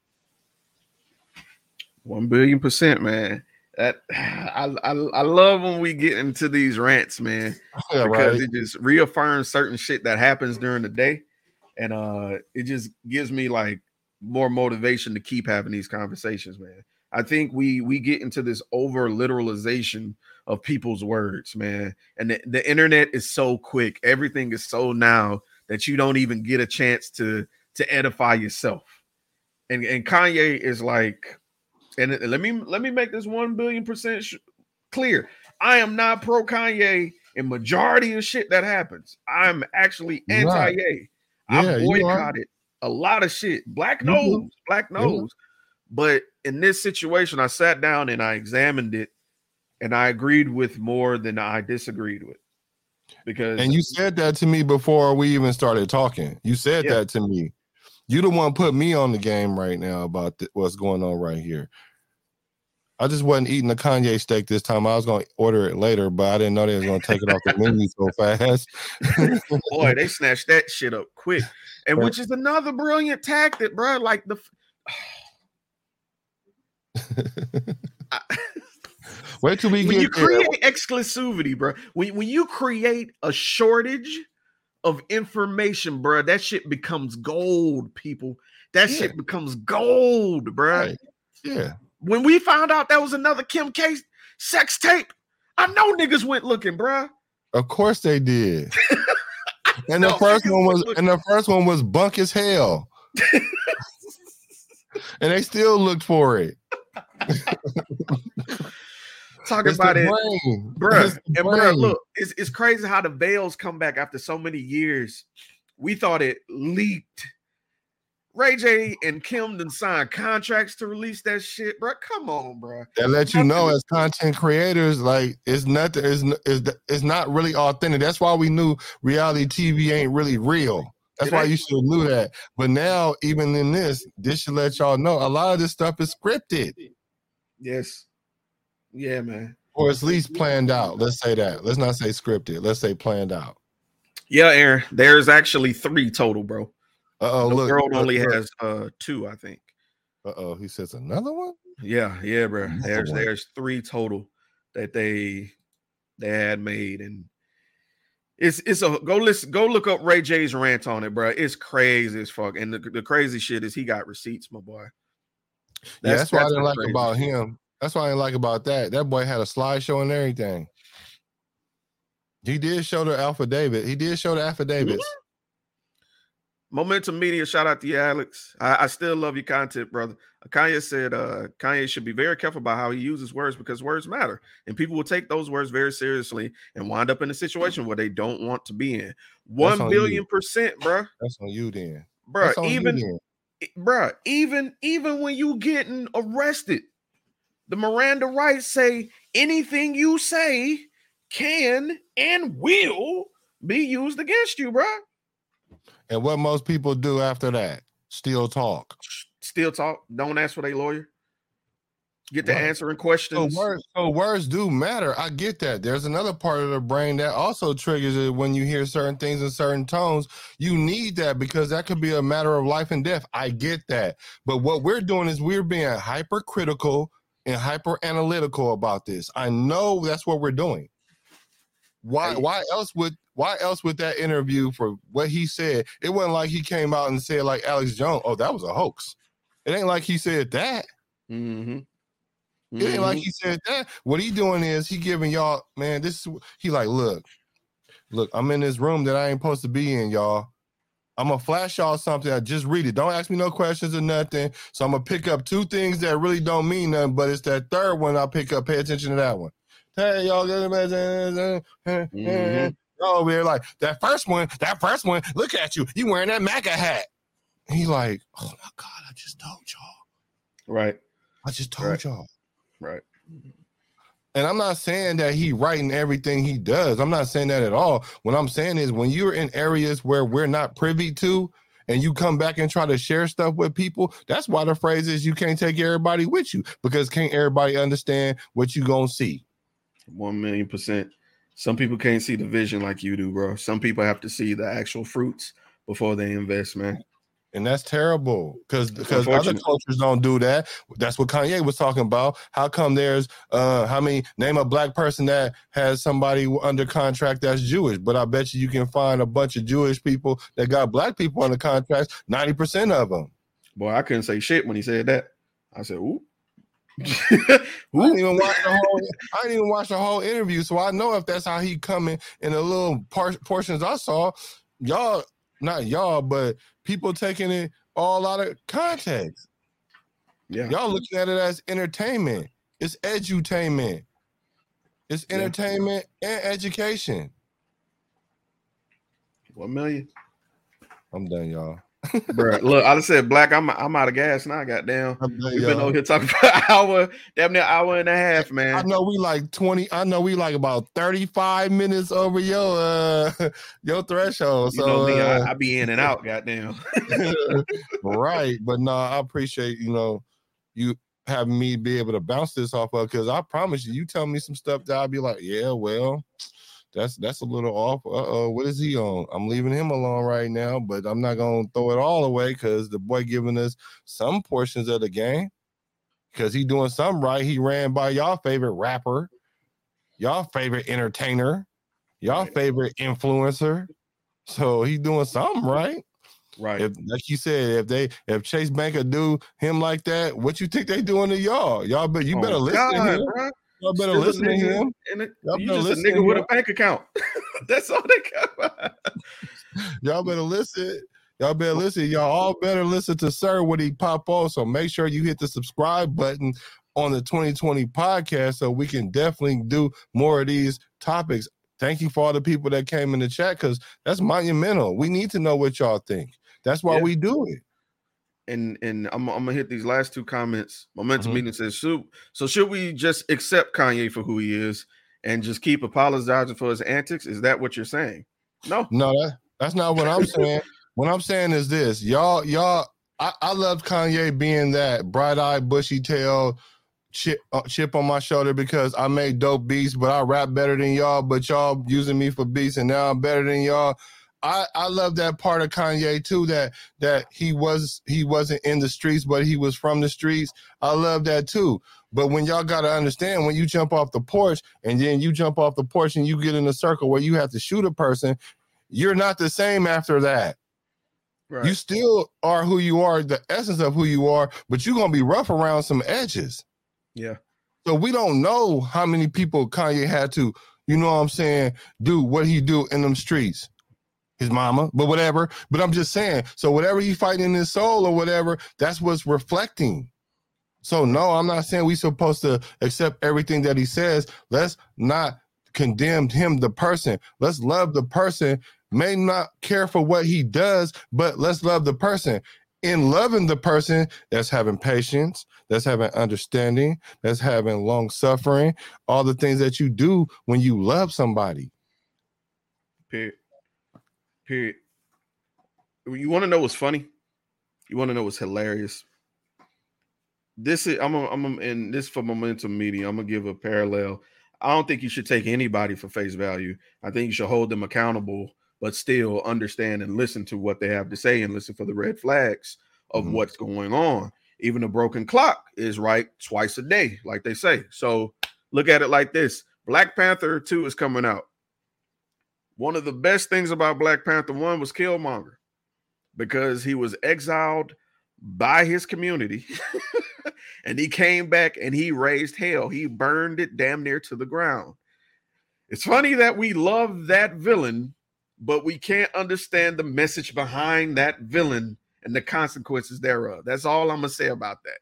[2.03, 3.43] One billion percent, man.
[3.77, 7.55] That I, I I love when we get into these rants, man,
[7.93, 8.41] Yeah, because right.
[8.41, 11.23] it just reaffirms certain shit that happens during the day,
[11.77, 13.79] and uh, it just gives me like
[14.21, 16.83] more motivation to keep having these conversations, man.
[17.11, 20.15] I think we we get into this over literalization
[20.45, 23.99] of people's words, man, and the, the internet is so quick.
[24.03, 28.83] Everything is so now that you don't even get a chance to to edify yourself.
[29.69, 31.39] And and Kanye is like
[31.97, 34.35] and let me let me make this one billion percent sh-
[34.91, 35.29] clear.
[35.59, 39.17] I am not pro Kanye in majority of shit that happens.
[39.27, 40.73] I'm actually anti not.
[40.73, 41.09] Ye.
[41.51, 42.17] Yeah, I you are.
[42.17, 42.47] boycotted
[42.81, 43.65] a lot of shit.
[43.67, 44.13] Black mm-hmm.
[44.13, 44.31] nose, do.
[44.31, 45.29] knows, black knows.
[45.91, 49.09] But in this situation, I sat down and I examined it,
[49.81, 52.37] and I agreed with more than I disagreed with.
[53.25, 56.39] Because And you said that to me before we even started talking.
[56.43, 56.95] You said Yeah.
[56.95, 57.53] that to me.
[58.07, 61.15] You the one put me on the game right now about th- what's going on
[61.19, 61.69] right here.
[63.01, 64.85] I just wasn't eating the Kanye steak this time.
[64.85, 67.07] I was going to order it later, but I didn't know they was going to
[67.07, 68.67] take it off the menu so fast.
[69.71, 71.43] boy, they snatched that shit up quick,
[71.87, 73.97] and which is another brilliant tactic, bro.
[73.97, 74.37] Like the
[78.11, 78.19] I-
[79.41, 80.25] Wait till we when you get there.
[80.25, 81.73] create exclusivity, bro.
[81.93, 84.19] When when you create a shortage
[84.83, 88.35] of information, bro, that shit becomes gold, people.
[88.73, 88.95] That Yeah.
[88.97, 90.79] shit becomes gold, bro.
[90.79, 90.97] Right.
[91.45, 91.73] Yeah.
[91.99, 93.95] When we found out that was another Kim K
[94.37, 95.11] sex tape,
[95.57, 97.07] I know niggas went looking, bro.
[97.53, 98.73] Of course they did.
[99.87, 102.89] And the first one was look- and the first one was bunk as hell.
[105.21, 106.57] and they still looked for it.
[109.47, 110.07] Talk It's about it.
[110.07, 110.75] brain.
[110.77, 111.17] bruh.
[111.27, 115.25] And bruh, look, it's, it's crazy how the veils come back after so many years.
[115.77, 117.25] We thought it leaked.
[118.35, 121.93] Ray J and Kim done signed contracts to release that shit, bro.
[121.99, 122.83] Come on, bro.
[122.95, 127.55] that let you know as content creators, like it's nothing, it's, it's, it's not really
[127.55, 127.99] authentic.
[127.99, 130.93] That's why we knew reality TV ain't really real.
[131.19, 132.31] That's why you should knew that.
[132.55, 135.99] But now, even in this, this should let y'all know a lot of this stuff
[135.99, 136.71] is scripted
[137.59, 138.05] Yes.
[138.93, 139.55] Yeah, man.
[139.73, 140.97] or at least planned out.
[140.97, 141.65] Let's say that.
[141.65, 142.63] Let's not say scripted.
[142.63, 143.57] Let's say planned out.
[144.29, 144.83] Yeah, Aaron.
[144.91, 146.71] There's actually three total, bro.
[147.21, 147.69] Uh oh, the look.
[147.69, 148.33] world look, only look.
[148.33, 149.59] has uh two, I think.
[150.25, 151.53] Uh oh, he says another one.
[151.81, 152.63] Yeah, yeah, bro.
[152.63, 153.19] Another There's one.
[153.21, 154.29] there's three total
[154.75, 155.51] that they
[156.17, 157.25] they had made, and
[158.37, 161.29] it's it's a go listen go look up Ray J's rant on it, bro.
[161.29, 164.85] It's crazy as fuck, and the, the crazy shit is he got receipts, my boy.
[166.03, 167.59] yeah, that's what I didn't like crazy about him.
[167.81, 168.91] That's what I didn't like about that.
[168.91, 170.67] That boy had a slideshow and everything.
[172.43, 173.85] He did show the affidavit.
[173.85, 175.05] He did show the affidavits.
[176.71, 178.55] Momentum Media, shout out to you, Alex.
[178.59, 180.15] I, I still love your content, brother.
[180.49, 184.07] Kanye said uh Kanye should be very careful about how he uses words because words
[184.07, 187.85] matter, and people will take those words very seriously and wind up in a situation
[187.85, 189.13] where they don't want to be in.
[189.47, 190.25] One on billion you.
[190.25, 191.03] percent, bro.
[191.19, 192.05] That's on you then.
[192.27, 193.19] Bro, That's on you even
[193.77, 196.83] bruh, even even when you getting arrested,
[197.67, 200.79] the Miranda rights say anything you say
[201.29, 203.25] can and will
[203.65, 204.99] be used against you, bruh.
[206.09, 208.97] And what most people do after that, still talk.
[209.41, 210.03] Still talk.
[210.13, 211.09] Don't ask for a lawyer.
[212.31, 212.63] Get to Right.
[212.65, 213.55] answering So questions.
[213.55, 215.19] words, so words do matter.
[215.19, 215.81] I get that.
[215.81, 219.41] There's another part of the brain that also triggers it when you hear certain things
[219.41, 220.27] in certain tones.
[220.59, 223.25] You need that because that could be a matter of life and death.
[223.33, 224.17] I get that.
[224.45, 227.11] But what we're doing is we're being hypercritical
[227.47, 229.31] and hyper analytical about this.
[229.35, 230.89] I know that's what we're doing.
[232.03, 235.85] Why why else would why else would that interview for what he said?
[236.01, 238.73] It wasn't like he came out and said like Alex Jones, oh, that was a
[238.73, 239.15] hoax.
[239.65, 240.85] It ain't like he said that.
[241.31, 241.85] Mhm.
[242.73, 243.21] It ain't like Mhm.
[243.23, 243.87] he said that.
[244.03, 247.23] What he doing is he giving y'all, man, this is he like, look,
[248.11, 250.49] look, I'm in this room that I ain't supposed to be in, y'all.
[251.17, 252.33] I'm gonna flash y'all something.
[252.33, 252.95] I just read it.
[252.95, 254.51] Don't ask me no questions or nothing.
[254.73, 257.71] So I'm gonna pick up two things that really don't mean nothing, but it's that
[257.71, 258.65] third one I'll pick up.
[258.65, 259.51] Pay attention to that one.
[259.95, 260.59] Hey, y'all get
[263.01, 264.47] Oh, we're like that first one.
[264.59, 265.21] That first one.
[265.35, 265.85] Look at you.
[265.95, 267.05] You wearing that MAGA hat.
[267.69, 270.75] He like, oh my god, I just told y'all.
[270.75, 270.99] Right.
[271.45, 272.03] I just told Right.
[272.03, 272.27] y'all.
[272.79, 273.01] Right.
[274.35, 276.99] And I'm not saying that he writing everything he does.
[276.99, 278.05] I'm not saying that at all.
[278.23, 281.51] What I'm saying is when you're in areas where we're not privy to,
[281.87, 285.07] and you come back and try to share stuff with people, that's why the phrase
[285.07, 289.43] is you can't take everybody with you because can't everybody understand what you gonna see.
[290.05, 291.09] One million percent.
[291.59, 293.57] Some people can't see the vision like you do, bro.
[293.57, 295.51] Some people have to see the actual fruits
[295.87, 297.03] before they invest, man.
[297.51, 300.69] And that's terrible because because other cultures don't do that.
[300.95, 302.37] That's what Kanye was talking about.
[302.53, 307.41] How come there's uh how many name a black person that has somebody under contract
[307.41, 307.97] that's Jewish?
[307.97, 311.17] But I bet you you can find a bunch of Jewish people that got black
[311.17, 312.23] people under contracts.
[312.29, 313.31] Ninety percent of them.
[313.75, 315.27] Boy, I couldn't say shit when he said that.
[315.75, 316.21] I said, ooh.
[317.31, 319.01] I didn't even watch the whole.
[319.33, 322.19] I didn't even watch the whole interview, so I know if that's how he coming
[322.41, 324.31] in the little par- portions I saw.
[324.79, 325.23] Y'all,
[325.61, 329.47] not y'all, but people taking it all out of context.
[330.49, 330.69] yeah.
[330.69, 332.47] Y'all looking at it as entertainment.
[332.79, 334.03] It's edutainment.
[335.09, 335.37] It's Yeah.
[335.37, 337.29] entertainment and education.
[339.53, 340.07] One million.
[341.11, 341.79] I'm done, y'all.
[342.33, 343.51] Bro, look, I just said black.
[343.51, 344.63] I'm I'm out of gas now.
[344.63, 345.17] Goddamn.
[345.21, 348.75] We've been over here talking for an hour, damn near hour and a half, man.
[348.75, 349.91] I know we like 20.
[349.91, 353.31] I know we like about 35 minutes over your uh
[353.83, 354.73] your threshold.
[354.73, 356.75] You So know me, uh, I, I be in and out, goddamn.
[358.03, 358.57] right.
[358.61, 360.23] But no, I appreciate you know
[360.75, 360.95] you
[361.27, 364.25] having me be able to bounce this off of because I promise you, you tell
[364.25, 366.23] me some stuff that I'll be like, yeah, well,
[366.93, 368.01] that's that's a little off.
[368.05, 369.25] Uh oh, what is he on?
[369.31, 372.89] I'm leaving him alone right now, but I'm not gonna throw it all away because
[372.89, 373.75] the boy giving us
[374.05, 375.49] some portions of the game
[376.33, 377.43] because he doing something right.
[377.43, 379.29] He ran by y'all favorite rapper,
[380.17, 381.67] y'all favorite entertainer,
[382.21, 383.87] y'all favorite influencer.
[384.47, 386.03] So he doing something right
[386.59, 386.81] Right.
[386.81, 390.67] if like you said, if they if Chase Banker do him like that, what you
[390.67, 391.85] think they doing to y'all?
[391.85, 393.51] Y'all bet you Oh, better listen to him.
[393.81, 394.93] Y'all better listen to him.
[395.05, 397.01] It, Y'all you just a nigga with a bank account.
[397.67, 398.95] That's all they got.
[400.01, 401.01] Y'all better listen.
[401.39, 402.05] Y'all better listen.
[402.05, 404.51] Y'all all better listen to SiRR when he pop off.
[404.51, 406.53] So make sure you hit the subscribe button
[406.95, 411.47] on the 2020 podcast so we can definitely do more of these topics.
[411.79, 414.97] Thank you for all the people that came in the chat because that's monumental.
[414.97, 416.31] We need to know what y'all think.
[416.65, 417.03] That's why Yeah.
[417.03, 417.59] we do it.
[418.49, 420.87] And and I'm, I'm gonna hit these last two comments.
[420.95, 421.35] Momentum Mhm.
[421.35, 422.01] Media says, "Should
[422.33, 424.85] so should we just accept Kanye for who he is
[425.23, 427.25] and just keep apologizing for his antics?
[427.25, 428.25] Is that what you're saying?
[428.67, 430.61] No, No, that, that's not what I'm saying.
[430.95, 432.85] what I'm saying is this, y'all, y'all.
[433.21, 436.57] I, I love Kanye being that bright-eyed, bushy-tailed
[437.11, 440.77] chip, uh, chip on my shoulder because I make dope beats, but I rap better
[440.77, 441.21] than y'all.
[441.21, 443.95] But y'all using me for beats, and now I'm better than y'all.
[444.41, 446.45] I, I love that part of Kanye too.
[446.45, 450.53] That that he was he wasn't in the streets, but he was from the streets.
[450.81, 451.81] I love that too.
[452.11, 455.31] But when y'all got to understand, when you jump off the porch and then you
[455.31, 457.85] jump off the porch and you get in a circle where you have to shoot
[457.85, 458.37] a person,
[458.89, 460.57] you're not the same after that.
[461.49, 461.65] right?
[461.65, 465.13] You still are who you are, the essence of who you are, but you're gonna
[465.13, 466.63] be rough around some edges.
[467.13, 467.35] yeah,
[467.85, 470.53] So we don't know how many people Kanye had to,
[470.87, 473.69] you know what I'm saying, do what he do in them streets.
[474.39, 475.49] His mama, but whatever.
[475.71, 479.27] But I'm just saying, so whatever he fighting in his soul or whatever, that's what's
[479.27, 480.09] reflecting.
[480.81, 484.27] So no, I'm not saying we supposed to accept everything that he says.
[484.49, 485.39] Let's not
[485.73, 487.19] condemn him, the person.
[487.39, 488.61] Let's love the person.
[488.91, 492.41] May not care for what he does, but let's love the person.
[492.83, 498.73] In loving the person, that's having patience, that's having understanding, that's having long suffering,
[499.07, 501.71] all the things that you do when you love somebody.
[503.09, 503.33] period,
[504.49, 504.75] period.
[506.07, 507.05] You want to know what's funny?
[507.89, 509.03] You want to know what's hilarious?
[510.57, 513.07] This is I'm a, I'm a, and this for momentum media.
[513.07, 514.21] I'm gonna give a parallel.
[514.61, 516.75] I don't think you should take anybody for face value.
[517.03, 518.51] I think you should hold them accountable,
[518.81, 521.93] but still understand and listen to what they have to say and listen for the
[521.93, 522.77] red flags
[523.11, 523.31] of Mhm.
[523.31, 524.31] what's going on.
[524.59, 527.83] Even a broken clock is right twice a day, like they say.
[527.91, 528.33] So
[528.71, 531.48] look at it like this: Black Panther 2 is coming out.
[532.79, 535.57] One of the best things about Black Panther 1 was Killmonger
[536.37, 537.91] because he was exiled
[538.41, 539.65] by his community
[540.85, 542.87] and he came back and he raised hell.
[542.87, 544.93] He burned it damn near to the ground.
[545.89, 548.13] It's funny that we love that villain,
[548.61, 553.65] but we can't understand the message behind that villain and the consequences thereof.
[553.65, 554.99] That's all I'm going to say about that.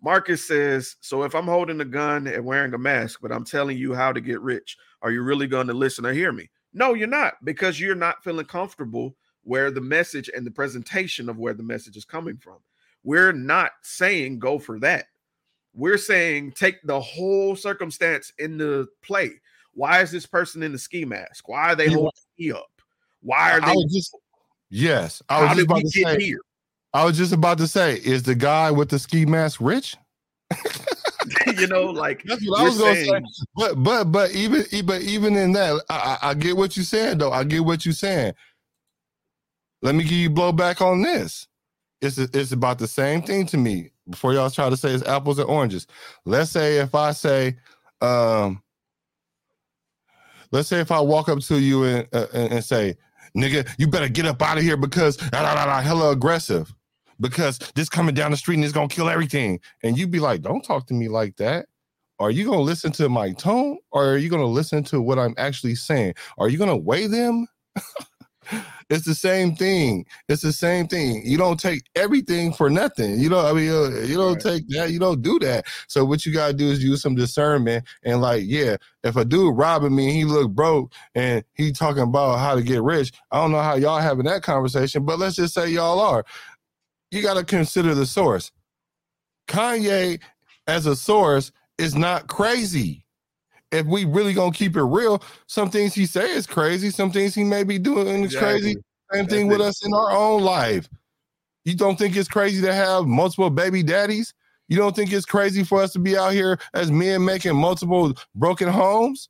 [0.00, 3.78] Marcus says, So if I'm holding a gun and wearing a mask, but I'm telling
[3.78, 6.50] you how to get rich, are you really going to listen or hear me?
[6.74, 11.38] No, you're not, because you're not feeling comfortable where the message and the presentation of
[11.38, 12.58] where the message is coming from.
[13.04, 15.06] We're not saying go for that.
[15.74, 19.32] We're saying take the whole circumstance into play.
[19.72, 21.48] Why is this person in the ski mask?
[21.48, 22.66] Why are they holding ski up?
[23.22, 23.74] Why are they?
[23.90, 24.16] just
[24.70, 25.22] yes.
[25.28, 26.24] I was how just about to get say.
[26.24, 26.40] here?
[26.92, 29.96] I was just about to say, is the guy with the ski mask rich?
[31.58, 33.22] you know, like That's what I was gonna say.
[33.56, 37.18] But but but even but even in that, I, I I get what you're saying
[37.18, 37.32] though.
[37.32, 38.34] I get what you're saying.
[39.82, 41.46] Let me give you blowback on this.
[42.00, 43.90] It's it's about the same thing to me.
[44.08, 45.86] Before y'all try to say it's apples and oranges.
[46.26, 47.56] Let's say if I say,
[48.02, 48.62] um,
[50.52, 52.96] let's say if I walk up to you and uh, and, and say,
[53.36, 56.74] "Nigga, you better get up out of here because da, da, da, da, hella aggressive."
[57.20, 60.42] Because this coming down the street and it's gonna kill everything, and you'd be like,
[60.42, 61.66] "Don't talk to me like that."
[62.18, 65.00] are you going to listen to my tone or are you going to listen to
[65.00, 66.14] what I'm actually saying?
[66.38, 67.46] Are you going to weigh them?
[68.90, 70.06] it's the same thing.
[70.28, 71.22] It's the same thing.
[71.24, 73.18] You don't take everything for nothing.
[73.18, 74.40] You know, I mean, uh, you don't Right.
[74.42, 74.90] take that.
[74.90, 75.66] You don't do that.
[75.88, 79.24] So what you got to do is use some discernment and like, yeah, if a
[79.24, 83.12] dude robbing me, and he look broke and he talking about how to get rich.
[83.30, 86.24] I don't know how y'all having that conversation, but let's just say y'all are.
[87.14, 88.50] You got to consider the source.
[89.46, 90.20] Kanye
[90.66, 93.06] as a source is not crazy.
[93.70, 97.34] If we really gonna keep it real, some things he say is crazy, some things
[97.34, 98.76] he may be doing is crazy.
[99.12, 100.88] Same thing with us in our own life.
[101.64, 104.34] You don't think it's crazy to have multiple baby daddies?
[104.68, 108.14] You don't think it's crazy for us to be out here as men making multiple
[108.34, 109.28] broken homes?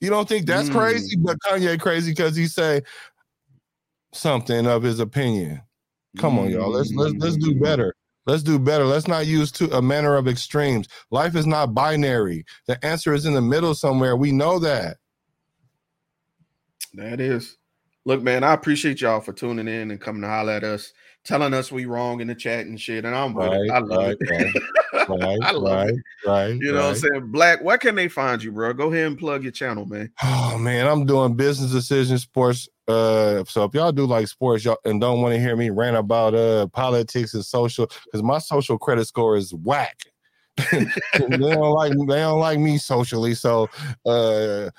[0.00, 0.72] You don't think that's Mm.
[0.72, 1.16] crazy?
[1.16, 2.82] But Kanye crazy because he say
[4.12, 5.62] something of his opinion.
[6.18, 6.70] Come on, y'all.
[6.70, 7.60] Let's let's let's do Mm.
[7.60, 7.94] better.
[8.26, 8.84] Let's do better.
[8.86, 10.88] Let's not use to a manner of extremes.
[11.10, 12.44] Life is not binary.
[12.68, 14.16] The answer is in the middle somewhere.
[14.16, 14.98] We know that.
[16.94, 17.56] That is.
[18.04, 20.92] Look, man, I appreciate y'all for tuning in and coming to holler at us,
[21.24, 23.04] telling us we wrong in the chat and shit.
[23.04, 23.70] And I'm with it.
[23.70, 24.62] I love right, it.
[25.08, 26.28] right, I love right, it.
[26.28, 26.48] right.
[26.60, 27.32] You know what I'm saying?
[27.32, 28.72] Black, where can they find you, bro?
[28.74, 30.10] Go ahead and plug your channel, man.
[30.46, 32.68] Oh man, I'm doing business decision sports.
[32.86, 35.96] Uh, so if y'all do like sports, y'all and don't want to hear me rant
[35.96, 39.98] about uh politics and social, because my social credit score is whack.
[40.70, 40.86] they
[41.18, 43.34] don't like they don't like me socially.
[43.34, 43.68] So
[44.06, 44.70] uh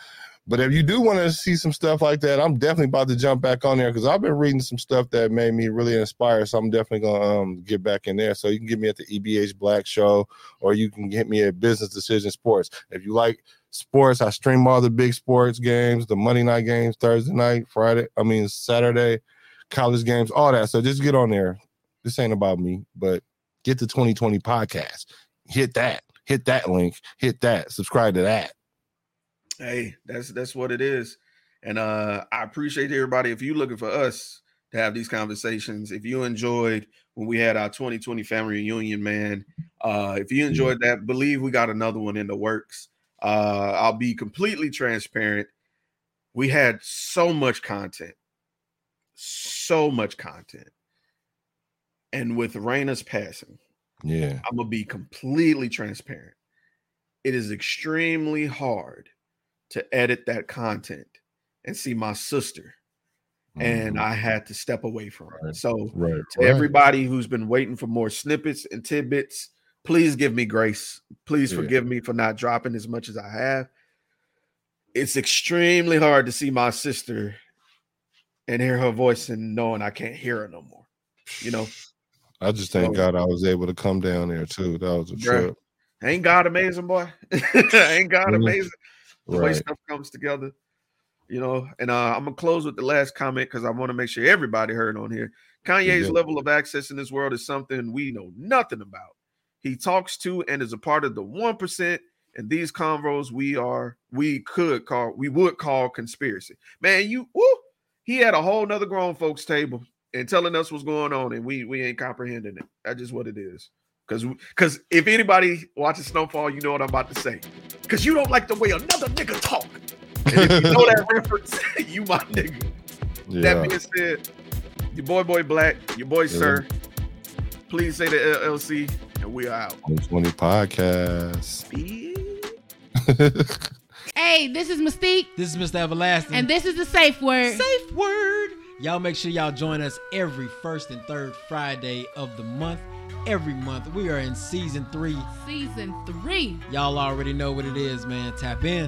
[0.47, 3.15] but if you do want to see some stuff like that, I'm definitely about to
[3.15, 6.47] jump back on there because I've been reading some stuff that made me really inspired.
[6.47, 8.35] So I'm definitely gonna um, get back in there.
[8.35, 10.27] So you can get me at the EBH Black Show,
[10.59, 12.69] or you can get me at Business Decision Sports.
[12.91, 16.95] If you like sports, I stream all the big sports games, the Monday night games,
[16.99, 19.21] Thursday night, Friday, I mean Saturday,
[19.71, 20.69] college games, all that.
[20.69, 21.57] So just get on there.
[22.03, 23.23] This ain't about me, but
[23.63, 25.07] get the 2020 podcast.
[25.47, 26.03] Hit that.
[26.25, 26.99] Hit that link.
[27.17, 27.71] Hit that.
[27.71, 28.53] Subscribe to that.
[29.57, 31.17] Hey, that's that's what it is.
[31.63, 33.31] And uh I appreciate everybody.
[33.31, 34.41] If you're looking for us
[34.71, 39.45] to have these conversations, if you enjoyed when we had our 2020 family reunion, man,
[39.81, 42.89] uh, if you enjoyed that, believe we got another one in the works.
[43.21, 45.47] Uh, I'll be completely transparent.
[46.33, 48.15] We had so much content,
[49.15, 50.69] so much content.
[52.13, 53.59] And with Raina's passing,
[54.03, 54.45] Yeah.
[54.49, 56.35] I'm gonna be completely transparent.
[57.23, 59.09] It is extremely hard
[59.75, 61.05] to edit that content
[61.65, 62.75] and see my sister,
[63.59, 63.99] and Mhm.
[64.01, 65.27] I had to step away from.
[65.43, 65.53] Right.
[65.53, 66.21] So, right.
[66.31, 69.49] to everybody who's been waiting for more snippets and tidbits,
[69.83, 71.01] please give me grace.
[71.25, 71.57] Please Yeah.
[71.57, 73.67] forgive me for not dropping as much as I have.
[74.93, 77.35] It's extremely hard to see my sister
[78.47, 80.87] and hear her voice and knowing I can't hear her no more.
[81.41, 81.67] You know,
[82.39, 84.77] I just thank So- God I was able to come down there too.
[84.77, 85.55] That was a trip.
[86.01, 87.11] ain't God amazing, boy?
[87.73, 88.35] ain't God Mhm.
[88.35, 88.71] amazing?
[89.27, 90.51] The way stuff comes together.
[91.27, 93.95] You know, and uh, I'm gonna close with the last comment because I want to
[93.95, 95.31] make sure everybody heard on here.
[95.65, 96.11] Kanye's Yeah.
[96.13, 99.15] level of access in this world is something we know nothing about.
[99.61, 102.01] He talks to and is a part of the one percent.
[102.35, 106.55] And these convos we are we could call we would call conspiracy.
[106.81, 107.57] Man, you woo,
[108.03, 109.83] he had a whole nother grown folks table
[110.13, 112.65] and telling us what's going on, and we we ain't comprehending it.
[112.83, 113.71] That's just what it is.
[114.07, 117.39] Cause because if anybody watches Snowfall, you know what I'm about to say.
[117.87, 119.65] Cause you don't like the way another nigga talk.
[120.25, 122.71] And if you know that reference, you my nigga.
[123.27, 123.41] Yeah.
[123.41, 124.29] That being said,
[124.93, 126.69] your boy boy black, your boy SiRR.
[127.67, 128.91] Please say the LLC,
[129.21, 129.75] and we are out.
[130.07, 131.65] 20 podcast.
[134.15, 135.75] Hey, this is Mystique, This is Mr.
[135.75, 136.35] Everlasting.
[136.35, 137.57] and this is the safe word.
[137.57, 138.51] Safe word.
[138.79, 142.79] Y'all make sure y'all join us every first and third Friday of the month
[143.27, 143.91] every month.
[143.93, 145.17] We are in season three.
[145.45, 146.59] Season three.
[146.71, 148.33] Y'all already know what it is, man.
[148.37, 148.83] Tap in.